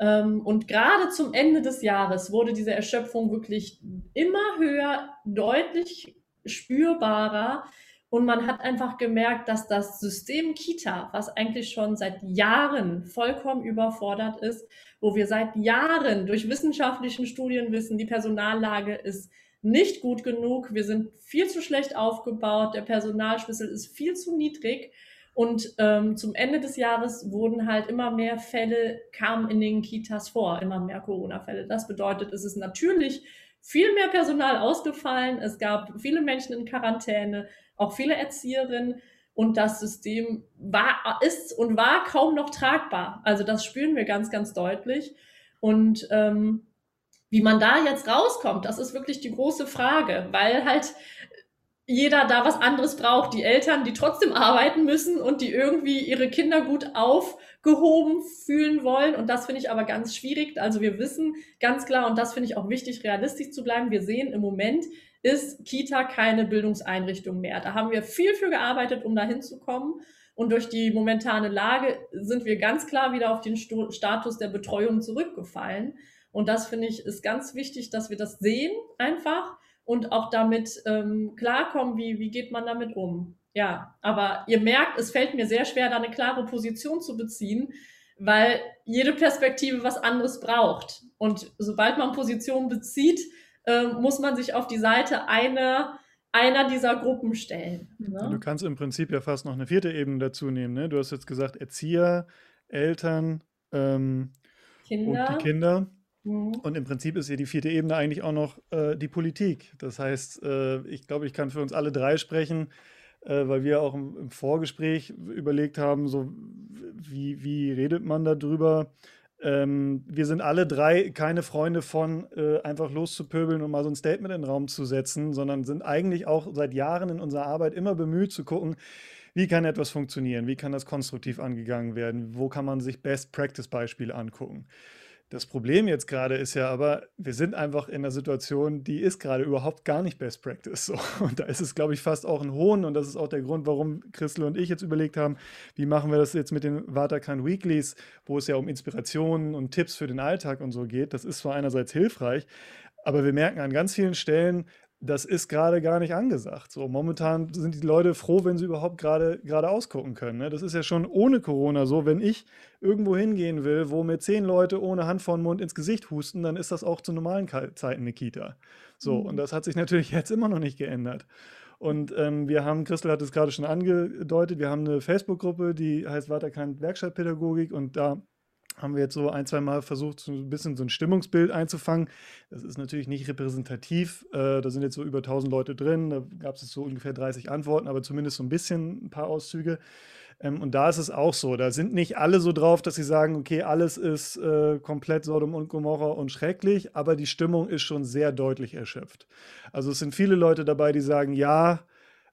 Ähm, 0.00 0.40
und 0.40 0.68
gerade 0.68 1.10
zum 1.10 1.34
Ende 1.34 1.62
des 1.62 1.82
Jahres 1.82 2.32
wurde 2.32 2.52
diese 2.52 2.72
Erschöpfung 2.72 3.30
wirklich 3.30 3.80
immer 4.14 4.58
höher, 4.58 5.08
deutlich 5.24 6.16
spürbarer. 6.44 7.64
Und 8.10 8.24
man 8.24 8.46
hat 8.46 8.62
einfach 8.62 8.96
gemerkt, 8.96 9.48
dass 9.48 9.68
das 9.68 10.00
System 10.00 10.54
Kita, 10.54 11.10
was 11.12 11.28
eigentlich 11.28 11.70
schon 11.70 11.94
seit 11.96 12.22
Jahren 12.22 13.04
vollkommen 13.04 13.64
überfordert 13.64 14.40
ist, 14.40 14.66
wo 15.00 15.14
wir 15.14 15.26
seit 15.26 15.54
Jahren 15.56 16.26
durch 16.26 16.48
wissenschaftlichen 16.48 17.26
Studien 17.26 17.70
wissen, 17.70 17.98
die 17.98 18.06
Personallage 18.06 18.94
ist 18.94 19.30
nicht 19.60 20.00
gut 20.00 20.22
genug, 20.22 20.72
wir 20.72 20.84
sind 20.84 21.10
viel 21.18 21.48
zu 21.48 21.60
schlecht 21.60 21.96
aufgebaut, 21.96 22.74
der 22.74 22.82
Personalschlüssel 22.82 23.68
ist 23.68 23.88
viel 23.88 24.14
zu 24.14 24.36
niedrig 24.36 24.92
und 25.38 25.74
ähm, 25.78 26.16
zum 26.16 26.34
Ende 26.34 26.58
des 26.58 26.74
Jahres 26.74 27.30
wurden 27.30 27.68
halt 27.70 27.86
immer 27.86 28.10
mehr 28.10 28.40
Fälle, 28.40 29.00
kamen 29.12 29.48
in 29.48 29.60
den 29.60 29.82
Kitas 29.82 30.30
vor, 30.30 30.60
immer 30.60 30.80
mehr 30.80 30.98
Corona-Fälle. 30.98 31.68
Das 31.68 31.86
bedeutet, 31.86 32.32
es 32.32 32.44
ist 32.44 32.56
natürlich 32.56 33.22
viel 33.60 33.94
mehr 33.94 34.08
Personal 34.08 34.56
ausgefallen. 34.56 35.38
Es 35.38 35.56
gab 35.60 35.92
viele 36.00 36.22
Menschen 36.22 36.54
in 36.54 36.64
Quarantäne, 36.64 37.46
auch 37.76 37.92
viele 37.92 38.16
Erzieherinnen. 38.16 39.00
Und 39.32 39.56
das 39.56 39.78
System 39.78 40.42
war, 40.56 41.20
ist 41.20 41.56
und 41.56 41.76
war 41.76 42.02
kaum 42.02 42.34
noch 42.34 42.50
tragbar. 42.50 43.20
Also 43.22 43.44
das 43.44 43.64
spüren 43.64 43.94
wir 43.94 44.06
ganz, 44.06 44.32
ganz 44.32 44.54
deutlich. 44.54 45.14
Und 45.60 46.08
ähm, 46.10 46.66
wie 47.30 47.42
man 47.42 47.60
da 47.60 47.84
jetzt 47.84 48.08
rauskommt, 48.08 48.64
das 48.64 48.80
ist 48.80 48.92
wirklich 48.92 49.20
die 49.20 49.30
große 49.30 49.68
Frage, 49.68 50.26
weil 50.32 50.64
halt 50.64 50.94
jeder 51.90 52.26
da 52.26 52.44
was 52.44 52.60
anderes 52.60 52.96
braucht. 52.96 53.34
Die 53.34 53.42
Eltern, 53.42 53.82
die 53.82 53.94
trotzdem 53.94 54.32
arbeiten 54.32 54.84
müssen 54.84 55.20
und 55.20 55.40
die 55.40 55.50
irgendwie 55.50 55.98
ihre 55.98 56.28
Kinder 56.28 56.60
gut 56.60 56.90
auf 56.94 57.38
aufgehoben 57.68 58.22
fühlen 58.22 58.84
wollen. 58.84 59.14
Und 59.14 59.28
das 59.28 59.46
finde 59.46 59.60
ich 59.60 59.70
aber 59.70 59.84
ganz 59.84 60.16
schwierig. 60.16 60.60
Also 60.60 60.80
wir 60.80 60.98
wissen 60.98 61.34
ganz 61.60 61.86
klar, 61.86 62.08
und 62.08 62.18
das 62.18 62.34
finde 62.34 62.48
ich 62.48 62.56
auch 62.56 62.68
wichtig, 62.68 63.04
realistisch 63.04 63.50
zu 63.50 63.62
bleiben. 63.62 63.90
Wir 63.90 64.02
sehen 64.02 64.32
im 64.32 64.40
Moment, 64.40 64.84
ist 65.22 65.64
Kita 65.64 66.04
keine 66.04 66.46
Bildungseinrichtung 66.46 67.40
mehr. 67.40 67.60
Da 67.60 67.74
haben 67.74 67.90
wir 67.90 68.02
viel 68.02 68.34
für 68.34 68.50
gearbeitet, 68.50 69.04
um 69.04 69.16
da 69.16 69.24
hinzukommen. 69.24 70.00
Und 70.34 70.52
durch 70.52 70.68
die 70.68 70.92
momentane 70.92 71.48
Lage 71.48 71.98
sind 72.12 72.44
wir 72.44 72.56
ganz 72.56 72.86
klar 72.86 73.12
wieder 73.12 73.32
auf 73.32 73.40
den 73.40 73.56
Status 73.56 74.38
der 74.38 74.48
Betreuung 74.48 75.02
zurückgefallen. 75.02 75.98
Und 76.30 76.48
das 76.48 76.68
finde 76.68 76.86
ich 76.86 77.04
ist 77.04 77.22
ganz 77.22 77.54
wichtig, 77.56 77.90
dass 77.90 78.10
wir 78.10 78.16
das 78.16 78.38
sehen 78.38 78.70
einfach 78.98 79.58
und 79.88 80.12
auch 80.12 80.28
damit 80.28 80.82
ähm, 80.84 81.34
klarkommen, 81.34 81.96
wie, 81.96 82.18
wie 82.18 82.30
geht 82.30 82.52
man 82.52 82.66
damit 82.66 82.94
um. 82.94 83.38
Ja, 83.54 83.96
aber 84.02 84.44
ihr 84.46 84.60
merkt, 84.60 84.98
es 84.98 85.10
fällt 85.10 85.34
mir 85.34 85.46
sehr 85.46 85.64
schwer, 85.64 85.88
da 85.88 85.96
eine 85.96 86.10
klare 86.10 86.44
Position 86.44 87.00
zu 87.00 87.16
beziehen, 87.16 87.72
weil 88.18 88.60
jede 88.84 89.14
Perspektive 89.14 89.82
was 89.82 89.96
anderes 89.96 90.40
braucht. 90.40 91.04
Und 91.16 91.50
sobald 91.56 91.96
man 91.96 92.12
Position 92.12 92.68
bezieht, 92.68 93.18
äh, 93.64 93.86
muss 93.94 94.18
man 94.18 94.36
sich 94.36 94.52
auf 94.52 94.66
die 94.66 94.76
Seite 94.76 95.26
einer, 95.26 95.98
einer 96.32 96.68
dieser 96.68 96.96
Gruppen 96.96 97.34
stellen. 97.34 97.88
Ne? 97.98 98.28
Du 98.30 98.38
kannst 98.38 98.64
im 98.64 98.76
Prinzip 98.76 99.10
ja 99.10 99.22
fast 99.22 99.46
noch 99.46 99.54
eine 99.54 99.68
vierte 99.68 99.90
Ebene 99.90 100.18
dazu 100.18 100.50
nehmen. 100.50 100.74
Ne? 100.74 100.90
Du 100.90 100.98
hast 100.98 101.12
jetzt 101.12 101.26
gesagt, 101.26 101.56
Erzieher, 101.56 102.26
Eltern 102.68 103.42
ähm, 103.72 104.32
Kinder. 104.86 105.30
und 105.30 105.38
die 105.38 105.42
Kinder. 105.42 105.86
Mhm. 106.28 106.56
Und 106.62 106.76
im 106.76 106.84
Prinzip 106.84 107.16
ist 107.16 107.28
hier 107.28 107.38
die 107.38 107.46
vierte 107.46 107.70
Ebene 107.70 107.96
eigentlich 107.96 108.22
auch 108.22 108.32
noch 108.32 108.58
äh, 108.70 108.96
die 108.96 109.08
Politik. 109.08 109.72
Das 109.78 109.98
heißt, 109.98 110.42
äh, 110.42 110.80
ich 110.82 111.06
glaube, 111.06 111.26
ich 111.26 111.32
kann 111.32 111.50
für 111.50 111.62
uns 111.62 111.72
alle 111.72 111.90
drei 111.90 112.18
sprechen, 112.18 112.68
äh, 113.22 113.48
weil 113.48 113.64
wir 113.64 113.80
auch 113.80 113.94
im, 113.94 114.16
im, 114.18 114.30
Vorgespräch 114.30 115.10
überlegt 115.10 115.78
haben, 115.78 116.06
so 116.06 116.30
wie, 116.94 117.42
wie 117.42 117.72
redet 117.72 118.04
man 118.04 118.24
darüber? 118.24 118.92
Ähm, 119.40 120.04
wir 120.06 120.26
sind 120.26 120.42
alle 120.42 120.66
drei 120.66 121.10
keine 121.10 121.42
Freunde 121.42 121.80
von 121.80 122.26
äh, 122.36 122.60
einfach 122.60 122.90
loszupöbeln 122.90 123.62
und 123.62 123.70
mal 123.70 123.84
so 123.84 123.88
ein 123.88 123.96
Statement 123.96 124.34
in 124.34 124.42
den 124.42 124.50
Raum 124.50 124.68
zu 124.68 124.84
setzen, 124.84 125.32
sondern 125.32 125.64
sind 125.64 125.80
eigentlich 125.80 126.26
auch 126.26 126.48
seit 126.52 126.74
Jahren 126.74 127.08
in 127.08 127.20
unserer 127.20 127.46
Arbeit 127.46 127.72
immer 127.72 127.94
bemüht 127.94 128.32
zu 128.32 128.44
gucken, 128.44 128.76
wie 129.32 129.46
kann 129.46 129.64
etwas 129.64 129.90
funktionieren, 129.90 130.46
wie 130.46 130.56
kann 130.56 130.72
das 130.72 130.84
konstruktiv 130.84 131.38
angegangen 131.38 131.94
werden, 131.94 132.34
wo 132.34 132.48
kann 132.48 132.64
man 132.64 132.80
sich 132.80 133.00
Best-Practice-Beispiele 133.02 134.14
angucken. 134.14 134.66
Das 135.30 135.44
Problem 135.44 135.88
jetzt 135.88 136.06
gerade 136.06 136.36
ist 136.36 136.54
ja 136.54 136.70
aber, 136.70 137.02
wir 137.18 137.34
sind 137.34 137.54
einfach 137.54 137.88
in 137.88 137.96
einer 137.96 138.10
Situation, 138.10 138.82
die 138.82 139.00
ist 139.00 139.18
gerade 139.18 139.44
überhaupt 139.44 139.84
gar 139.84 140.02
nicht 140.02 140.18
Best 140.18 140.42
Practice. 140.42 140.86
So. 140.86 140.98
Und 141.20 141.38
da 141.38 141.44
ist 141.44 141.60
es, 141.60 141.74
glaube 141.74 141.92
ich, 141.92 142.00
fast 142.00 142.24
auch 142.24 142.40
ein 142.40 142.52
Hohn. 142.52 142.86
Und 142.86 142.94
das 142.94 143.06
ist 143.06 143.16
auch 143.16 143.28
der 143.28 143.42
Grund, 143.42 143.66
warum 143.66 144.00
Christel 144.12 144.44
und 144.44 144.56
ich 144.56 144.70
jetzt 144.70 144.80
überlegt 144.80 145.18
haben, 145.18 145.36
wie 145.74 145.84
machen 145.84 146.10
wir 146.10 146.16
das 146.16 146.32
jetzt 146.32 146.50
mit 146.50 146.64
den 146.64 146.82
Waterkan 146.86 147.44
Weeklies, 147.44 147.94
wo 148.24 148.38
es 148.38 148.46
ja 148.46 148.56
um 148.56 148.68
Inspirationen 148.68 149.54
und 149.54 149.70
Tipps 149.70 149.96
für 149.96 150.06
den 150.06 150.18
Alltag 150.18 150.62
und 150.62 150.72
so 150.72 150.86
geht. 150.86 151.12
Das 151.12 151.26
ist 151.26 151.40
zwar 151.40 151.54
einerseits 151.54 151.92
hilfreich, 151.92 152.46
aber 153.04 153.22
wir 153.22 153.34
merken 153.34 153.60
an 153.60 153.72
ganz 153.72 153.94
vielen 153.94 154.14
Stellen, 154.14 154.64
das 155.00 155.24
ist 155.24 155.48
gerade 155.48 155.80
gar 155.80 156.00
nicht 156.00 156.14
angesagt. 156.14 156.72
So, 156.72 156.88
momentan 156.88 157.52
sind 157.54 157.74
die 157.74 157.86
Leute 157.86 158.14
froh, 158.14 158.44
wenn 158.44 158.58
sie 158.58 158.64
überhaupt 158.64 158.98
gerade 158.98 159.38
gerade 159.44 159.70
ausgucken 159.70 160.14
können. 160.14 160.38
Ne? 160.38 160.50
Das 160.50 160.62
ist 160.62 160.74
ja 160.74 160.82
schon 160.82 161.06
ohne 161.06 161.40
Corona 161.40 161.86
so. 161.86 162.04
Wenn 162.04 162.20
ich 162.20 162.46
irgendwo 162.80 163.16
hingehen 163.16 163.62
will, 163.62 163.90
wo 163.90 164.02
mir 164.02 164.18
zehn 164.18 164.44
Leute 164.44 164.82
ohne 164.82 165.06
Hand 165.06 165.22
vor 165.22 165.36
den 165.36 165.44
Mund 165.44 165.60
ins 165.60 165.76
Gesicht 165.76 166.10
husten, 166.10 166.42
dann 166.42 166.56
ist 166.56 166.72
das 166.72 166.82
auch 166.82 167.00
zu 167.00 167.12
normalen 167.12 167.46
Zeiten 167.48 168.02
eine 168.02 168.12
Kita. 168.12 168.56
So, 168.98 169.20
mhm. 169.20 169.26
und 169.26 169.36
das 169.36 169.52
hat 169.52 169.64
sich 169.64 169.76
natürlich 169.76 170.10
jetzt 170.12 170.30
immer 170.30 170.48
noch 170.48 170.58
nicht 170.58 170.78
geändert. 170.78 171.26
Und 171.78 172.12
ähm, 172.16 172.48
wir 172.48 172.64
haben, 172.64 172.82
Christel 172.82 173.12
hat 173.12 173.22
es 173.22 173.30
gerade 173.30 173.52
schon 173.52 173.64
angedeutet, 173.64 174.58
wir 174.58 174.68
haben 174.68 174.84
eine 174.84 175.00
Facebook-Gruppe, 175.00 175.74
die 175.74 176.08
heißt 176.08 176.28
Waterkant 176.28 176.80
Werkstattpädagogik 176.80 177.72
und 177.72 177.96
da 177.96 178.20
haben 178.80 178.94
wir 178.94 179.02
jetzt 179.02 179.14
so 179.14 179.30
ein, 179.30 179.46
zwei 179.46 179.60
Mal 179.60 179.82
versucht, 179.82 180.20
so 180.20 180.32
ein 180.32 180.48
bisschen 180.50 180.76
so 180.76 180.84
ein 180.84 180.88
Stimmungsbild 180.88 181.50
einzufangen. 181.50 182.08
Das 182.50 182.62
ist 182.64 182.78
natürlich 182.78 183.08
nicht 183.08 183.28
repräsentativ. 183.28 184.26
Äh, 184.32 184.60
da 184.60 184.70
sind 184.70 184.82
jetzt 184.82 184.94
so 184.94 185.02
über 185.02 185.18
1000 185.18 185.50
Leute 185.50 185.74
drin. 185.74 186.10
Da 186.10 186.22
gab 186.38 186.56
es 186.56 186.62
so 186.62 186.82
ungefähr 186.82 187.12
30 187.12 187.50
Antworten, 187.50 187.88
aber 187.88 188.02
zumindest 188.02 188.36
so 188.36 188.42
ein 188.42 188.48
bisschen 188.48 189.06
ein 189.06 189.10
paar 189.10 189.26
Auszüge. 189.26 189.78
Ähm, 190.40 190.62
und 190.62 190.74
da 190.74 190.88
ist 190.88 190.98
es 190.98 191.10
auch 191.10 191.34
so. 191.34 191.56
Da 191.56 191.70
sind 191.70 191.92
nicht 191.92 192.16
alle 192.16 192.40
so 192.40 192.52
drauf, 192.52 192.82
dass 192.82 192.94
sie 192.94 193.02
sagen, 193.02 193.36
okay, 193.36 193.62
alles 193.62 193.96
ist 193.96 194.36
äh, 194.36 194.78
komplett 194.78 195.24
Sodom 195.24 195.54
und 195.54 195.68
Gomorra 195.68 196.06
und 196.06 196.30
schrecklich, 196.30 196.94
aber 196.94 197.16
die 197.16 197.26
Stimmung 197.26 197.68
ist 197.68 197.82
schon 197.82 198.04
sehr 198.04 198.32
deutlich 198.32 198.74
erschöpft. 198.74 199.26
Also 199.72 199.90
es 199.90 199.98
sind 199.98 200.14
viele 200.14 200.36
Leute 200.36 200.64
dabei, 200.64 200.92
die 200.92 201.00
sagen, 201.00 201.32
ja, 201.32 201.80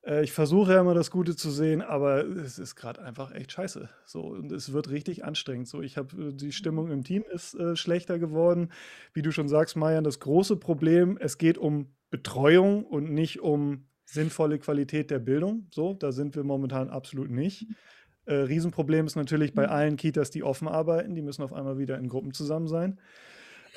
äh, 0.06 0.24
ich 0.24 0.32
versuche 0.32 0.74
ja 0.74 0.82
immer 0.82 0.94
das 0.94 1.12
Gute 1.12 1.36
zu 1.36 1.52
sehen, 1.52 1.82
aber 1.82 2.26
es 2.26 2.60
ist 2.60 2.76
gerade 2.76 3.02
einfach 3.02 3.32
echt 3.34 3.52
scheiße. 3.52 3.90
So, 4.06 4.22
und 4.22 4.52
es 4.52 4.72
wird 4.72 4.90
richtig 4.90 5.26
anstrengend. 5.26 5.68
So, 5.68 5.82
ich 5.82 5.98
habe 5.98 6.30
äh, 6.30 6.34
die 6.34 6.52
Stimmung 6.52 6.92
im 6.92 7.04
Team 7.04 7.24
ist 7.34 7.56
äh, 7.56 7.76
schlechter 7.76 8.20
geworden. 8.20 8.72
Wie 9.14 9.22
du 9.22 9.32
schon 9.32 9.48
sagst, 9.48 9.76
Marian, 9.76 10.04
das 10.04 10.20
große 10.20 10.58
Problem, 10.58 11.18
es 11.20 11.38
geht 11.38 11.58
um 11.58 11.94
Betreuung 12.10 12.86
und 12.86 13.12
nicht 13.12 13.42
um 13.42 13.88
sinnvolle 14.06 14.60
Qualität 14.60 15.10
der 15.10 15.20
Bildung. 15.20 15.68
So, 15.72 15.94
da 15.94 16.12
sind 16.12 16.36
wir 16.36 16.44
momentan 16.44 16.90
absolut 16.90 17.30
nicht. 17.30 17.68
Äh, 18.26 18.36
Riesenproblem 18.36 19.06
ist 19.06 19.16
natürlich 19.16 19.54
bei 19.54 19.64
mhm. 19.64 19.74
allen 19.74 19.98
Kitas, 19.98 20.30
die 20.32 20.44
offen 20.44 20.68
arbeiten, 20.68 21.16
die 21.16 21.22
müssen 21.22 21.44
auf 21.44 21.54
einmal 21.54 21.78
wieder 21.78 21.98
in 21.98 22.08
Gruppen 22.08 22.34
zusammen 22.34 22.68
sein. 22.68 23.00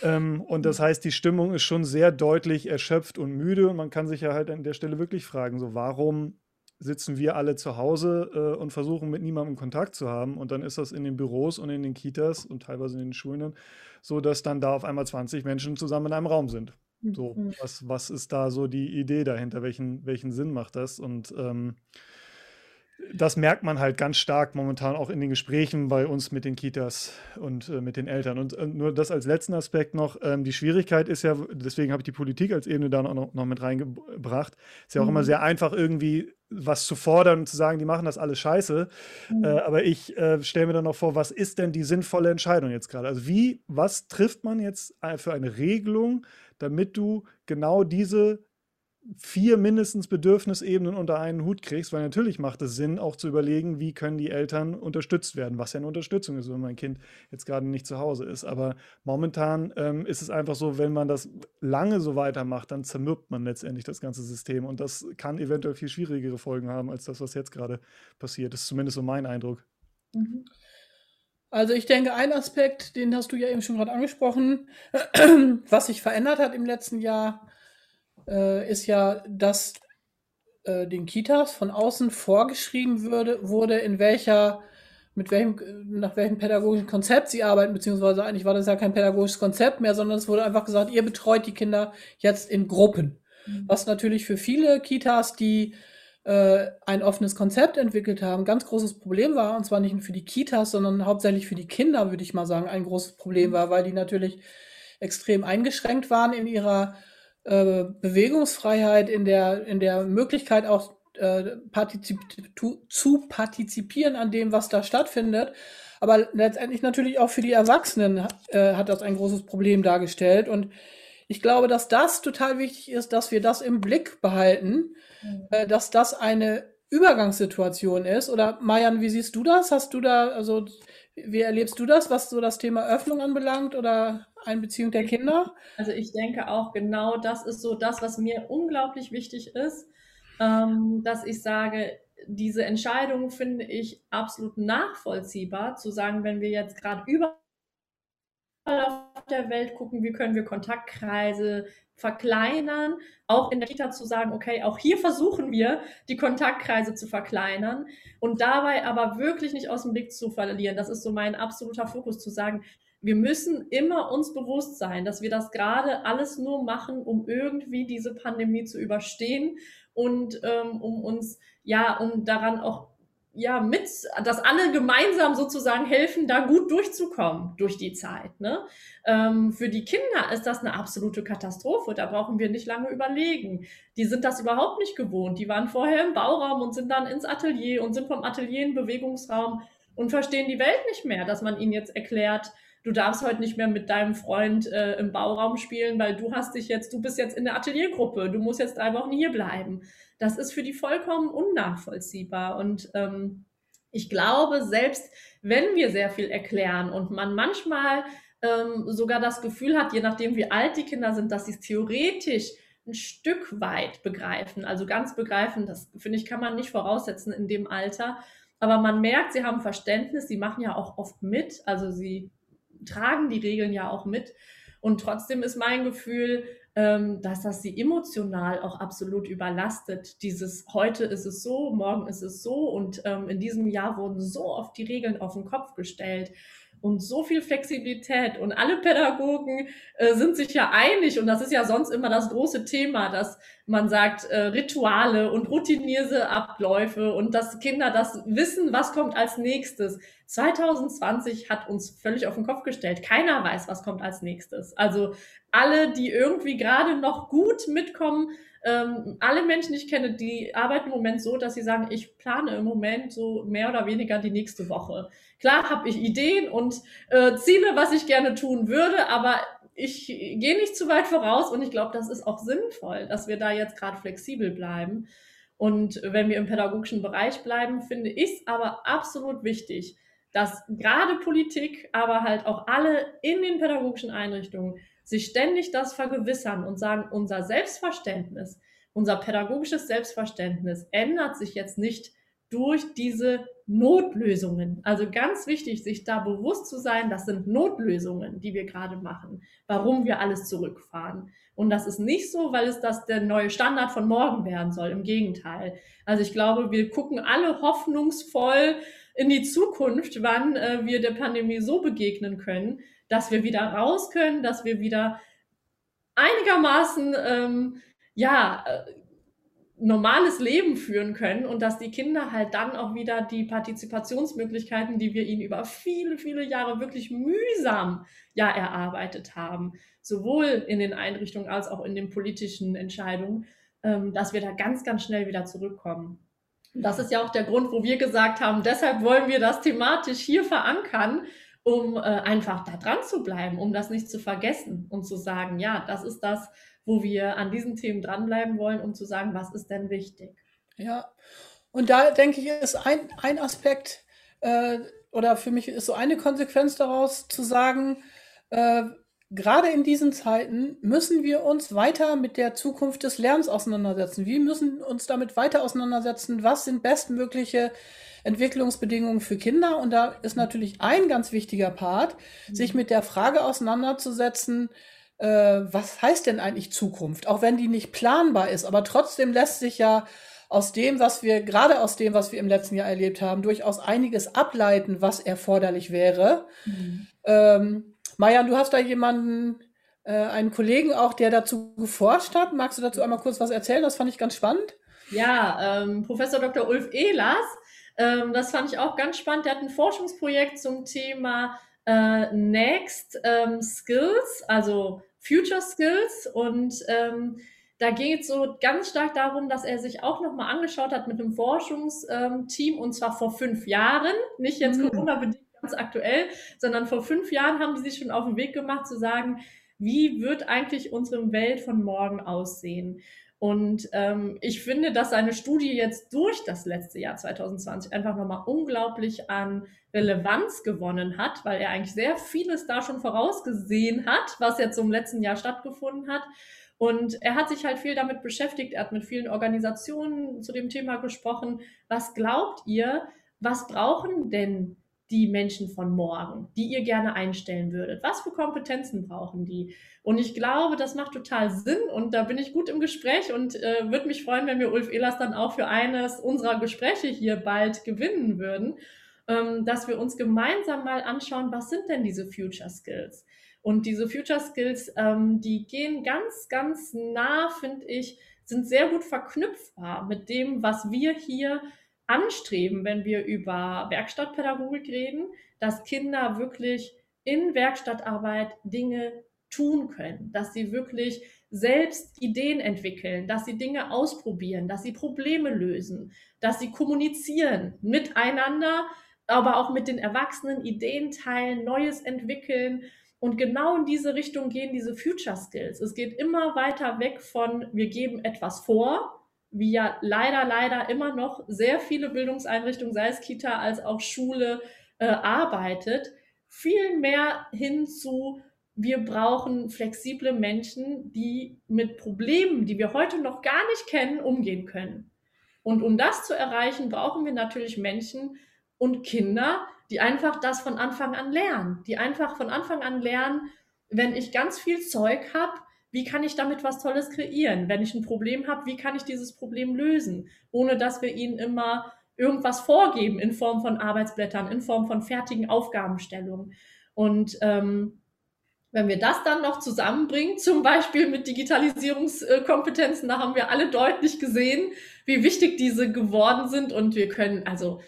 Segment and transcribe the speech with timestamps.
[0.03, 3.69] Ähm, und das heißt, die Stimmung ist schon sehr deutlich erschöpft und müde.
[3.69, 6.39] Und man kann sich ja halt an der Stelle wirklich fragen, so warum
[6.81, 10.37] sitzen wir alle zu Hause äh, und versuchen mit niemandem Kontakt zu haben.
[10.37, 13.13] Und dann ist das in den Büros und in den Kitas und teilweise in den
[13.13, 13.55] Schulen
[14.01, 16.73] so, dass dann da auf einmal 20 Menschen zusammen in einem Raum sind.
[17.03, 17.55] So, mhm.
[17.61, 19.63] was, was ist da so die Idee dahinter?
[19.63, 20.99] Welchen, welchen Sinn macht das?
[20.99, 21.77] Und ähm,
[23.13, 26.57] das merkt man halt ganz stark momentan auch in den Gesprächen bei uns mit den
[26.57, 28.39] Kitas und äh, mit den Eltern.
[28.39, 32.01] Und äh, nur das als letzten Aspekt noch, ähm, die Schwierigkeit ist ja, deswegen habe
[32.01, 34.57] ich die Politik als Ebene da noch, noch mit reingebracht,
[34.87, 35.11] ist ja auch mhm.
[35.11, 38.89] immer sehr einfach irgendwie was zu fordern und zu sagen, die machen das alles scheiße.
[39.31, 39.45] Mhm.
[39.45, 42.71] Äh, aber ich äh, stelle mir dann noch vor, was ist denn die sinnvolle Entscheidung
[42.71, 43.09] jetzt gerade?
[43.09, 46.27] Also wie, was trifft man jetzt äh, für eine Regelung,
[46.59, 48.41] damit du genau diese
[49.17, 53.81] vier mindestens Bedürfnisebenen unter einen Hut kriegst, weil natürlich macht es Sinn, auch zu überlegen,
[53.81, 56.99] wie können die Eltern unterstützt werden, was ja eine Unterstützung ist, wenn mein Kind
[57.31, 58.45] jetzt gerade nicht zu Hause ist.
[58.45, 61.29] Aber momentan ähm, ist es einfach so, wenn man das
[61.61, 65.89] lange so weitermacht, dann zermürbt man letztendlich das ganze System und das kann eventuell viel
[65.89, 67.81] schwierigere Folgen haben als das, was jetzt gerade
[68.19, 68.53] passiert.
[68.53, 69.65] Das ist zumindest so mein Eindruck.
[70.15, 70.45] Mhm.
[71.51, 74.69] Also ich denke, ein Aspekt, den hast du ja eben schon gerade angesprochen,
[75.71, 77.49] was sich verändert hat im letzten Jahr,
[78.29, 79.75] äh, ist ja, dass
[80.65, 84.61] äh, den Kitas von außen vorgeschrieben würde, wurde, in welcher,
[85.15, 85.57] mit welchem,
[85.89, 89.95] nach welchem pädagogischen Konzept sie arbeiten, beziehungsweise eigentlich war das ja kein pädagogisches Konzept mehr,
[89.95, 93.19] sondern es wurde einfach gesagt, ihr betreut die Kinder jetzt in Gruppen.
[93.47, 93.65] Mhm.
[93.67, 95.75] Was natürlich für viele Kitas, die
[96.25, 100.13] äh, ein offenes Konzept entwickelt haben, ganz großes Problem war, und zwar nicht nur für
[100.13, 103.55] die Kitas, sondern hauptsächlich für die Kinder, würde ich mal sagen, ein großes Problem mhm.
[103.55, 104.41] war, weil die natürlich
[105.01, 106.97] extrem eingeschränkt waren in ihrer
[107.45, 112.21] äh, Bewegungsfreiheit, in der, in der Möglichkeit auch äh, partizip
[112.89, 115.53] zu partizipieren an dem, was da stattfindet.
[116.01, 120.49] Aber letztendlich natürlich auch für die Erwachsenen äh, hat das ein großes Problem dargestellt.
[120.49, 120.71] Und
[121.27, 125.49] ich glaube, dass das total wichtig ist, dass wir das im Blick behalten, mhm.
[125.51, 128.31] äh, dass das eine Übergangssituation ist.
[128.31, 129.71] Oder Mayan, wie siehst du das?
[129.73, 130.67] Hast du da, also
[131.17, 135.55] Wie erlebst du das, was so das Thema Öffnung anbelangt oder Einbeziehung der Kinder?
[135.77, 139.89] Also ich denke auch genau das ist so das, was mir unglaublich wichtig ist,
[140.41, 146.81] ähm, dass ich sage, diese Entscheidung finde ich absolut nachvollziehbar, zu sagen, wenn wir jetzt
[146.81, 147.35] gerade überall
[148.67, 152.95] auf der Welt gucken, wie können wir Kontaktkreise verkleinern,
[153.27, 157.87] auch in der Kita zu sagen, okay, auch hier versuchen wir, die Kontaktkreise zu verkleinern
[158.21, 160.77] und dabei aber wirklich nicht aus dem Blick zu verlieren.
[160.77, 162.63] Das ist so mein absoluter Fokus, zu sagen,
[163.01, 167.87] wir müssen immer uns bewusst sein, dass wir das gerade alles nur machen, um irgendwie
[167.87, 169.59] diese Pandemie zu überstehen
[169.95, 172.89] und ähm, um uns, ja, um daran auch
[173.39, 173.89] ja, mit,
[174.25, 178.41] dass alle gemeinsam sozusagen helfen, da gut durchzukommen durch die Zeit.
[178.41, 178.67] Ne?
[179.07, 181.95] Ähm, für die Kinder ist das eine absolute Katastrophe.
[181.95, 183.65] Da brauchen wir nicht lange überlegen.
[183.97, 185.39] Die sind das überhaupt nicht gewohnt.
[185.39, 188.75] Die waren vorher im Bauraum und sind dann ins Atelier und sind vom Atelier in
[188.75, 189.63] Bewegungsraum
[189.95, 192.51] und verstehen die Welt nicht mehr, dass man ihnen jetzt erklärt,
[192.89, 196.55] du darfst heute nicht mehr mit deinem Freund äh, im Bauraum spielen, weil du hast
[196.55, 199.83] dich jetzt, du bist jetzt in der Ateliergruppe, du musst jetzt drei Wochen hier bleiben
[200.19, 202.57] das ist für die vollkommen unnachvollziehbar.
[202.57, 203.45] Und ähm,
[203.91, 205.11] ich glaube, selbst
[205.43, 208.05] wenn wir sehr viel erklären und man manchmal
[208.43, 211.61] ähm, sogar das Gefühl hat, je nachdem wie alt die Kinder sind, dass sie es
[211.61, 212.51] theoretisch
[212.87, 217.47] ein Stück weit begreifen, also ganz begreifen, das finde ich, kann man nicht voraussetzen in
[217.47, 218.19] dem Alter.
[218.61, 222.31] Aber man merkt, sie haben Verständnis, sie machen ja auch oft mit, also sie
[222.87, 224.35] tragen die Regeln ja auch mit.
[224.81, 226.45] Und trotzdem ist mein Gefühl,
[226.77, 230.23] ähm, dass das sie emotional auch absolut überlastet.
[230.23, 234.21] Dieses heute ist es so, morgen ist es so und ähm, in diesem Jahr wurden
[234.21, 236.31] so oft die Regeln auf den Kopf gestellt
[236.81, 241.53] und so viel Flexibilität und alle Pädagogen äh, sind sich ja einig und das ist
[241.53, 247.35] ja sonst immer das große Thema, dass man sagt äh, Rituale und routinierte Abläufe und
[247.35, 249.99] dass Kinder das wissen, was kommt als nächstes.
[250.27, 253.03] 2020 hat uns völlig auf den Kopf gestellt.
[253.03, 254.77] Keiner weiß, was kommt als nächstes.
[254.77, 255.15] Also
[255.51, 258.31] alle, die irgendwie gerade noch gut mitkommen,
[258.65, 262.19] ähm, alle Menschen, die ich kenne, die arbeiten im Moment so, dass sie sagen, ich
[262.19, 265.09] plane im Moment so mehr oder weniger die nächste Woche.
[265.41, 266.75] Klar habe ich Ideen und
[267.11, 269.41] äh, Ziele, was ich gerne tun würde, aber
[269.75, 273.37] ich gehe nicht zu weit voraus und ich glaube, das ist auch sinnvoll, dass wir
[273.37, 275.09] da jetzt gerade flexibel bleiben.
[275.57, 279.97] Und wenn wir im pädagogischen Bereich bleiben, finde ich es aber absolut wichtig,
[280.33, 284.79] dass gerade Politik, aber halt auch alle in den pädagogischen Einrichtungen
[285.09, 288.61] sich ständig das vergewissern und sagen, unser Selbstverständnis,
[288.93, 292.13] unser pädagogisches Selbstverständnis ändert sich jetzt nicht
[292.51, 294.81] durch diese Notlösungen.
[294.85, 299.43] Also ganz wichtig, sich da bewusst zu sein, das sind Notlösungen, die wir gerade machen,
[299.67, 301.31] warum wir alles zurückfahren.
[301.55, 304.91] Und das ist nicht so, weil es das der neue Standard von morgen werden soll.
[304.91, 305.79] Im Gegenteil.
[306.05, 308.77] Also ich glaube, wir gucken alle hoffnungsvoll
[309.15, 314.11] in die Zukunft, wann äh, wir der Pandemie so begegnen können, dass wir wieder raus
[314.11, 315.21] können, dass wir wieder
[316.15, 317.83] einigermaßen ähm,
[318.15, 318.93] ja äh,
[319.81, 325.15] normales Leben führen können und dass die Kinder halt dann auch wieder die Partizipationsmöglichkeiten, die
[325.15, 331.49] wir ihnen über viele, viele Jahre wirklich mühsam ja erarbeitet haben, sowohl in den Einrichtungen
[331.49, 333.47] als auch in den politischen Entscheidungen,
[333.85, 336.19] ähm, dass wir da ganz, ganz schnell wieder zurückkommen.
[336.75, 339.61] Und das ist ja auch der Grund, wo wir gesagt haben, deshalb wollen wir das
[339.61, 341.23] thematisch hier verankern,
[341.69, 345.59] um äh, einfach da dran zu bleiben, um das nicht zu vergessen und zu sagen,
[345.59, 346.49] ja, das ist das,
[346.87, 350.35] wo wir an diesen Themen dranbleiben wollen, um zu sagen, was ist denn wichtig.
[350.79, 351.13] Ja,
[351.71, 354.05] und da denke ich, ist ein, ein Aspekt
[354.41, 354.79] äh,
[355.11, 358.03] oder für mich ist so eine Konsequenz daraus zu sagen,
[358.49, 358.85] äh,
[359.31, 364.25] gerade in diesen Zeiten müssen wir uns weiter mit der Zukunft des Lernens auseinandersetzen.
[364.25, 367.73] Wir müssen uns damit weiter auseinandersetzen, was sind bestmögliche
[368.25, 369.79] Entwicklungsbedingungen für Kinder.
[369.79, 372.17] Und da ist natürlich ein ganz wichtiger Part,
[372.53, 374.71] sich mit der Frage auseinanderzusetzen,
[375.19, 377.27] äh, was heißt denn eigentlich Zukunft?
[377.27, 380.07] Auch wenn die nicht planbar ist, aber trotzdem lässt sich ja
[380.49, 383.79] aus dem, was wir, gerade aus dem, was wir im letzten Jahr erlebt haben, durchaus
[383.79, 386.47] einiges ableiten, was erforderlich wäre.
[386.65, 387.07] Mhm.
[387.25, 389.57] Ähm, Marian, du hast da jemanden,
[390.05, 392.55] äh, einen Kollegen auch, der dazu geforscht hat.
[392.55, 393.83] Magst du dazu einmal kurz was erzählen?
[393.83, 394.75] Das fand ich ganz spannend.
[395.11, 396.67] Ja, ähm, Professor Dr.
[396.67, 397.37] Ulf Ehlers
[397.99, 399.45] ähm, das fand ich auch ganz spannend.
[399.45, 406.29] Der hat ein Forschungsprojekt zum Thema äh, Next ähm, Skills, also Future Skills.
[406.33, 407.41] Und ähm,
[407.79, 411.21] da geht es so ganz stark darum, dass er sich auch nochmal angeschaut hat mit
[411.21, 414.91] einem Forschungsteam ähm, und zwar vor fünf Jahren, nicht jetzt mhm.
[414.91, 416.27] Corona-bedingt ganz aktuell,
[416.59, 419.41] sondern vor fünf Jahren haben die sich schon auf den Weg gemacht zu sagen,
[419.79, 423.01] wie wird eigentlich unsere Welt von morgen aussehen?
[423.41, 428.43] Und ähm, ich finde, dass seine Studie jetzt durch das letzte Jahr 2020 einfach nochmal
[428.47, 434.59] unglaublich an Relevanz gewonnen hat, weil er eigentlich sehr vieles da schon vorausgesehen hat, was
[434.59, 436.23] jetzt im letzten Jahr stattgefunden hat.
[436.79, 440.69] Und er hat sich halt viel damit beschäftigt, er hat mit vielen Organisationen zu dem
[440.69, 441.61] Thema gesprochen.
[441.89, 443.09] Was glaubt ihr,
[443.41, 444.77] was brauchen denn
[445.11, 448.03] die Menschen von morgen, die ihr gerne einstellen würdet?
[448.03, 449.75] Was für Kompetenzen brauchen die?
[450.03, 453.57] Und ich glaube, das macht total Sinn und da bin ich gut im Gespräch und
[453.57, 457.37] äh, würde mich freuen, wenn wir Ulf Ehlers dann auch für eines unserer Gespräche hier
[457.37, 458.77] bald gewinnen würden,
[459.29, 463.25] ähm, dass wir uns gemeinsam mal anschauen, was sind denn diese Future Skills?
[463.61, 469.05] Und diese Future Skills, ähm, die gehen ganz, ganz nah, finde ich, sind sehr gut
[469.05, 471.61] verknüpfbar mit dem, was wir hier
[472.09, 475.29] anstreben, wenn wir über Werkstattpädagogik reden,
[475.61, 476.93] dass Kinder wirklich
[477.25, 479.13] in Werkstattarbeit Dinge
[479.51, 485.51] tun können, dass sie wirklich selbst Ideen entwickeln, dass sie Dinge ausprobieren, dass sie Probleme
[485.51, 488.87] lösen, dass sie kommunizieren miteinander,
[489.27, 492.85] aber auch mit den Erwachsenen Ideen teilen, Neues entwickeln.
[493.21, 495.81] Und genau in diese Richtung gehen diese Future Skills.
[495.81, 499.18] Es geht immer weiter weg von, wir geben etwas vor,
[499.51, 504.61] wie ja leider, leider immer noch sehr viele Bildungseinrichtungen, sei es Kita als auch Schule,
[504.99, 506.13] äh, arbeitet,
[506.49, 508.43] viel mehr hin zu,
[508.75, 514.67] wir brauchen flexible Menschen, die mit Problemen, die wir heute noch gar nicht kennen, umgehen
[514.67, 515.11] können.
[515.63, 518.39] Und um das zu erreichen, brauchen wir natürlich Menschen
[518.79, 523.51] und Kinder, die einfach das von Anfang an lernen, die einfach von Anfang an lernen,
[523.91, 527.69] wenn ich ganz viel Zeug habe, wie kann ich damit was Tolles kreieren?
[527.69, 531.39] Wenn ich ein Problem habe, wie kann ich dieses Problem lösen, ohne dass wir ihnen
[531.39, 536.53] immer irgendwas vorgeben in Form von Arbeitsblättern, in Form von fertigen Aufgabenstellungen.
[536.95, 538.03] Und ähm,
[538.71, 544.19] wenn wir das dann noch zusammenbringen, zum Beispiel mit Digitalisierungskompetenzen, da haben wir alle deutlich
[544.19, 544.73] gesehen,
[545.07, 546.73] wie wichtig diese geworden sind.
[546.73, 547.81] Und wir können, also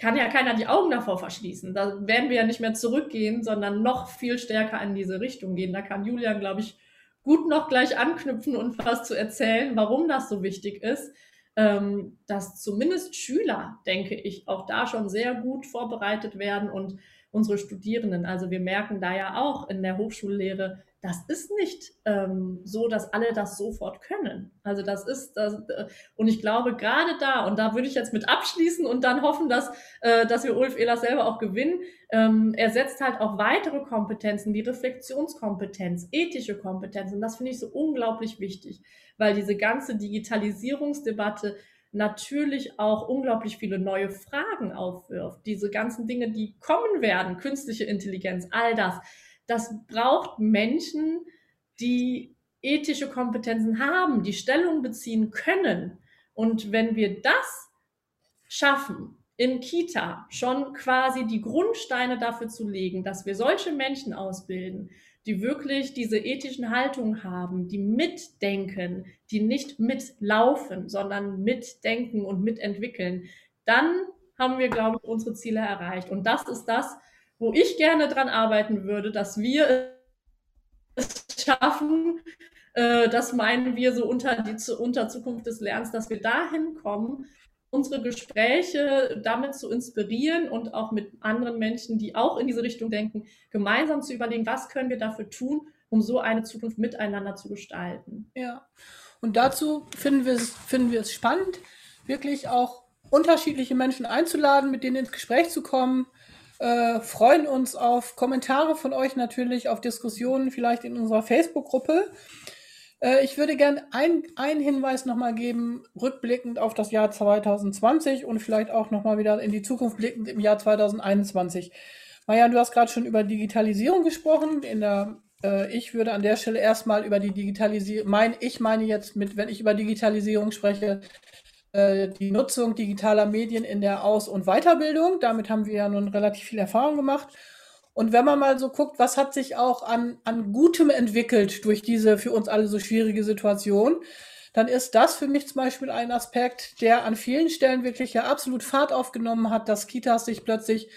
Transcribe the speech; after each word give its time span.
kann 0.00 0.16
ja 0.16 0.28
keiner 0.28 0.54
die 0.54 0.66
Augen 0.66 0.90
davor 0.90 1.18
verschließen. 1.18 1.74
Da 1.74 2.06
werden 2.06 2.30
wir 2.30 2.36
ja 2.36 2.46
nicht 2.46 2.60
mehr 2.60 2.74
zurückgehen, 2.74 3.42
sondern 3.42 3.82
noch 3.82 4.08
viel 4.08 4.38
stärker 4.38 4.80
in 4.82 4.94
diese 4.94 5.20
Richtung 5.20 5.54
gehen. 5.54 5.72
Da 5.72 5.82
kann 5.82 6.04
Julian, 6.04 6.40
glaube 6.40 6.60
ich, 6.60 6.78
gut 7.24 7.48
noch 7.48 7.68
gleich 7.68 7.98
anknüpfen 7.98 8.54
und 8.54 8.78
was 8.78 9.08
zu 9.08 9.14
erzählen, 9.14 9.74
warum 9.74 10.08
das 10.08 10.28
so 10.28 10.42
wichtig 10.42 10.82
ist, 10.82 11.12
ähm, 11.56 12.18
dass 12.26 12.60
zumindest 12.62 13.16
Schüler, 13.16 13.80
denke 13.86 14.14
ich, 14.14 14.46
auch 14.46 14.66
da 14.66 14.86
schon 14.86 15.08
sehr 15.08 15.34
gut 15.34 15.66
vorbereitet 15.66 16.38
werden 16.38 16.70
und 16.70 16.98
unsere 17.30 17.58
Studierenden. 17.58 18.26
Also 18.26 18.50
wir 18.50 18.60
merken 18.60 19.00
da 19.00 19.16
ja 19.16 19.40
auch 19.40 19.68
in 19.68 19.82
der 19.82 19.96
Hochschullehre, 19.96 20.82
das 21.04 21.22
ist 21.28 21.50
nicht 21.60 21.92
ähm, 22.06 22.60
so, 22.64 22.88
dass 22.88 23.12
alle 23.12 23.34
das 23.34 23.58
sofort 23.58 24.00
können. 24.00 24.50
Also 24.62 24.82
das 24.82 25.06
ist, 25.06 25.34
das, 25.34 25.52
äh, 25.68 25.84
und 26.16 26.28
ich 26.28 26.40
glaube 26.40 26.76
gerade 26.76 27.18
da, 27.20 27.44
und 27.44 27.58
da 27.58 27.74
würde 27.74 27.86
ich 27.86 27.94
jetzt 27.94 28.14
mit 28.14 28.26
abschließen 28.26 28.86
und 28.86 29.04
dann 29.04 29.20
hoffen, 29.20 29.50
dass, 29.50 29.70
äh, 30.00 30.26
dass 30.26 30.44
wir 30.44 30.56
Ulf 30.56 30.78
Ehlers 30.78 31.02
selber 31.02 31.26
auch 31.26 31.38
gewinnen, 31.38 31.80
ähm, 32.10 32.54
er 32.56 32.70
setzt 32.70 33.02
halt 33.02 33.20
auch 33.20 33.36
weitere 33.36 33.80
Kompetenzen 33.80 34.54
wie 34.54 34.62
Reflexionskompetenz, 34.62 36.08
ethische 36.10 36.56
Kompetenzen. 36.56 37.20
Das 37.20 37.36
finde 37.36 37.52
ich 37.52 37.60
so 37.60 37.68
unglaublich 37.68 38.40
wichtig, 38.40 38.80
weil 39.18 39.34
diese 39.34 39.58
ganze 39.58 39.98
Digitalisierungsdebatte 39.98 41.58
natürlich 41.92 42.78
auch 42.80 43.08
unglaublich 43.08 43.58
viele 43.58 43.78
neue 43.78 44.08
Fragen 44.08 44.72
aufwirft. 44.72 45.44
Diese 45.44 45.68
ganzen 45.68 46.06
Dinge, 46.06 46.30
die 46.30 46.56
kommen 46.60 47.02
werden, 47.02 47.36
künstliche 47.36 47.84
Intelligenz, 47.84 48.48
all 48.50 48.74
das 48.74 48.98
das 49.46 49.74
braucht 49.86 50.38
Menschen, 50.38 51.20
die 51.80 52.34
ethische 52.62 53.10
Kompetenzen 53.10 53.78
haben, 53.78 54.22
die 54.22 54.32
Stellung 54.32 54.82
beziehen 54.82 55.30
können. 55.30 55.98
Und 56.32 56.72
wenn 56.72 56.96
wir 56.96 57.20
das 57.20 57.70
schaffen, 58.48 59.16
in 59.36 59.60
Kita 59.60 60.26
schon 60.30 60.72
quasi 60.74 61.26
die 61.26 61.40
Grundsteine 61.40 62.18
dafür 62.18 62.48
zu 62.48 62.68
legen, 62.68 63.02
dass 63.02 63.26
wir 63.26 63.34
solche 63.34 63.72
Menschen 63.72 64.14
ausbilden, 64.14 64.90
die 65.26 65.40
wirklich 65.40 65.94
diese 65.94 66.18
ethischen 66.18 66.70
Haltungen 66.70 67.24
haben, 67.24 67.68
die 67.68 67.78
mitdenken, 67.78 69.06
die 69.30 69.40
nicht 69.40 69.80
mitlaufen, 69.80 70.88
sondern 70.88 71.42
mitdenken 71.42 72.24
und 72.24 72.42
mitentwickeln, 72.42 73.28
dann 73.64 74.06
haben 74.38 74.58
wir, 74.58 74.68
glaube 74.68 75.00
ich, 75.02 75.08
unsere 75.08 75.34
Ziele 75.34 75.60
erreicht. 75.60 76.10
Und 76.10 76.24
das 76.24 76.46
ist 76.48 76.66
das, 76.66 76.96
wo 77.38 77.52
ich 77.52 77.76
gerne 77.76 78.08
dran 78.08 78.28
arbeiten 78.28 78.84
würde, 78.84 79.10
dass 79.10 79.38
wir 79.38 79.94
es 80.94 81.26
schaffen, 81.38 82.20
äh, 82.74 83.08
das 83.08 83.32
meinen 83.32 83.76
wir 83.76 83.94
so 83.94 84.06
unter 84.06 84.42
die 84.42 84.56
unter 84.72 85.08
Zukunft 85.08 85.46
des 85.46 85.60
Lernens, 85.60 85.90
dass 85.90 86.10
wir 86.10 86.20
dahin 86.20 86.74
kommen, 86.74 87.26
unsere 87.70 88.02
Gespräche 88.02 89.20
damit 89.22 89.54
zu 89.56 89.70
inspirieren 89.70 90.48
und 90.48 90.74
auch 90.74 90.92
mit 90.92 91.12
anderen 91.20 91.58
Menschen, 91.58 91.98
die 91.98 92.14
auch 92.14 92.38
in 92.38 92.46
diese 92.46 92.62
Richtung 92.62 92.90
denken, 92.90 93.26
gemeinsam 93.50 94.00
zu 94.00 94.14
überlegen, 94.14 94.46
was 94.46 94.68
können 94.68 94.90
wir 94.90 94.98
dafür 94.98 95.28
tun, 95.28 95.68
um 95.88 96.00
so 96.00 96.20
eine 96.20 96.44
Zukunft 96.44 96.78
miteinander 96.78 97.34
zu 97.34 97.48
gestalten. 97.48 98.30
Ja, 98.36 98.66
und 99.20 99.36
dazu 99.36 99.86
finden 99.96 100.24
wir 100.24 100.34
es, 100.34 100.50
finden 100.50 100.92
wir 100.92 101.00
es 101.00 101.12
spannend, 101.12 101.58
wirklich 102.06 102.48
auch 102.48 102.84
unterschiedliche 103.10 103.74
Menschen 103.74 104.06
einzuladen, 104.06 104.70
mit 104.70 104.84
denen 104.84 104.96
ins 104.96 105.12
Gespräch 105.12 105.50
zu 105.50 105.62
kommen, 105.62 106.06
äh, 106.58 107.00
freuen 107.00 107.46
uns 107.46 107.74
auf 107.74 108.16
Kommentare 108.16 108.76
von 108.76 108.92
euch 108.92 109.16
natürlich, 109.16 109.68
auf 109.68 109.80
Diskussionen 109.80 110.50
vielleicht 110.50 110.84
in 110.84 110.96
unserer 110.96 111.22
Facebook-Gruppe. 111.22 112.10
Äh, 113.00 113.24
ich 113.24 113.36
würde 113.36 113.56
gerne 113.56 113.86
einen 113.92 114.60
Hinweis 114.60 115.04
nochmal 115.04 115.34
geben, 115.34 115.84
rückblickend 116.00 116.58
auf 116.58 116.74
das 116.74 116.90
Jahr 116.90 117.10
2020 117.10 118.24
und 118.24 118.40
vielleicht 118.40 118.70
auch 118.70 118.90
nochmal 118.90 119.18
wieder 119.18 119.40
in 119.40 119.52
die 119.52 119.62
Zukunft 119.62 119.98
blickend 119.98 120.28
im 120.28 120.40
Jahr 120.40 120.58
2021. 120.58 121.72
Maja, 122.26 122.48
du 122.48 122.58
hast 122.58 122.72
gerade 122.72 122.90
schon 122.90 123.04
über 123.04 123.22
Digitalisierung 123.22 124.02
gesprochen. 124.04 124.62
In 124.62 124.80
der, 124.80 125.18
äh, 125.42 125.70
ich 125.76 125.92
würde 125.92 126.12
an 126.12 126.22
der 126.22 126.36
Stelle 126.36 126.60
erstmal 126.60 127.04
über 127.04 127.20
die 127.20 127.32
Digitalisierung, 127.32 128.10
mein, 128.10 128.34
ich 128.40 128.60
meine 128.60 128.84
jetzt 128.84 129.16
mit, 129.16 129.36
wenn 129.36 129.50
ich 129.50 129.60
über 129.60 129.74
Digitalisierung 129.74 130.50
spreche, 130.50 131.00
die 131.74 132.30
Nutzung 132.30 132.76
digitaler 132.76 133.26
Medien 133.26 133.64
in 133.64 133.80
der 133.80 134.04
Aus- 134.04 134.28
und 134.28 134.46
Weiterbildung. 134.46 135.18
Damit 135.20 135.50
haben 135.50 135.66
wir 135.66 135.74
ja 135.74 135.88
nun 135.88 136.08
relativ 136.08 136.44
viel 136.44 136.58
Erfahrung 136.60 136.96
gemacht. 136.96 137.28
Und 137.94 138.12
wenn 138.12 138.24
man 138.24 138.38
mal 138.38 138.58
so 138.58 138.68
guckt, 138.68 138.98
was 138.98 139.16
hat 139.16 139.34
sich 139.34 139.56
auch 139.56 139.82
an, 139.82 140.18
an 140.24 140.52
Gutem 140.52 140.90
entwickelt 140.90 141.64
durch 141.64 141.82
diese 141.82 142.18
für 142.18 142.32
uns 142.32 142.48
alle 142.48 142.66
so 142.66 142.78
schwierige 142.78 143.24
Situation, 143.24 143.96
dann 144.52 144.68
ist 144.68 144.94
das 144.94 145.16
für 145.16 145.26
mich 145.26 145.48
zum 145.48 145.62
Beispiel 145.62 145.90
ein 145.90 146.12
Aspekt, 146.12 146.80
der 146.80 147.04
an 147.04 147.16
vielen 147.16 147.50
Stellen 147.50 147.82
wirklich 147.82 148.14
ja 148.14 148.24
absolut 148.24 148.62
Fahrt 148.62 148.92
aufgenommen 148.92 149.50
hat, 149.50 149.68
dass 149.68 149.88
Kitas 149.88 150.24
sich 150.26 150.44
plötzlich 150.44 150.88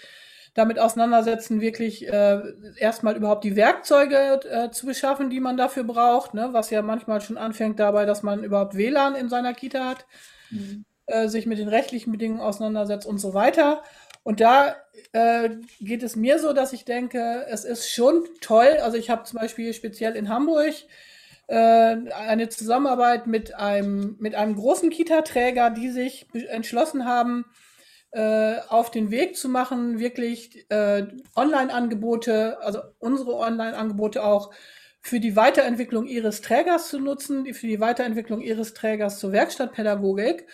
damit 0.54 0.78
auseinandersetzen, 0.78 1.60
wirklich 1.60 2.06
äh, 2.08 2.40
erstmal 2.78 3.16
überhaupt 3.16 3.44
die 3.44 3.56
Werkzeuge 3.56 4.40
äh, 4.50 4.70
zu 4.70 4.86
beschaffen, 4.86 5.30
die 5.30 5.40
man 5.40 5.56
dafür 5.56 5.84
braucht, 5.84 6.34
ne? 6.34 6.48
was 6.52 6.70
ja 6.70 6.82
manchmal 6.82 7.20
schon 7.20 7.38
anfängt 7.38 7.78
dabei, 7.78 8.04
dass 8.04 8.22
man 8.22 8.42
überhaupt 8.42 8.76
WLAN 8.76 9.14
in 9.14 9.28
seiner 9.28 9.54
Kita 9.54 9.84
hat 9.84 10.06
mhm. 10.50 10.84
äh, 11.06 11.28
sich 11.28 11.46
mit 11.46 11.58
den 11.58 11.68
rechtlichen 11.68 12.12
Bedingungen 12.12 12.40
auseinandersetzt 12.40 13.06
und 13.06 13.18
so 13.18 13.34
weiter. 13.34 13.82
Und 14.22 14.40
da 14.40 14.76
äh, 15.12 15.50
geht 15.80 16.02
es 16.02 16.16
mir 16.16 16.38
so, 16.38 16.52
dass 16.52 16.72
ich 16.72 16.84
denke, 16.84 17.46
es 17.48 17.64
ist 17.64 17.88
schon 17.88 18.24
toll. 18.40 18.76
Also 18.82 18.96
ich 18.96 19.10
habe 19.10 19.24
zum 19.24 19.38
Beispiel 19.38 19.72
speziell 19.72 20.16
in 20.16 20.28
Hamburg 20.28 20.74
äh, 21.46 21.54
eine 21.54 22.48
Zusammenarbeit 22.50 23.26
mit 23.26 23.54
einem, 23.54 24.16
mit 24.18 24.34
einem 24.34 24.54
großen 24.56 24.90
Kita-Träger, 24.90 25.70
die 25.70 25.90
sich 25.90 26.26
entschlossen 26.32 27.06
haben, 27.06 27.46
auf 28.68 28.90
den 28.90 29.10
Weg 29.10 29.36
zu 29.36 29.48
machen, 29.48 29.98
wirklich 29.98 30.66
äh, 30.70 31.06
Online-Angebote, 31.36 32.58
also 32.60 32.80
unsere 32.98 33.34
Online-Angebote 33.34 34.24
auch 34.24 34.50
für 35.00 35.20
die 35.20 35.36
Weiterentwicklung 35.36 36.06
ihres 36.06 36.40
Trägers 36.40 36.88
zu 36.88 36.98
nutzen, 36.98 37.52
für 37.54 37.66
die 37.66 37.80
Weiterentwicklung 37.80 38.40
ihres 38.40 38.74
Trägers 38.74 39.18
zur 39.18 39.32
Werkstattpädagogik. 39.32 40.46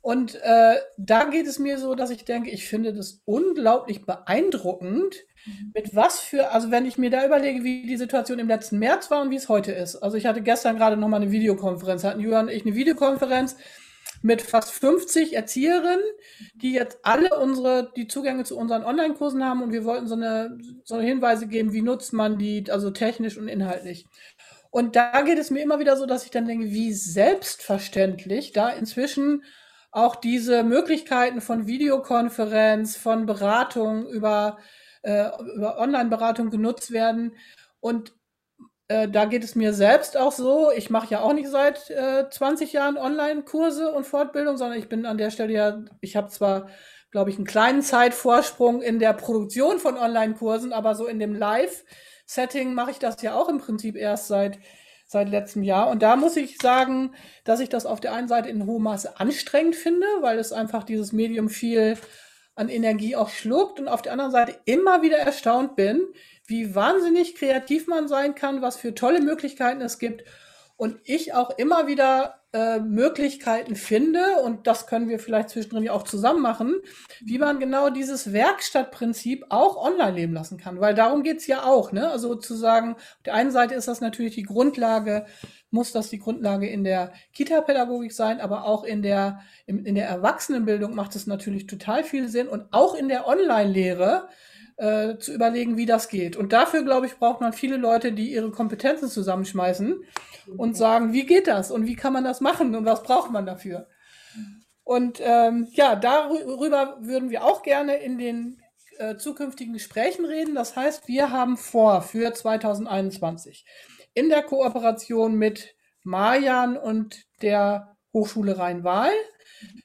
Und 0.00 0.34
äh, 0.42 0.76
da 0.96 1.24
geht 1.24 1.46
es 1.46 1.60
mir 1.60 1.78
so, 1.78 1.94
dass 1.94 2.10
ich 2.10 2.24
denke, 2.24 2.50
ich 2.50 2.66
finde 2.66 2.92
das 2.92 3.20
unglaublich 3.24 4.04
beeindruckend, 4.04 5.14
mhm. 5.46 5.70
mit 5.74 5.94
was 5.94 6.18
für, 6.18 6.50
also 6.50 6.72
wenn 6.72 6.86
ich 6.86 6.98
mir 6.98 7.10
da 7.10 7.24
überlege, 7.24 7.62
wie 7.62 7.86
die 7.86 7.96
Situation 7.96 8.40
im 8.40 8.48
letzten 8.48 8.80
März 8.80 9.12
war 9.12 9.22
und 9.22 9.30
wie 9.30 9.36
es 9.36 9.48
heute 9.48 9.70
ist. 9.70 9.94
Also 9.96 10.16
ich 10.16 10.26
hatte 10.26 10.42
gestern 10.42 10.76
gerade 10.76 10.96
noch 10.96 11.06
mal 11.06 11.22
eine 11.22 11.30
Videokonferenz, 11.30 12.02
hatten 12.02 12.20
Julian 12.20 12.46
und 12.46 12.52
ich 12.52 12.66
eine 12.66 12.74
Videokonferenz 12.74 13.56
mit 14.22 14.40
fast 14.40 14.70
50 14.72 15.34
Erzieherinnen, 15.34 16.04
die 16.54 16.72
jetzt 16.72 16.98
alle 17.02 17.38
unsere, 17.38 17.92
die 17.96 18.06
Zugänge 18.06 18.44
zu 18.44 18.56
unseren 18.56 18.84
Online-Kursen 18.84 19.44
haben 19.44 19.62
und 19.62 19.72
wir 19.72 19.84
wollten 19.84 20.06
so 20.06 20.14
eine, 20.14 20.58
so 20.84 21.00
Hinweise 21.00 21.48
geben, 21.48 21.72
wie 21.72 21.82
nutzt 21.82 22.12
man 22.12 22.38
die, 22.38 22.70
also 22.70 22.90
technisch 22.90 23.36
und 23.36 23.48
inhaltlich. 23.48 24.06
Und 24.70 24.96
da 24.96 25.20
geht 25.22 25.38
es 25.38 25.50
mir 25.50 25.62
immer 25.62 25.80
wieder 25.80 25.96
so, 25.96 26.06
dass 26.06 26.24
ich 26.24 26.30
dann 26.30 26.46
denke, 26.46 26.70
wie 26.70 26.92
selbstverständlich 26.92 28.52
da 28.52 28.70
inzwischen 28.70 29.44
auch 29.90 30.16
diese 30.16 30.62
Möglichkeiten 30.62 31.42
von 31.42 31.66
Videokonferenz, 31.66 32.96
von 32.96 33.26
Beratung 33.26 34.06
über, 34.08 34.58
äh, 35.02 35.28
über 35.54 35.78
Online-Beratung 35.78 36.48
genutzt 36.48 36.90
werden. 36.92 37.36
Und 37.80 38.14
äh, 38.92 39.08
da 39.08 39.24
geht 39.24 39.42
es 39.42 39.54
mir 39.54 39.72
selbst 39.72 40.16
auch 40.16 40.32
so. 40.32 40.70
Ich 40.70 40.90
mache 40.90 41.10
ja 41.10 41.20
auch 41.20 41.32
nicht 41.32 41.48
seit 41.48 41.90
äh, 41.90 42.28
20 42.28 42.72
Jahren 42.72 42.98
Online-Kurse 42.98 43.92
und 43.92 44.06
Fortbildung, 44.06 44.56
sondern 44.58 44.78
ich 44.78 44.88
bin 44.88 45.06
an 45.06 45.18
der 45.18 45.30
Stelle 45.30 45.52
ja, 45.52 45.82
ich 46.00 46.14
habe 46.14 46.28
zwar, 46.28 46.68
glaube 47.10 47.30
ich, 47.30 47.36
einen 47.36 47.46
kleinen 47.46 47.82
Zeitvorsprung 47.82 48.82
in 48.82 48.98
der 48.98 49.14
Produktion 49.14 49.78
von 49.78 49.96
Online-Kursen, 49.96 50.72
aber 50.72 50.94
so 50.94 51.06
in 51.06 51.18
dem 51.18 51.34
Live-Setting 51.34 52.74
mache 52.74 52.90
ich 52.90 52.98
das 52.98 53.22
ja 53.22 53.34
auch 53.34 53.48
im 53.48 53.58
Prinzip 53.58 53.96
erst 53.96 54.28
seit 54.28 54.58
seit 55.06 55.28
letztem 55.28 55.62
Jahr. 55.62 55.90
Und 55.90 56.02
da 56.02 56.16
muss 56.16 56.36
ich 56.36 56.56
sagen, 56.56 57.14
dass 57.44 57.60
ich 57.60 57.68
das 57.68 57.84
auf 57.84 58.00
der 58.00 58.14
einen 58.14 58.28
Seite 58.28 58.48
in 58.48 58.66
hohem 58.66 58.84
Maße 58.84 59.20
anstrengend 59.20 59.76
finde, 59.76 60.06
weil 60.20 60.38
es 60.38 60.52
einfach 60.52 60.84
dieses 60.84 61.12
Medium 61.12 61.50
viel 61.50 61.98
an 62.54 62.70
Energie 62.70 63.14
auch 63.14 63.28
schluckt 63.28 63.78
und 63.78 63.88
auf 63.88 64.00
der 64.00 64.12
anderen 64.12 64.30
Seite 64.30 64.58
immer 64.64 65.02
wieder 65.02 65.18
erstaunt 65.18 65.76
bin, 65.76 66.02
wie 66.52 66.74
wahnsinnig 66.74 67.34
kreativ 67.34 67.88
man 67.88 68.06
sein 68.06 68.34
kann, 68.34 68.60
was 68.60 68.76
für 68.76 68.94
tolle 68.94 69.22
Möglichkeiten 69.22 69.80
es 69.80 69.98
gibt 69.98 70.22
und 70.76 70.98
ich 71.04 71.32
auch 71.32 71.56
immer 71.58 71.86
wieder 71.86 72.42
äh, 72.52 72.80
Möglichkeiten 72.80 73.76
finde, 73.76 74.42
und 74.44 74.66
das 74.66 74.86
können 74.86 75.08
wir 75.08 75.18
vielleicht 75.18 75.48
zwischendrin 75.48 75.84
ja 75.84 75.92
auch 75.92 76.02
zusammen 76.02 76.42
machen, 76.42 76.80
wie 77.20 77.38
man 77.38 77.58
genau 77.58 77.88
dieses 77.88 78.34
Werkstattprinzip 78.34 79.46
auch 79.48 79.76
online 79.76 80.12
leben 80.12 80.34
lassen 80.34 80.58
kann. 80.58 80.78
Weil 80.78 80.94
darum 80.94 81.22
geht's 81.22 81.46
ja 81.46 81.64
auch. 81.64 81.92
Ne? 81.92 82.10
Also 82.10 82.34
zu 82.34 82.54
sagen, 82.54 82.96
auf 82.96 83.22
der 83.24 83.34
einen 83.34 83.50
Seite 83.50 83.74
ist 83.74 83.88
das 83.88 84.02
natürlich 84.02 84.34
die 84.34 84.42
Grundlage, 84.42 85.24
muss 85.70 85.92
das 85.92 86.10
die 86.10 86.18
Grundlage 86.18 86.68
in 86.68 86.84
der 86.84 87.12
Kita-Pädagogik 87.32 88.12
sein, 88.12 88.40
aber 88.40 88.64
auch 88.64 88.84
in 88.84 89.00
der, 89.00 89.40
in, 89.64 89.86
in 89.86 89.94
der 89.94 90.08
Erwachsenenbildung 90.08 90.94
macht 90.94 91.16
es 91.16 91.26
natürlich 91.26 91.66
total 91.66 92.04
viel 92.04 92.28
Sinn 92.28 92.48
und 92.48 92.66
auch 92.72 92.94
in 92.94 93.08
der 93.08 93.26
Online-Lehre 93.26 94.28
äh, 94.76 95.18
zu 95.18 95.32
überlegen, 95.32 95.76
wie 95.76 95.86
das 95.86 96.08
geht. 96.08 96.36
Und 96.36 96.52
dafür, 96.52 96.82
glaube 96.82 97.06
ich, 97.06 97.16
braucht 97.16 97.40
man 97.40 97.52
viele 97.52 97.76
Leute, 97.76 98.12
die 98.12 98.32
ihre 98.32 98.50
Kompetenzen 98.50 99.08
zusammenschmeißen 99.08 100.04
und 100.56 100.76
sagen, 100.76 101.12
wie 101.12 101.26
geht 101.26 101.46
das 101.46 101.70
und 101.70 101.86
wie 101.86 101.96
kann 101.96 102.12
man 102.12 102.24
das 102.24 102.40
machen 102.40 102.74
und 102.74 102.84
was 102.84 103.02
braucht 103.02 103.30
man 103.30 103.46
dafür. 103.46 103.88
Und 104.84 105.20
ähm, 105.22 105.68
ja, 105.72 105.94
darüber 105.96 106.98
würden 107.00 107.30
wir 107.30 107.44
auch 107.44 107.62
gerne 107.62 107.96
in 107.96 108.18
den 108.18 108.60
äh, 108.98 109.16
zukünftigen 109.16 109.72
Gesprächen 109.72 110.24
reden. 110.24 110.54
Das 110.54 110.76
heißt, 110.76 111.08
wir 111.08 111.30
haben 111.30 111.56
vor 111.56 112.02
für 112.02 112.32
2021 112.32 113.64
in 114.14 114.28
der 114.28 114.42
Kooperation 114.42 115.34
mit 115.34 115.74
Marjan 116.02 116.76
und 116.76 117.22
der 117.42 117.96
Hochschule 118.12 118.58
Rhein-Waal 118.58 119.12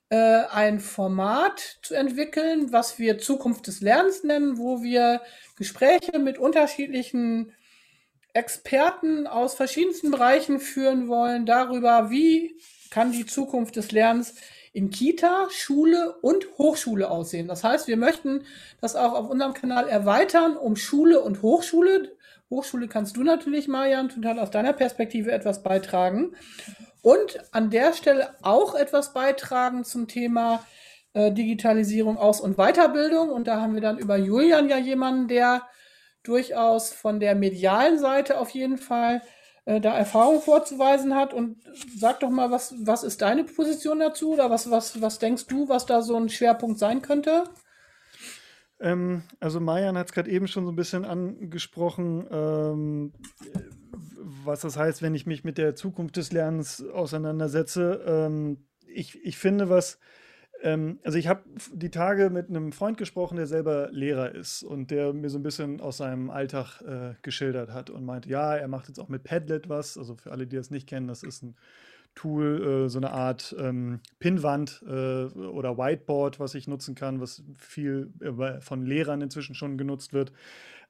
äh, 0.10 0.44
ein 0.52 0.80
Format 0.80 1.80
zu 1.82 1.94
entwickeln, 1.94 2.72
was 2.72 2.98
wir 3.00 3.18
Zukunft 3.18 3.68
des 3.68 3.82
Lernens 3.82 4.24
nennen, 4.24 4.58
wo 4.58 4.82
wir 4.82 5.22
Gespräche 5.56 6.20
mit 6.20 6.38
unterschiedlichen 6.38 7.54
Experten 8.34 9.28
aus 9.28 9.56
verschiedensten 9.56 10.12
Bereichen 10.12 10.60
führen 10.60 11.08
wollen 11.08 11.46
darüber, 11.46 12.10
wie 12.10 12.58
kann 12.90 13.12
die 13.12 13.26
Zukunft 13.26 13.76
des 13.76 13.92
Lernens 13.92 14.36
in 14.74 14.92
Kita, 14.92 15.48
Schule 15.50 16.18
und 16.22 16.46
Hochschule 16.58 17.10
aussehen. 17.10 17.48
Das 17.48 17.64
heißt, 17.64 17.88
wir 17.88 17.98
möchten 17.98 18.44
das 18.80 18.96
auch 18.96 19.14
auf 19.14 19.30
unserem 19.30 19.54
Kanal 19.54 19.90
erweitern 19.90 20.56
um 20.56 20.76
Schule 20.76 21.22
und 21.22 21.42
Hochschule. 21.42 22.16
Hochschule 22.50 22.88
kannst 22.88 23.18
du 23.18 23.24
natürlich, 23.24 23.68
Marian, 23.68 24.10
total 24.10 24.40
aus 24.40 24.52
deiner 24.52 24.74
Perspektive 24.74 25.32
etwas 25.32 25.64
beitragen. 25.64 26.36
Und 27.02 27.40
an 27.52 27.70
der 27.70 27.94
Stelle 27.94 28.36
auch 28.42 28.76
etwas 28.76 29.14
beitragen 29.14 29.84
zum 29.84 30.08
Thema 30.08 30.66
äh, 31.14 31.32
Digitalisierung, 31.32 32.18
Aus- 32.18 32.42
und 32.42 32.58
Weiterbildung. 32.58 33.30
Und 33.30 33.48
da 33.48 33.62
haben 33.62 33.74
wir 33.74 33.82
dann 33.82 33.98
über 33.98 34.18
Julian 34.18 34.70
ja 34.70 34.78
jemanden, 34.78 35.28
der 35.28 35.64
durchaus 36.24 36.92
von 36.92 37.20
der 37.20 37.36
medialen 37.36 38.00
Seite 38.00 38.40
auf 38.40 38.50
jeden 38.50 38.78
Fall 38.78 39.22
äh, 39.66 39.80
da 39.82 39.96
Erfahrung 39.96 40.42
vorzuweisen 40.42 41.16
hat. 41.16 41.34
Und 41.34 41.58
sag 41.98 42.22
doch 42.22 42.30
mal, 42.30 42.52
was, 42.52 42.74
was 42.80 43.04
ist 43.04 43.22
deine 43.22 43.44
Position 43.44 44.00
dazu? 44.00 44.34
Oder 44.34 44.50
was, 44.50 44.72
was, 44.72 45.02
was 45.02 45.20
denkst 45.20 45.48
du, 45.48 45.70
was 45.70 45.86
da 45.86 46.02
so 46.02 46.16
ein 46.16 46.30
Schwerpunkt 46.30 46.80
sein 46.80 47.02
könnte? 47.02 47.44
Ähm, 48.80 49.24
also 49.40 49.60
Marian 49.60 49.98
hat 49.98 50.08
es 50.08 50.14
gerade 50.14 50.30
eben 50.30 50.48
schon 50.48 50.66
so 50.66 50.72
ein 50.72 50.76
bisschen 50.76 51.06
angesprochen. 51.06 52.28
Ähm, 52.32 53.14
was 54.46 54.62
das 54.62 54.78
heißt, 54.78 55.02
wenn 55.02 55.16
ich 55.16 55.26
mich 55.26 55.44
mit 55.44 55.58
der 55.58 55.76
Zukunft 55.76 56.18
des 56.18 56.32
Lernens 56.32 56.84
auseinandersetze. 56.84 58.04
Ähm, 58.06 58.66
ich, 58.88 59.24
ich 59.24 59.38
finde, 59.38 59.70
was, 59.70 60.00
ähm, 60.62 61.00
also 61.04 61.18
ich 61.18 61.28
habe 61.28 61.44
die 61.72 61.92
Tage 61.92 62.30
mit 62.30 62.50
einem 62.50 62.72
Freund 62.72 62.98
gesprochen, 62.98 63.38
der 63.38 63.48
selber 63.48 63.90
Lehrer 63.92 64.34
ist 64.34 64.64
und 64.64 64.92
der 64.92 65.14
mir 65.14 65.30
so 65.30 65.38
ein 65.38 65.44
bisschen 65.44 65.82
aus 65.82 65.98
seinem 65.98 66.30
Alltag 66.30 66.82
äh, 66.82 67.14
geschildert 67.22 67.72
hat 67.72 67.90
und 67.90 68.06
meinte, 68.06 68.30
ja, 68.30 68.56
er 68.56 68.68
macht 68.68 68.88
jetzt 68.88 69.00
auch 69.00 69.10
mit 69.10 69.24
Padlet 69.24 69.70
was. 69.70 69.98
Also 69.98 70.16
für 70.16 70.32
alle, 70.32 70.48
die 70.48 70.56
das 70.56 70.72
nicht 70.72 70.88
kennen, 70.88 71.08
das 71.08 71.24
ist 71.24 71.44
ein 71.44 71.56
Tool, 72.18 72.86
äh, 72.86 72.90
so 72.90 72.98
eine 72.98 73.12
Art 73.12 73.56
ähm, 73.60 74.00
Pinnwand 74.20 74.84
äh, 74.88 75.26
oder 75.26 75.78
Whiteboard, 75.78 76.40
was 76.40 76.56
ich 76.56 76.68
nutzen 76.68 76.96
kann, 76.96 77.22
was 77.22 77.44
viel 77.58 78.12
äh, 78.20 78.60
von 78.60 78.86
Lehrern 78.86 79.22
inzwischen 79.22 79.56
schon 79.56 79.78
genutzt 79.78 80.14
wird. 80.14 80.34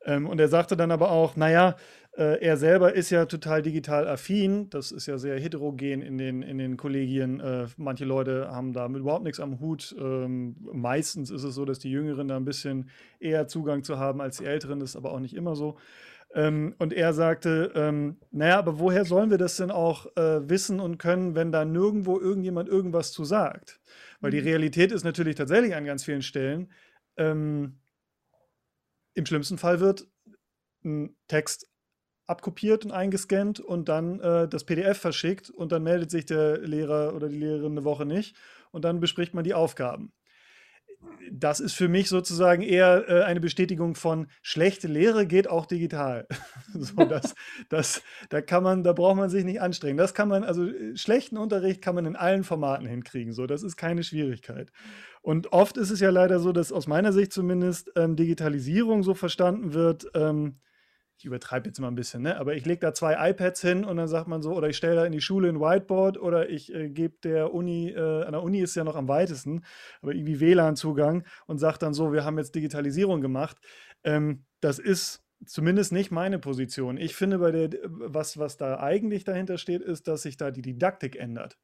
Ähm, 0.05 0.25
und 0.25 0.39
er 0.39 0.47
sagte 0.47 0.77
dann 0.77 0.91
aber 0.91 1.11
auch, 1.11 1.35
naja, 1.35 1.75
äh, 2.17 2.41
er 2.41 2.57
selber 2.57 2.93
ist 2.93 3.09
ja 3.09 3.25
total 3.25 3.61
digital 3.61 4.07
affin. 4.07 4.69
Das 4.69 4.91
ist 4.91 5.05
ja 5.05 5.17
sehr 5.17 5.37
heterogen 5.39 6.01
in 6.01 6.17
den, 6.17 6.41
in 6.41 6.57
den 6.57 6.77
Kollegien. 6.77 7.39
Äh, 7.39 7.67
manche 7.77 8.05
Leute 8.05 8.49
haben 8.49 8.73
da 8.73 8.87
überhaupt 8.87 9.25
nichts 9.25 9.39
am 9.39 9.59
Hut. 9.59 9.95
Ähm, 9.99 10.55
meistens 10.71 11.29
ist 11.29 11.43
es 11.43 11.53
so, 11.53 11.65
dass 11.65 11.79
die 11.79 11.91
Jüngeren 11.91 12.29
da 12.29 12.37
ein 12.37 12.45
bisschen 12.45 12.89
eher 13.19 13.47
Zugang 13.47 13.83
zu 13.83 13.99
haben 13.99 14.21
als 14.21 14.37
die 14.37 14.45
Älteren. 14.45 14.79
Das 14.79 14.91
ist 14.91 14.95
aber 14.95 15.11
auch 15.11 15.19
nicht 15.19 15.35
immer 15.35 15.55
so. 15.55 15.77
Ähm, 16.33 16.75
und 16.77 16.93
er 16.93 17.13
sagte, 17.13 17.71
ähm, 17.75 18.17
naja, 18.31 18.59
aber 18.59 18.79
woher 18.79 19.05
sollen 19.05 19.29
wir 19.29 19.37
das 19.37 19.57
denn 19.57 19.71
auch 19.71 20.05
äh, 20.17 20.47
wissen 20.49 20.79
und 20.79 20.97
können, 20.97 21.35
wenn 21.35 21.51
da 21.51 21.65
nirgendwo 21.65 22.19
irgendjemand 22.19 22.69
irgendwas 22.69 23.11
zu 23.11 23.23
sagt? 23.23 23.79
Weil 24.19 24.31
die 24.31 24.41
mhm. 24.41 24.47
Realität 24.47 24.91
ist 24.91 25.03
natürlich 25.03 25.35
tatsächlich 25.35 25.75
an 25.75 25.85
ganz 25.85 26.03
vielen 26.03 26.21
Stellen, 26.21 26.71
ähm, 27.17 27.79
im 29.13 29.25
schlimmsten 29.25 29.57
Fall 29.57 29.79
wird 29.79 30.07
ein 30.83 31.15
Text 31.27 31.67
abkopiert 32.27 32.85
und 32.85 32.91
eingescannt 32.91 33.59
und 33.59 33.89
dann 33.89 34.19
äh, 34.19 34.47
das 34.47 34.63
PDF 34.63 34.99
verschickt 34.99 35.49
und 35.49 35.71
dann 35.71 35.83
meldet 35.83 36.11
sich 36.11 36.25
der 36.25 36.59
Lehrer 36.59 37.15
oder 37.15 37.29
die 37.29 37.37
Lehrerin 37.37 37.71
eine 37.71 37.83
Woche 37.83 38.05
nicht 38.05 38.35
und 38.71 38.85
dann 38.85 38.99
bespricht 38.99 39.33
man 39.33 39.43
die 39.43 39.53
Aufgaben. 39.53 40.11
Das 41.31 41.59
ist 41.59 41.73
für 41.73 41.87
mich 41.87 42.09
sozusagen 42.09 42.61
eher 42.61 43.09
äh, 43.09 43.23
eine 43.23 43.39
Bestätigung 43.39 43.95
von 43.95 44.27
schlechte 44.41 44.87
Lehre 44.87 45.27
geht 45.27 45.49
auch 45.49 45.65
digital. 45.65 46.27
so, 46.73 46.95
das, 47.05 47.35
das, 47.69 48.01
da 48.29 48.41
kann 48.41 48.63
man, 48.63 48.83
da 48.83 48.93
braucht 48.93 49.17
man 49.17 49.29
sich 49.29 49.43
nicht 49.43 49.61
anstrengen. 49.61 49.97
Das 49.97 50.13
kann 50.13 50.29
man, 50.29 50.43
also 50.43 50.67
schlechten 50.95 51.37
Unterricht 51.37 51.81
kann 51.81 51.95
man 51.95 52.05
in 52.05 52.15
allen 52.15 52.43
Formaten 52.43 52.87
hinkriegen. 52.87 53.33
So, 53.33 53.45
das 53.45 53.63
ist 53.63 53.75
keine 53.75 54.03
Schwierigkeit. 54.03 54.71
Und 55.21 55.51
oft 55.51 55.77
ist 55.77 55.91
es 55.91 55.99
ja 55.99 56.09
leider 56.09 56.39
so, 56.39 56.53
dass 56.53 56.71
aus 56.71 56.87
meiner 56.87 57.11
Sicht 57.11 57.33
zumindest 57.33 57.91
ähm, 57.95 58.15
Digitalisierung 58.15 59.03
so 59.03 59.13
verstanden 59.13 59.73
wird, 59.73 60.09
ähm, 60.13 60.59
ich 61.17 61.25
übertreibe 61.25 61.67
jetzt 61.67 61.79
mal 61.79 61.87
ein 61.87 61.95
bisschen, 61.95 62.21
ne? 62.21 62.37
aber 62.37 62.55
ich 62.55 62.65
lege 62.65 62.79
da 62.79 62.93
zwei 62.93 63.31
iPads 63.31 63.61
hin 63.61 63.83
und 63.83 63.97
dann 63.97 64.07
sagt 64.07 64.27
man 64.27 64.43
so, 64.43 64.53
oder 64.53 64.69
ich 64.69 64.77
stelle 64.77 64.95
da 64.95 65.05
in 65.05 65.11
die 65.11 65.21
Schule 65.21 65.49
ein 65.49 65.59
Whiteboard 65.59 66.19
oder 66.19 66.49
ich 66.49 66.73
äh, 66.73 66.89
gebe 66.89 67.15
der 67.23 67.53
Uni, 67.53 67.89
äh, 67.89 68.23
an 68.23 68.33
der 68.33 68.43
Uni 68.43 68.59
ist 68.59 68.75
ja 68.75 68.83
noch 68.83 68.95
am 68.95 69.07
weitesten, 69.07 69.65
aber 70.01 70.13
irgendwie 70.13 70.39
WLAN-Zugang 70.39 71.25
und 71.47 71.57
sage 71.57 71.79
dann 71.79 71.95
so, 71.95 72.13
wir 72.13 72.23
haben 72.23 72.37
jetzt 72.37 72.53
Digitalisierung 72.53 73.21
gemacht. 73.21 73.57
Ähm, 74.03 74.45
das 74.59 74.77
ist 74.77 75.23
zumindest 75.45 75.91
nicht 75.91 76.11
meine 76.11 76.37
Position. 76.37 76.97
Ich 76.97 77.15
finde, 77.15 77.39
bei 77.39 77.51
der, 77.51 77.69
was, 77.85 78.37
was 78.37 78.57
da 78.57 78.79
eigentlich 78.79 79.23
dahinter 79.23 79.57
steht, 79.57 79.81
ist, 79.81 80.07
dass 80.07 80.21
sich 80.21 80.37
da 80.37 80.51
die 80.51 80.61
Didaktik 80.61 81.15
ändert 81.15 81.57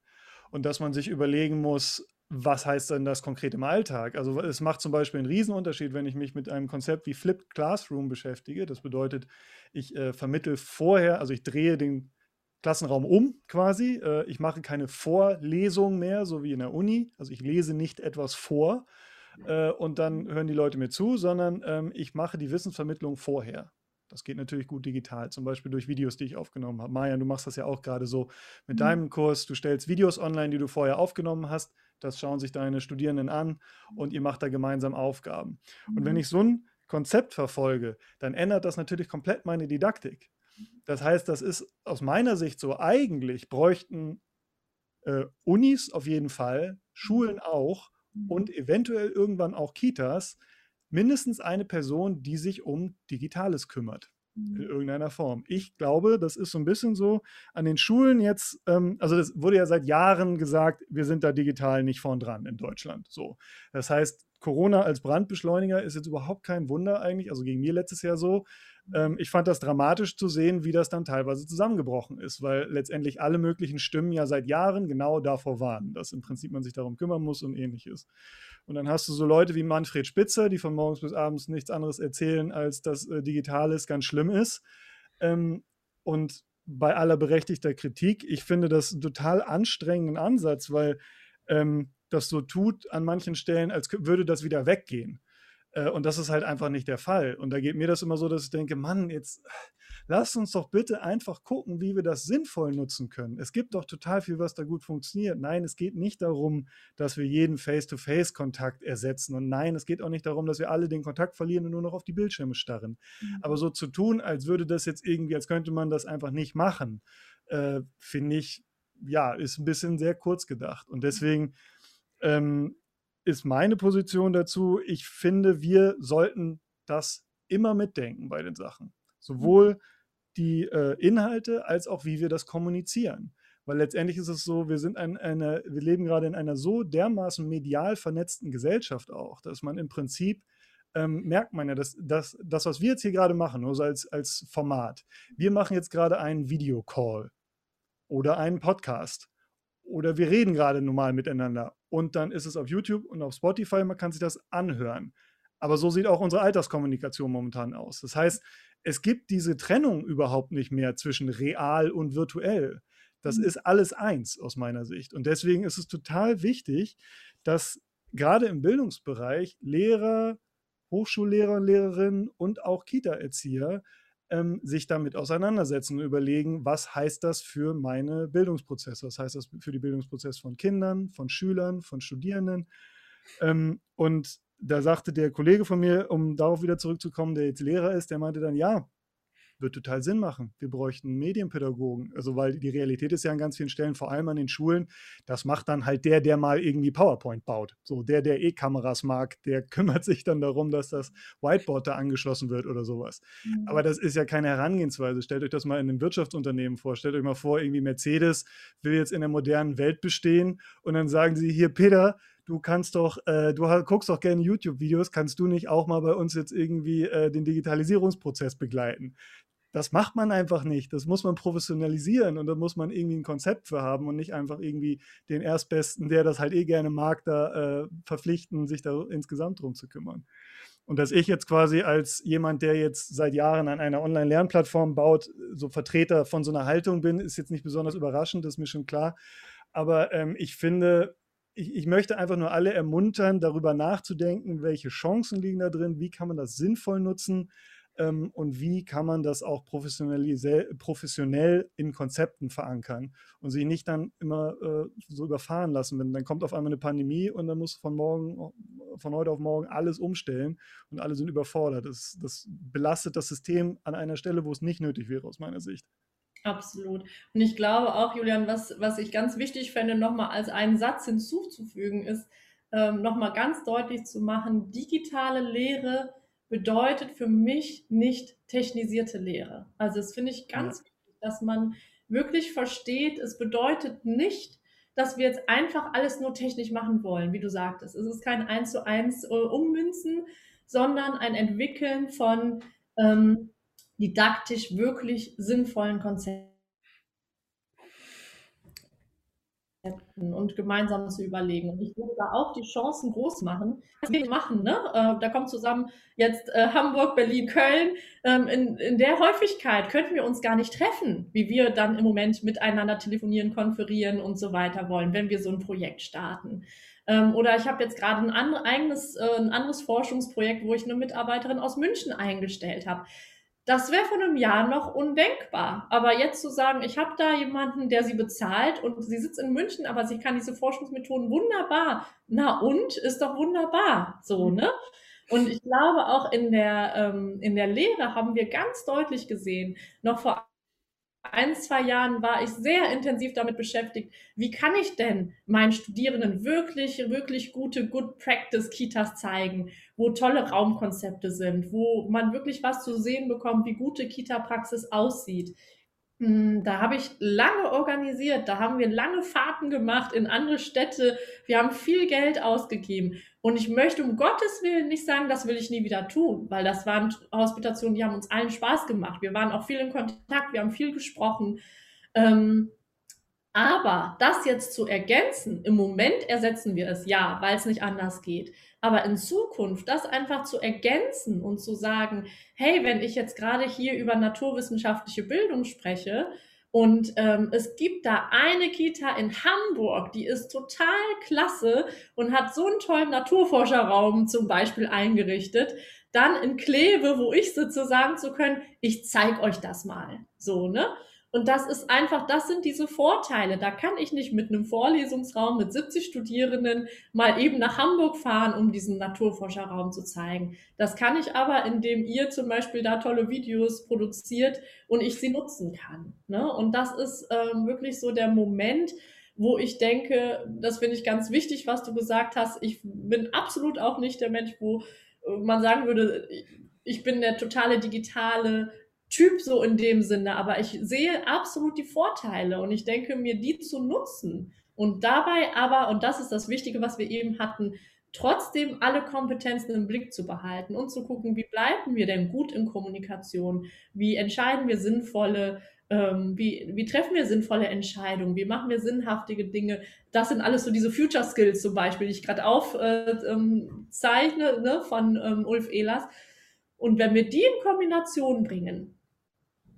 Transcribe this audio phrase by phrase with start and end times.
[0.49, 4.15] und dass man sich überlegen muss, was heißt denn das konkret im Alltag?
[4.15, 7.53] Also es macht zum Beispiel einen Riesenunterschied, wenn ich mich mit einem Konzept wie Flipped
[7.53, 8.65] Classroom beschäftige.
[8.65, 9.27] Das bedeutet,
[9.71, 12.11] ich äh, vermittel vorher, also ich drehe den
[12.63, 14.01] Klassenraum um quasi.
[14.03, 17.11] Äh, ich mache keine Vorlesung mehr, so wie in der Uni.
[17.19, 18.87] Also ich lese nicht etwas vor
[19.45, 23.71] äh, und dann hören die Leute mir zu, sondern ähm, ich mache die Wissensvermittlung vorher.
[24.09, 26.91] Das geht natürlich gut digital, zum Beispiel durch Videos, die ich aufgenommen habe.
[26.91, 28.29] Maja, du machst das ja auch gerade so
[28.65, 28.79] mit mhm.
[28.79, 29.45] deinem Kurs.
[29.45, 31.73] Du stellst Videos online, die du vorher aufgenommen hast.
[32.03, 33.59] Das schauen sich deine Studierenden an
[33.95, 35.59] und ihr macht da gemeinsam Aufgaben.
[35.87, 36.19] Und wenn mhm.
[36.19, 40.29] ich so ein Konzept verfolge, dann ändert das natürlich komplett meine Didaktik.
[40.85, 44.21] Das heißt, das ist aus meiner Sicht so, eigentlich bräuchten
[45.01, 47.91] äh, Unis auf jeden Fall, Schulen auch
[48.27, 50.37] und eventuell irgendwann auch Kitas
[50.89, 54.61] mindestens eine Person, die sich um Digitales kümmert in mhm.
[54.61, 55.43] irgendeiner Form.
[55.47, 57.21] Ich glaube, das ist so ein bisschen so
[57.53, 61.31] an den Schulen jetzt, ähm, also das wurde ja seit Jahren gesagt, wir sind da
[61.31, 63.07] digital nicht vorn dran in Deutschland.
[63.09, 63.37] So.
[63.71, 68.01] Das heißt, Corona als Brandbeschleuniger ist jetzt überhaupt kein Wunder eigentlich, also gegen mir letztes
[68.01, 68.45] Jahr so.
[68.93, 73.21] Ähm, ich fand das dramatisch zu sehen, wie das dann teilweise zusammengebrochen ist, weil letztendlich
[73.21, 76.97] alle möglichen Stimmen ja seit Jahren genau davor warnen, dass im Prinzip man sich darum
[76.97, 78.07] kümmern muss und ähnliches.
[78.65, 81.69] Und dann hast du so Leute wie Manfred Spitzer, die von morgens bis abends nichts
[81.69, 84.61] anderes erzählen, als dass äh, Digitales ganz schlimm ist.
[85.19, 85.63] Ähm,
[86.03, 90.97] und bei aller berechtigter Kritik, ich finde das einen total anstrengenden Ansatz, weil
[91.47, 95.19] ähm, das so tut an manchen Stellen, als würde das wieder weggehen.
[95.73, 97.35] Äh, und das ist halt einfach nicht der Fall.
[97.35, 99.41] Und da geht mir das immer so, dass ich denke, Mann, jetzt
[100.07, 103.39] lasst uns doch bitte einfach gucken, wie wir das sinnvoll nutzen können.
[103.39, 105.39] Es gibt doch total viel, was da gut funktioniert.
[105.39, 109.35] Nein, es geht nicht darum, dass wir jeden Face-to-Face-Kontakt ersetzen.
[109.35, 111.81] Und nein, es geht auch nicht darum, dass wir alle den Kontakt verlieren und nur
[111.81, 112.97] noch auf die Bildschirme starren.
[113.21, 113.39] Mhm.
[113.41, 116.55] Aber so zu tun, als würde das jetzt irgendwie, als könnte man das einfach nicht
[116.55, 117.01] machen,
[117.47, 118.63] äh, finde ich,
[119.05, 120.89] ja, ist ein bisschen sehr kurz gedacht.
[120.89, 121.55] Und deswegen
[122.21, 122.75] ähm,
[123.25, 128.93] ist meine Position dazu, ich finde, wir sollten das immer mitdenken bei den Sachen.
[129.19, 129.79] Sowohl
[130.37, 133.33] die äh, Inhalte als auch wie wir das kommunizieren.
[133.65, 136.83] Weil letztendlich ist es so, wir sind ein, eine, wir leben gerade in einer so
[136.83, 140.43] dermaßen medial vernetzten Gesellschaft auch, dass man im Prinzip
[140.95, 143.83] ähm, merkt man ja, dass, dass das, was wir jetzt hier gerade machen, nur so
[143.83, 145.05] als, als Format,
[145.37, 147.31] wir machen jetzt gerade einen Videocall
[148.07, 149.29] oder einen Podcast
[149.83, 153.83] oder wir reden gerade normal miteinander und dann ist es auf YouTube und auf Spotify,
[153.83, 155.13] man kann sich das anhören.
[155.59, 158.01] Aber so sieht auch unsere Alterskommunikation momentan aus.
[158.01, 158.43] Das heißt,
[158.83, 162.81] es gibt diese Trennung überhaupt nicht mehr zwischen real und virtuell.
[163.21, 163.45] Das mhm.
[163.45, 165.13] ist alles eins aus meiner Sicht.
[165.13, 166.97] Und deswegen ist es total wichtig,
[167.43, 167.79] dass
[168.11, 170.37] gerade im Bildungsbereich Lehrer,
[170.91, 173.81] Hochschullehrer und Lehrerinnen und auch Kita-Erzieher
[174.33, 179.05] ähm, sich damit auseinandersetzen und überlegen, was heißt das für meine Bildungsprozesse?
[179.05, 182.67] Was heißt das für die Bildungsprozesse von Kindern, von Schülern, von Studierenden?
[183.41, 187.93] Ähm, und da sagte der Kollege von mir, um darauf wieder zurückzukommen, der jetzt Lehrer
[187.93, 188.89] ist, der meinte dann, ja,
[189.63, 190.53] wird total Sinn machen.
[190.59, 192.13] Wir bräuchten Medienpädagogen.
[192.15, 194.87] Also, weil die Realität ist ja an ganz vielen Stellen, vor allem an den Schulen,
[195.25, 197.75] das macht dann halt der, der mal irgendwie PowerPoint baut.
[197.83, 201.11] So, der, der E-Kameras mag, der kümmert sich dann darum, dass das
[201.41, 203.21] Whiteboard da angeschlossen wird oder sowas.
[203.43, 203.67] Mhm.
[203.67, 205.23] Aber das ist ja keine Herangehensweise.
[205.23, 206.95] Stellt euch das mal in einem Wirtschaftsunternehmen vor.
[206.95, 208.45] Stellt euch mal vor, irgendwie Mercedes
[208.83, 212.95] will jetzt in der modernen Welt bestehen und dann sagen sie hier, Peter, du kannst
[212.95, 216.51] doch, äh, du guckst doch gerne YouTube-Videos, kannst du nicht auch mal bei uns jetzt
[216.51, 219.15] irgendwie äh, den Digitalisierungsprozess begleiten?
[219.73, 220.93] Das macht man einfach nicht.
[220.93, 224.33] Das muss man professionalisieren und da muss man irgendwie ein Konzept für haben und nicht
[224.33, 229.03] einfach irgendwie den Erstbesten, der das halt eh gerne mag, da äh, verpflichten, sich da
[229.09, 230.25] insgesamt drum zu kümmern.
[230.85, 235.29] Und dass ich jetzt quasi als jemand, der jetzt seit Jahren an einer Online-Lernplattform baut,
[235.53, 238.67] so Vertreter von so einer Haltung bin, ist jetzt nicht besonders überraschend, das ist mir
[238.67, 239.15] schon klar.
[239.71, 241.15] Aber ähm, ich finde,
[241.55, 246.11] ich, ich, möchte einfach nur alle ermuntern, darüber nachzudenken, welche Chancen liegen da drin, wie
[246.11, 247.49] kann man das sinnvoll nutzen
[247.97, 254.11] ähm, und wie kann man das auch professionell in Konzepten verankern und sich nicht dann
[254.19, 255.99] immer äh, so überfahren lassen.
[255.99, 258.51] Wenn dann kommt auf einmal eine Pandemie und dann muss von morgen,
[258.97, 261.85] von heute auf morgen alles umstellen und alle sind überfordert.
[261.85, 265.59] Das, das belastet das System an einer Stelle, wo es nicht nötig wäre, aus meiner
[265.59, 265.85] Sicht.
[266.43, 267.03] Absolut.
[267.33, 271.05] Und ich glaube auch, Julian, was, was ich ganz wichtig fände, nochmal als einen Satz
[271.05, 272.27] hinzuzufügen, ist,
[272.73, 276.13] ähm, nochmal ganz deutlich zu machen, digitale Lehre
[276.53, 279.65] bedeutet für mich nicht technisierte Lehre.
[279.79, 280.85] Also das finde ich ganz ja.
[280.85, 281.73] wichtig, dass man
[282.07, 284.59] wirklich versteht, es bedeutet nicht,
[284.93, 287.95] dass wir jetzt einfach alles nur technisch machen wollen, wie du sagtest.
[287.95, 290.27] Es ist kein eins zu eins äh, Ummünzen,
[290.67, 292.59] sondern ein Entwickeln von
[292.97, 293.49] ähm,
[293.97, 296.52] didaktisch wirklich sinnvollen Konzepten
[300.15, 301.69] und gemeinsam zu überlegen.
[301.69, 304.63] Und ich würde da auch die Chancen groß machen, was wir machen.
[304.63, 304.77] Ne?
[304.93, 307.95] Äh, da kommt zusammen jetzt äh, Hamburg, Berlin, Köln.
[308.23, 312.03] Ähm, in, in der Häufigkeit könnten wir uns gar nicht treffen, wie wir dann im
[312.05, 316.63] Moment miteinander telefonieren, konferieren und so weiter wollen, wenn wir so ein Projekt starten.
[317.05, 320.95] Ähm, oder ich habe jetzt gerade ein, eigenes, äh, ein anderes Forschungsprojekt, wo ich eine
[320.95, 323.05] Mitarbeiterin aus München eingestellt habe.
[323.65, 325.87] Das wäre vor einem Jahr noch undenkbar.
[325.89, 329.53] Aber jetzt zu sagen, ich habe da jemanden, der sie bezahlt und sie sitzt in
[329.53, 332.07] München, aber sie kann diese Forschungsmethoden wunderbar.
[332.27, 332.97] Na und?
[332.97, 334.19] Ist doch wunderbar.
[334.23, 334.69] So, ne?
[335.29, 339.77] Und ich glaube, auch in der, ähm, in der Lehre haben wir ganz deutlich gesehen,
[340.01, 340.45] noch vor
[341.31, 346.43] ein, zwei Jahren war ich sehr intensiv damit beschäftigt, wie kann ich denn meinen Studierenden
[346.43, 352.83] wirklich, wirklich gute Good Practice Kitas zeigen, wo tolle Raumkonzepte sind, wo man wirklich was
[352.83, 355.55] zu sehen bekommt, wie gute Kita-Praxis aussieht.
[356.19, 361.17] Hm, da habe ich lange organisiert, da haben wir lange Fahrten gemacht in andere Städte.
[361.45, 363.21] Wir haben viel Geld ausgegeben.
[363.41, 366.63] Und ich möchte um Gottes Willen nicht sagen, das will ich nie wieder tun, weil
[366.63, 369.21] das waren Hospitationen, die haben uns allen Spaß gemacht.
[369.21, 371.59] Wir waren auch viel in Kontakt, wir haben viel gesprochen.
[372.13, 372.71] Ähm,
[373.51, 378.21] aber das jetzt zu ergänzen, im Moment ersetzen wir es ja, weil es nicht anders
[378.21, 378.53] geht.
[378.83, 383.63] Aber in Zukunft das einfach zu ergänzen und zu sagen, hey, wenn ich jetzt gerade
[383.63, 386.27] hier über naturwissenschaftliche Bildung spreche,
[386.69, 390.87] und ähm, es gibt da eine Kita in Hamburg, die ist total
[391.23, 395.75] klasse und hat so einen tollen Naturforscherraum zum Beispiel eingerichtet.
[396.11, 400.25] Dann in Kleve, wo ich sitze, sagen zu können, ich zeig euch das mal.
[400.39, 400.87] So, ne?
[401.33, 403.57] Und das ist einfach, das sind diese Vorteile.
[403.57, 408.53] Da kann ich nicht mit einem Vorlesungsraum mit 70 Studierenden mal eben nach Hamburg fahren,
[408.53, 410.55] um diesen Naturforscherraum zu zeigen.
[410.77, 415.29] Das kann ich aber, indem ihr zum Beispiel da tolle Videos produziert und ich sie
[415.29, 416.13] nutzen kann.
[416.27, 416.47] Ne?
[416.53, 418.93] Und das ist ähm, wirklich so der Moment,
[419.35, 422.61] wo ich denke, das finde ich ganz wichtig, was du gesagt hast.
[422.61, 424.83] Ich bin absolut auch nicht der Mensch, wo
[425.25, 426.27] man sagen würde,
[426.83, 428.71] ich bin der totale digitale
[429.13, 433.35] Typ so in dem Sinne, aber ich sehe absolut die Vorteile und ich denke mir,
[433.35, 437.75] die zu nutzen und dabei aber, und das ist das Wichtige, was wir eben hatten,
[438.11, 442.51] trotzdem alle Kompetenzen im Blick zu behalten und zu gucken, wie bleiben wir denn gut
[442.51, 445.61] in Kommunikation, wie entscheiden wir sinnvolle,
[445.91, 449.83] ähm, wie, wie treffen wir sinnvolle Entscheidungen, wie machen wir sinnhaftige Dinge.
[450.11, 454.61] Das sind alles so diese Future Skills zum Beispiel, die ich gerade aufzeichne äh, ähm,
[454.63, 456.03] ne, von ähm, Ulf Ehlers.
[456.77, 458.95] Und wenn wir die in Kombination bringen,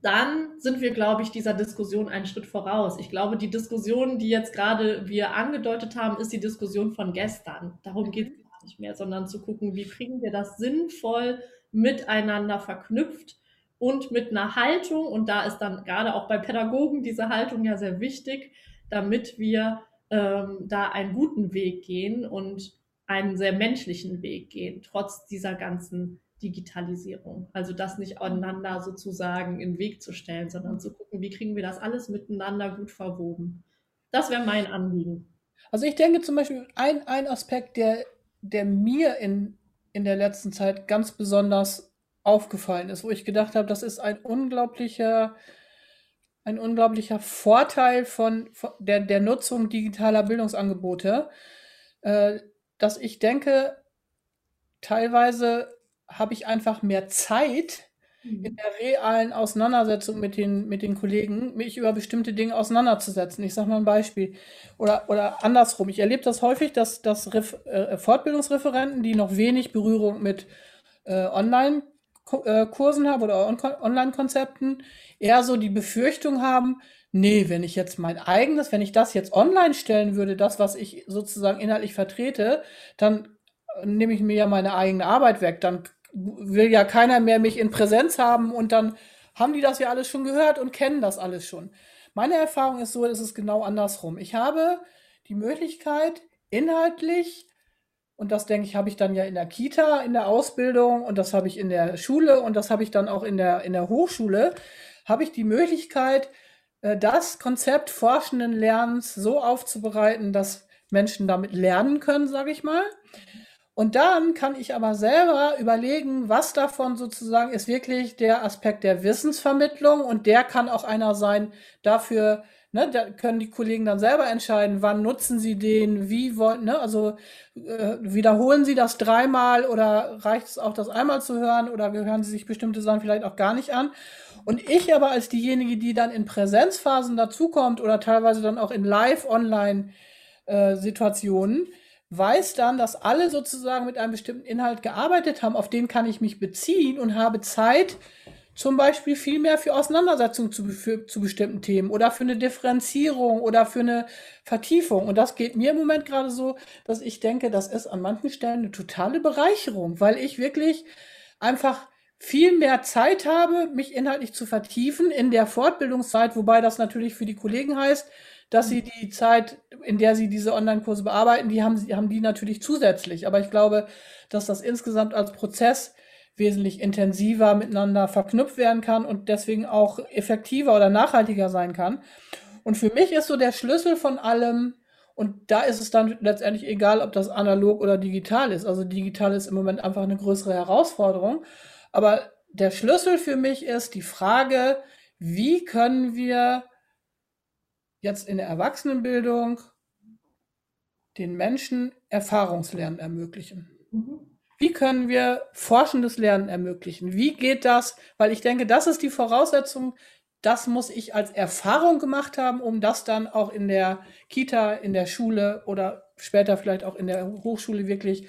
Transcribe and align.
dann 0.05 0.59
sind 0.59 0.81
wir, 0.81 0.91
glaube 0.91 1.23
ich, 1.23 1.31
dieser 1.31 1.55
Diskussion 1.55 2.09
einen 2.09 2.27
Schritt 2.27 2.45
voraus. 2.45 2.99
Ich 2.99 3.09
glaube, 3.09 3.37
die 3.37 3.49
Diskussion, 3.49 4.19
die 4.19 4.29
jetzt 4.29 4.53
gerade 4.53 5.07
wir 5.07 5.33
angedeutet 5.33 5.95
haben, 5.95 6.21
ist 6.21 6.31
die 6.31 6.39
Diskussion 6.39 6.93
von 6.93 7.11
gestern. 7.11 7.79
Darum 7.81 8.11
geht 8.11 8.33
es 8.33 8.43
gar 8.43 8.63
nicht 8.63 8.79
mehr, 8.79 8.93
sondern 8.93 9.27
zu 9.27 9.41
gucken, 9.41 9.73
wie 9.73 9.85
kriegen 9.85 10.21
wir 10.21 10.31
das 10.31 10.57
sinnvoll 10.57 11.39
miteinander 11.71 12.59
verknüpft 12.59 13.37
und 13.79 14.11
mit 14.11 14.29
einer 14.29 14.55
Haltung. 14.55 15.07
Und 15.07 15.27
da 15.27 15.43
ist 15.43 15.57
dann 15.57 15.83
gerade 15.85 16.13
auch 16.13 16.27
bei 16.27 16.37
Pädagogen 16.37 17.01
diese 17.01 17.29
Haltung 17.29 17.65
ja 17.65 17.75
sehr 17.75 17.99
wichtig, 17.99 18.51
damit 18.91 19.39
wir 19.39 19.81
ähm, 20.11 20.59
da 20.67 20.89
einen 20.89 21.15
guten 21.15 21.51
Weg 21.51 21.83
gehen 21.83 22.27
und 22.27 22.73
einen 23.07 23.37
sehr 23.37 23.53
menschlichen 23.53 24.21
Weg 24.21 24.51
gehen, 24.51 24.83
trotz 24.83 25.25
dieser 25.25 25.55
ganzen 25.55 26.21
Digitalisierung. 26.41 27.49
Also 27.53 27.73
das 27.73 27.97
nicht 27.97 28.21
aneinander 28.21 28.81
sozusagen 28.81 29.59
in 29.59 29.73
den 29.73 29.79
Weg 29.79 30.01
zu 30.01 30.13
stellen, 30.13 30.49
sondern 30.49 30.79
zu 30.79 30.93
gucken, 30.93 31.21
wie 31.21 31.29
kriegen 31.29 31.55
wir 31.55 31.63
das 31.63 31.77
alles 31.77 32.09
miteinander 32.09 32.75
gut 32.75 32.91
verwoben. 32.91 33.63
Das 34.11 34.29
wäre 34.29 34.45
mein 34.45 34.67
Anliegen. 34.67 35.33
Also 35.71 35.85
ich 35.85 35.95
denke 35.95 36.21
zum 36.21 36.35
Beispiel, 36.35 36.67
ein, 36.75 37.07
ein 37.07 37.27
Aspekt, 37.27 37.77
der, 37.77 38.05
der 38.41 38.65
mir 38.65 39.17
in, 39.17 39.57
in 39.93 40.03
der 40.03 40.15
letzten 40.15 40.51
Zeit 40.51 40.87
ganz 40.87 41.11
besonders 41.11 41.93
aufgefallen 42.23 42.89
ist, 42.89 43.03
wo 43.03 43.11
ich 43.11 43.25
gedacht 43.25 43.55
habe, 43.55 43.67
das 43.67 43.83
ist 43.83 43.99
ein 43.99 44.19
unglaublicher, 44.19 45.35
ein 46.43 46.59
unglaublicher 46.59 47.19
Vorteil 47.19 48.05
von, 48.05 48.49
von 48.53 48.71
der, 48.79 48.99
der 48.99 49.19
Nutzung 49.19 49.69
digitaler 49.69 50.23
Bildungsangebote, 50.23 51.29
äh, 52.01 52.39
dass 52.77 52.97
ich 52.97 53.19
denke, 53.19 53.77
teilweise 54.81 55.74
habe 56.07 56.33
ich 56.33 56.47
einfach 56.47 56.81
mehr 56.81 57.07
Zeit 57.07 57.89
in 58.25 58.41
mhm. 58.41 58.55
der 58.55 58.79
realen 58.81 59.33
Auseinandersetzung 59.33 60.19
mit 60.19 60.35
den, 60.37 60.67
mit 60.67 60.81
den 60.81 60.95
Kollegen, 60.95 61.55
mich 61.55 61.77
über 61.77 61.93
bestimmte 61.93 62.33
Dinge 62.33 62.55
auseinanderzusetzen. 62.55 63.43
Ich 63.43 63.53
sage 63.53 63.69
mal 63.69 63.77
ein 63.77 63.85
Beispiel. 63.85 64.35
Oder, 64.77 65.09
oder 65.09 65.43
andersrum. 65.43 65.89
Ich 65.89 65.99
erlebe 65.99 66.23
das 66.23 66.41
häufig, 66.41 66.73
dass, 66.73 67.01
dass 67.01 67.33
Ref, 67.33 67.55
äh, 67.65 67.97
Fortbildungsreferenten, 67.97 69.03
die 69.03 69.15
noch 69.15 69.35
wenig 69.35 69.71
Berührung 69.71 70.23
mit 70.23 70.47
äh, 71.03 71.27
Online-Kursen 71.27 73.07
haben 73.07 73.21
oder 73.21 73.47
On 73.47 73.59
Online-Konzepten, 73.61 74.83
eher 75.19 75.43
so 75.43 75.55
die 75.55 75.69
Befürchtung 75.69 76.41
haben, 76.41 76.81
nee, 77.11 77.45
wenn 77.47 77.63
ich 77.63 77.75
jetzt 77.75 77.99
mein 77.99 78.17
eigenes, 78.17 78.71
wenn 78.71 78.81
ich 78.81 78.91
das 78.91 79.13
jetzt 79.13 79.33
online 79.33 79.73
stellen 79.73 80.15
würde, 80.15 80.35
das, 80.35 80.59
was 80.59 80.75
ich 80.75 81.05
sozusagen 81.07 81.61
inhaltlich 81.61 81.93
vertrete, 81.93 82.63
dann 82.97 83.29
nehme 83.83 84.13
ich 84.13 84.21
mir 84.21 84.35
ja 84.35 84.47
meine 84.47 84.75
eigene 84.75 85.05
Arbeit 85.05 85.41
weg. 85.41 85.61
Dann 85.61 85.83
will 86.15 86.71
ja 86.71 86.83
keiner 86.85 87.19
mehr 87.19 87.39
mich 87.39 87.59
in 87.59 87.71
Präsenz 87.71 88.17
haben 88.17 88.51
und 88.51 88.71
dann 88.71 88.97
haben 89.35 89.53
die 89.53 89.61
das 89.61 89.79
ja 89.79 89.89
alles 89.89 90.07
schon 90.07 90.23
gehört 90.23 90.57
und 90.57 90.71
kennen 90.71 91.01
das 91.01 91.17
alles 91.17 91.45
schon. 91.45 91.71
Meine 92.13 92.35
Erfahrung 92.35 92.79
ist 92.79 92.93
so, 92.93 93.05
es 93.05 93.19
ist 93.19 93.35
genau 93.35 93.63
andersrum. 93.63 94.17
Ich 94.17 94.33
habe 94.33 94.79
die 95.27 95.35
Möglichkeit, 95.35 96.21
inhaltlich, 96.49 97.47
und 98.15 98.31
das 98.31 98.45
denke 98.45 98.65
ich, 98.65 98.77
habe 98.77 98.87
ich 98.87 98.95
dann 98.95 99.13
ja 99.13 99.25
in 99.25 99.35
der 99.35 99.45
Kita, 99.45 99.99
in 100.01 100.13
der 100.13 100.27
Ausbildung 100.27 101.03
und 101.03 101.17
das 101.17 101.33
habe 101.33 101.49
ich 101.49 101.57
in 101.57 101.67
der 101.67 101.97
Schule 101.97 102.39
und 102.39 102.55
das 102.55 102.69
habe 102.69 102.83
ich 102.83 102.91
dann 102.91 103.09
auch 103.09 103.23
in 103.23 103.35
der, 103.35 103.63
in 103.63 103.73
der 103.73 103.89
Hochschule, 103.89 104.55
habe 105.05 105.23
ich 105.23 105.33
die 105.33 105.43
Möglichkeit, 105.43 106.29
äh, 106.79 106.95
das 106.95 107.39
Konzept 107.39 107.89
forschenden 107.89 108.53
Lernens 108.53 109.13
so 109.13 109.41
aufzubereiten, 109.41 110.31
dass 110.31 110.65
Menschen 110.91 111.27
damit 111.27 111.51
lernen 111.51 111.99
können, 111.99 112.29
sage 112.29 112.51
ich 112.51 112.63
mal. 112.63 112.83
Und 113.75 113.95
dann 113.95 114.33
kann 114.33 114.55
ich 114.55 114.73
aber 114.73 114.95
selber 114.95 115.55
überlegen, 115.59 116.29
was 116.29 116.53
davon 116.53 116.95
sozusagen 116.95 117.51
ist 117.51 117.67
wirklich 117.67 118.15
der 118.15 118.45
Aspekt 118.45 118.85
der 118.85 119.03
Wissensvermittlung 119.03 119.99
und 119.99 120.25
der 120.27 120.45
kann 120.45 120.69
auch 120.69 120.85
einer 120.85 121.13
sein 121.13 121.51
dafür, 121.83 122.45
ne, 122.71 122.89
da 122.89 123.09
können 123.09 123.39
die 123.39 123.49
Kollegen 123.49 123.83
dann 123.83 123.99
selber 123.99 124.29
entscheiden, 124.29 124.81
wann 124.81 125.01
nutzen 125.01 125.39
sie 125.39 125.55
den, 125.55 126.07
wie 126.09 126.37
wollen, 126.37 126.63
ne, 126.63 126.79
also 126.79 127.17
äh, 127.55 127.97
wiederholen 127.99 128.63
sie 128.63 128.75
das 128.75 128.97
dreimal 128.97 129.65
oder 129.65 130.19
reicht 130.23 130.47
es 130.47 130.57
auch, 130.57 130.73
das 130.73 130.87
einmal 130.87 131.21
zu 131.21 131.37
hören 131.37 131.67
oder 131.69 131.91
hören 131.91 132.23
sie 132.23 132.31
sich 132.31 132.45
bestimmte 132.45 132.81
Sachen 132.81 133.01
vielleicht 133.01 133.25
auch 133.25 133.35
gar 133.35 133.53
nicht 133.53 133.73
an. 133.73 133.91
Und 134.45 134.69
ich 134.69 134.95
aber 134.95 135.11
als 135.11 135.27
diejenige, 135.27 135.75
die 135.75 135.93
dann 135.93 136.11
in 136.11 136.23
Präsenzphasen 136.23 137.17
dazukommt 137.17 137.81
oder 137.81 137.99
teilweise 137.99 138.41
dann 138.41 138.57
auch 138.57 138.71
in 138.71 138.85
Live-Online-Situationen, 138.85 141.65
äh, 141.65 141.71
weiß 142.09 142.53
dann, 142.53 142.77
dass 142.77 142.95
alle 142.95 143.29
sozusagen 143.29 143.85
mit 143.85 143.97
einem 143.97 144.11
bestimmten 144.11 144.45
Inhalt 144.45 144.81
gearbeitet 144.81 145.41
haben, 145.41 145.55
auf 145.55 145.69
den 145.69 145.87
kann 145.87 146.05
ich 146.05 146.21
mich 146.21 146.39
beziehen 146.39 146.99
und 146.99 147.15
habe 147.15 147.41
Zeit, 147.41 147.97
zum 148.55 148.77
Beispiel 148.77 149.17
viel 149.17 149.39
mehr 149.39 149.57
für 149.57 149.73
Auseinandersetzungen 149.73 150.51
zu, 150.51 150.65
für, 150.65 151.05
zu 151.05 151.19
bestimmten 151.19 151.61
Themen 151.61 151.91
oder 151.91 152.09
für 152.09 152.23
eine 152.23 152.37
Differenzierung 152.37 153.41
oder 153.41 153.65
für 153.65 153.81
eine 153.81 154.05
Vertiefung. 154.43 155.07
Und 155.07 155.17
das 155.17 155.35
geht 155.35 155.57
mir 155.57 155.71
im 155.71 155.77
Moment 155.77 156.05
gerade 156.05 156.31
so, 156.31 156.55
dass 156.85 157.01
ich 157.01 157.19
denke, 157.19 157.51
das 157.51 157.67
ist 157.67 157.85
an 157.87 157.99
manchen 157.99 158.29
Stellen 158.29 158.59
eine 158.59 158.71
totale 158.71 159.19
Bereicherung, 159.19 159.99
weil 159.99 160.17
ich 160.17 160.39
wirklich 160.39 160.85
einfach 161.39 161.87
viel 162.17 162.57
mehr 162.57 162.81
Zeit 162.81 163.25
habe, 163.25 163.67
mich 163.67 163.93
inhaltlich 163.93 164.33
zu 164.33 164.45
vertiefen 164.45 165.11
in 165.11 165.31
der 165.31 165.47
Fortbildungszeit, 165.47 166.37
wobei 166.37 166.61
das 166.61 166.77
natürlich 166.77 167.13
für 167.13 167.25
die 167.25 167.35
Kollegen 167.35 167.77
heißt, 167.77 168.09
dass 168.49 168.69
sie 168.69 168.83
die 168.83 169.09
Zeit, 169.09 169.57
in 169.83 169.97
der 169.97 170.15
sie 170.15 170.29
diese 170.29 170.53
Online-Kurse 170.53 171.03
bearbeiten, 171.03 171.49
die 171.49 171.63
haben, 171.63 171.77
haben 171.91 172.09
die 172.09 172.21
natürlich 172.21 172.61
zusätzlich. 172.61 173.27
Aber 173.27 173.39
ich 173.39 173.49
glaube, 173.49 173.87
dass 174.29 174.45
das 174.45 174.61
insgesamt 174.61 175.13
als 175.13 175.31
Prozess 175.31 175.95
wesentlich 176.37 176.81
intensiver 176.81 177.55
miteinander 177.55 178.07
verknüpft 178.07 178.57
werden 178.57 178.81
kann 178.81 179.05
und 179.05 179.29
deswegen 179.29 179.65
auch 179.65 179.99
effektiver 180.09 180.75
oder 180.75 180.89
nachhaltiger 180.89 181.49
sein 181.49 181.73
kann. 181.73 182.03
Und 182.63 182.75
für 182.75 182.93
mich 182.93 183.11
ist 183.11 183.27
so 183.27 183.37
der 183.37 183.51
Schlüssel 183.51 183.95
von 183.95 184.17
allem, 184.17 184.75
und 185.15 185.49
da 185.49 185.61
ist 185.61 185.79
es 185.79 185.91
dann 185.91 186.17
letztendlich 186.19 186.67
egal, 186.67 186.99
ob 186.99 187.13
das 187.13 187.29
analog 187.29 187.79
oder 187.79 187.97
digital 187.97 188.51
ist. 188.51 188.65
Also 188.65 188.83
digital 188.83 189.33
ist 189.33 189.47
im 189.47 189.55
Moment 189.55 189.81
einfach 189.81 190.03
eine 190.03 190.17
größere 190.17 190.53
Herausforderung. 190.53 191.45
Aber 191.93 192.31
der 192.51 192.71
Schlüssel 192.71 193.17
für 193.17 193.37
mich 193.37 193.65
ist 193.65 193.95
die 193.95 194.01
Frage, 194.01 194.77
wie 195.19 195.63
können 195.63 196.15
wir 196.15 196.65
jetzt 198.05 198.29
in 198.29 198.37
der 198.37 198.47
Erwachsenenbildung 198.47 199.59
den 201.17 201.35
Menschen 201.35 201.93
Erfahrungslernen 202.09 202.99
ermöglichen? 202.99 203.69
Mhm. 203.91 204.19
Wie 204.57 204.71
können 204.71 205.09
wir 205.09 205.41
forschendes 205.51 206.17
Lernen 206.17 206.47
ermöglichen? 206.47 207.13
Wie 207.13 207.33
geht 207.33 207.65
das? 207.65 207.97
Weil 208.17 208.31
ich 208.31 208.39
denke, 208.39 208.65
das 208.65 208.87
ist 208.87 209.01
die 209.01 209.09
Voraussetzung, 209.09 209.97
das 210.41 210.67
muss 210.67 210.89
ich 210.89 211.15
als 211.15 211.31
Erfahrung 211.31 211.99
gemacht 211.99 212.37
haben, 212.37 212.61
um 212.61 212.79
das 212.79 213.03
dann 213.03 213.27
auch 213.27 213.51
in 213.51 213.67
der 213.67 213.99
Kita, 214.29 214.73
in 214.73 214.93
der 214.93 215.07
Schule 215.07 215.63
oder 215.65 216.03
später 216.17 216.55
vielleicht 216.55 216.83
auch 216.83 216.95
in 216.95 217.07
der 217.07 217.25
Hochschule 217.43 217.87
wirklich 217.87 218.27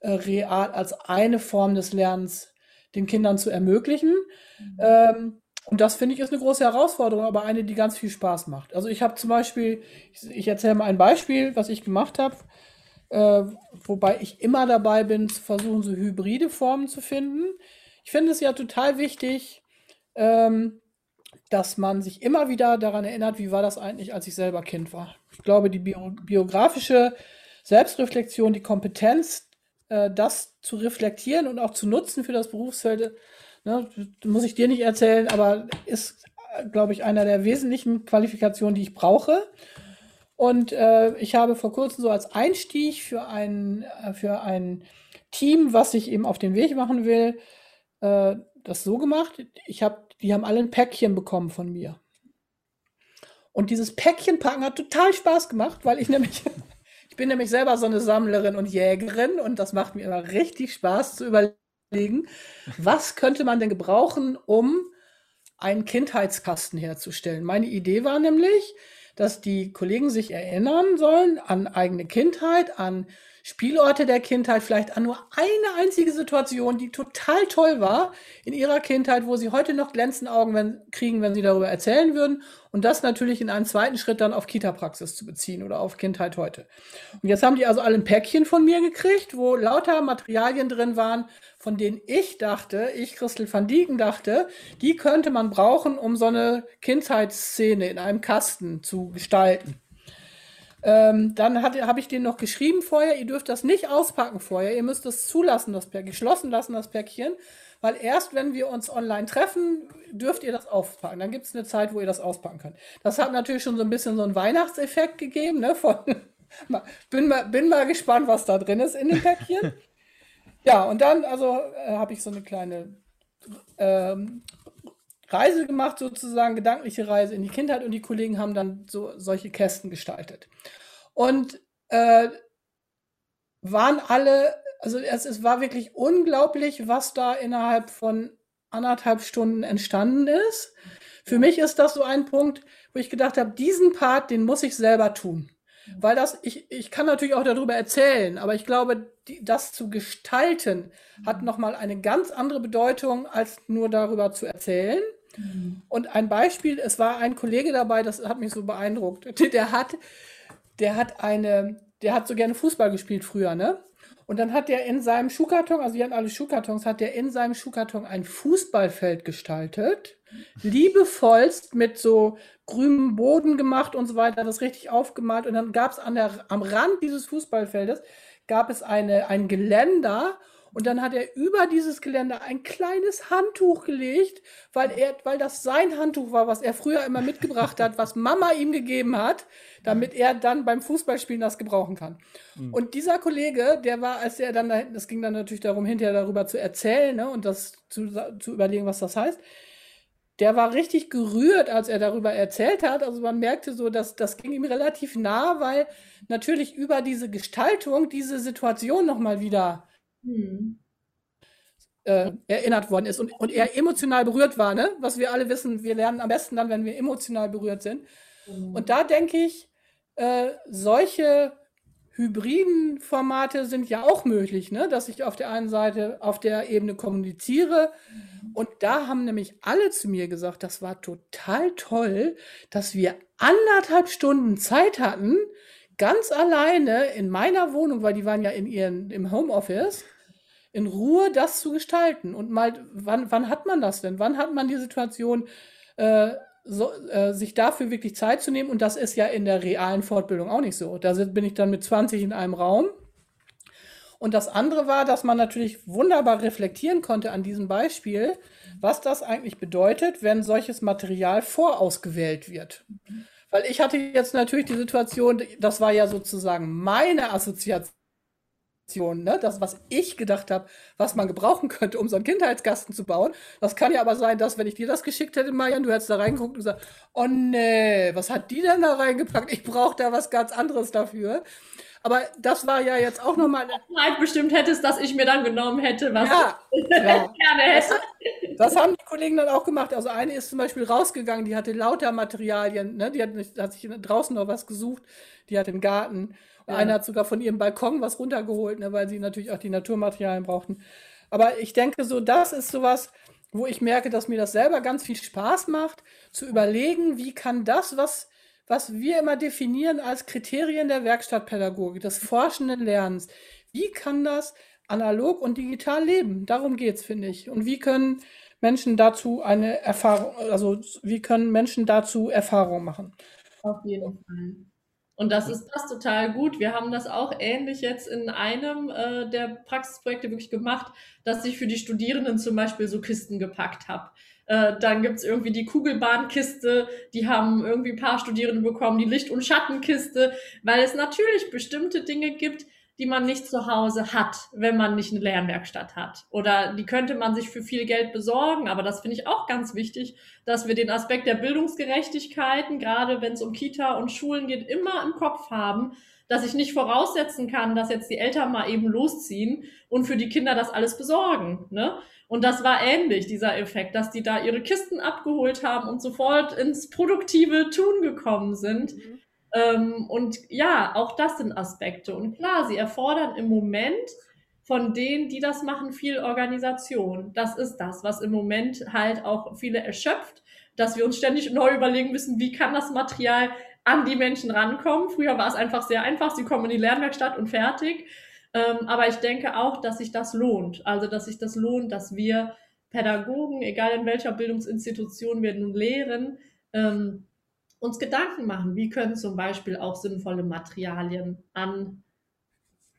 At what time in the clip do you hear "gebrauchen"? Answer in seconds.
63.68-64.36, 191.58-191.96, 271.28-271.68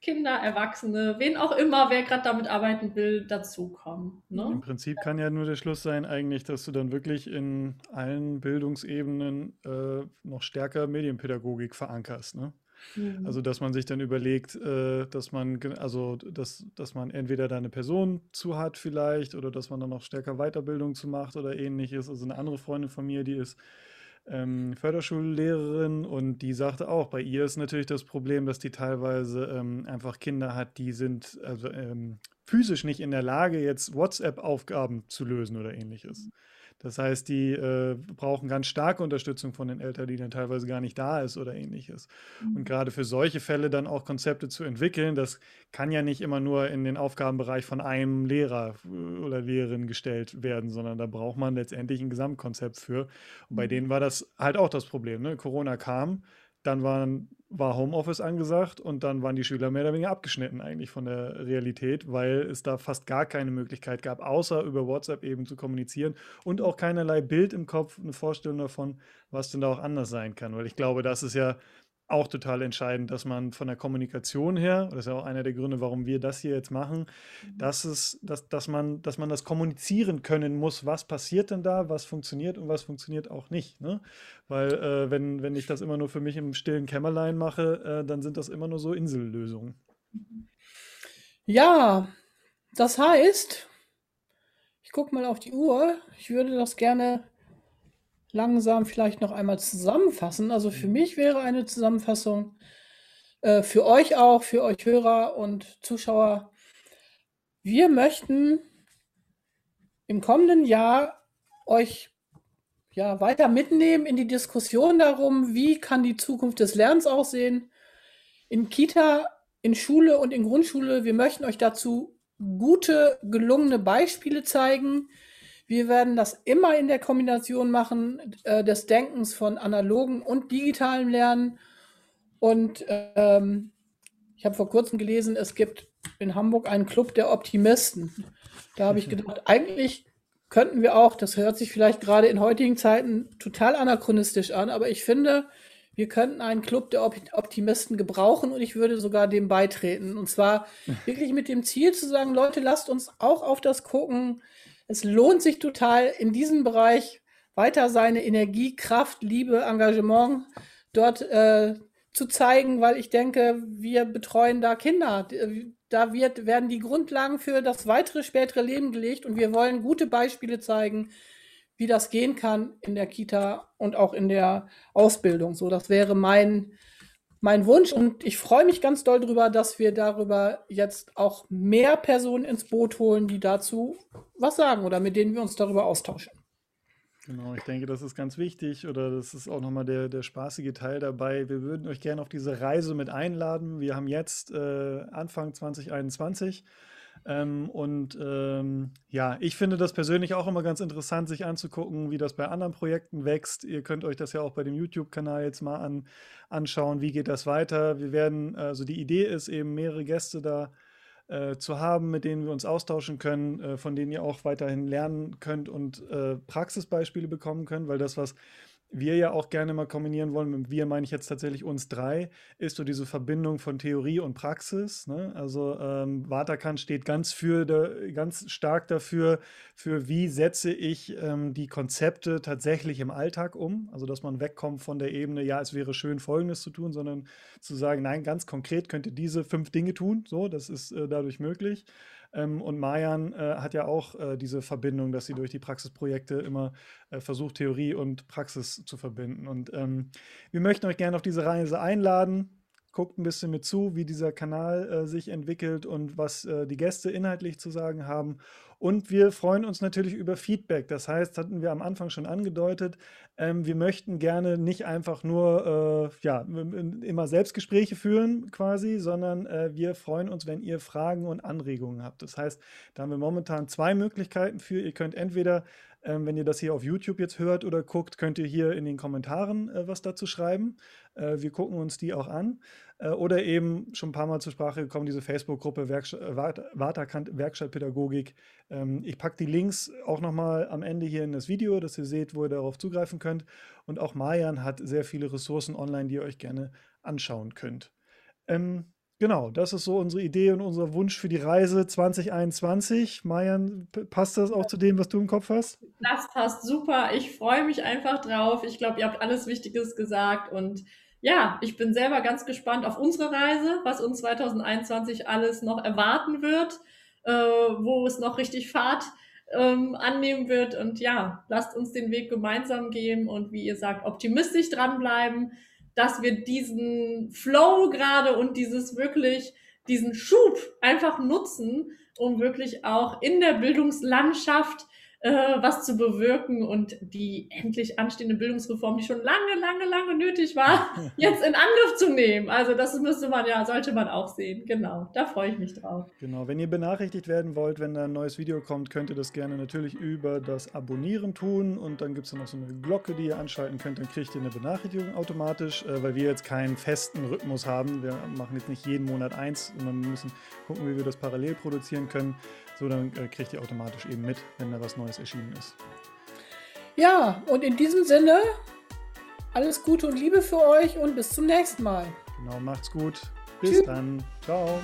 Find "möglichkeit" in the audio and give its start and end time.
63.51-64.01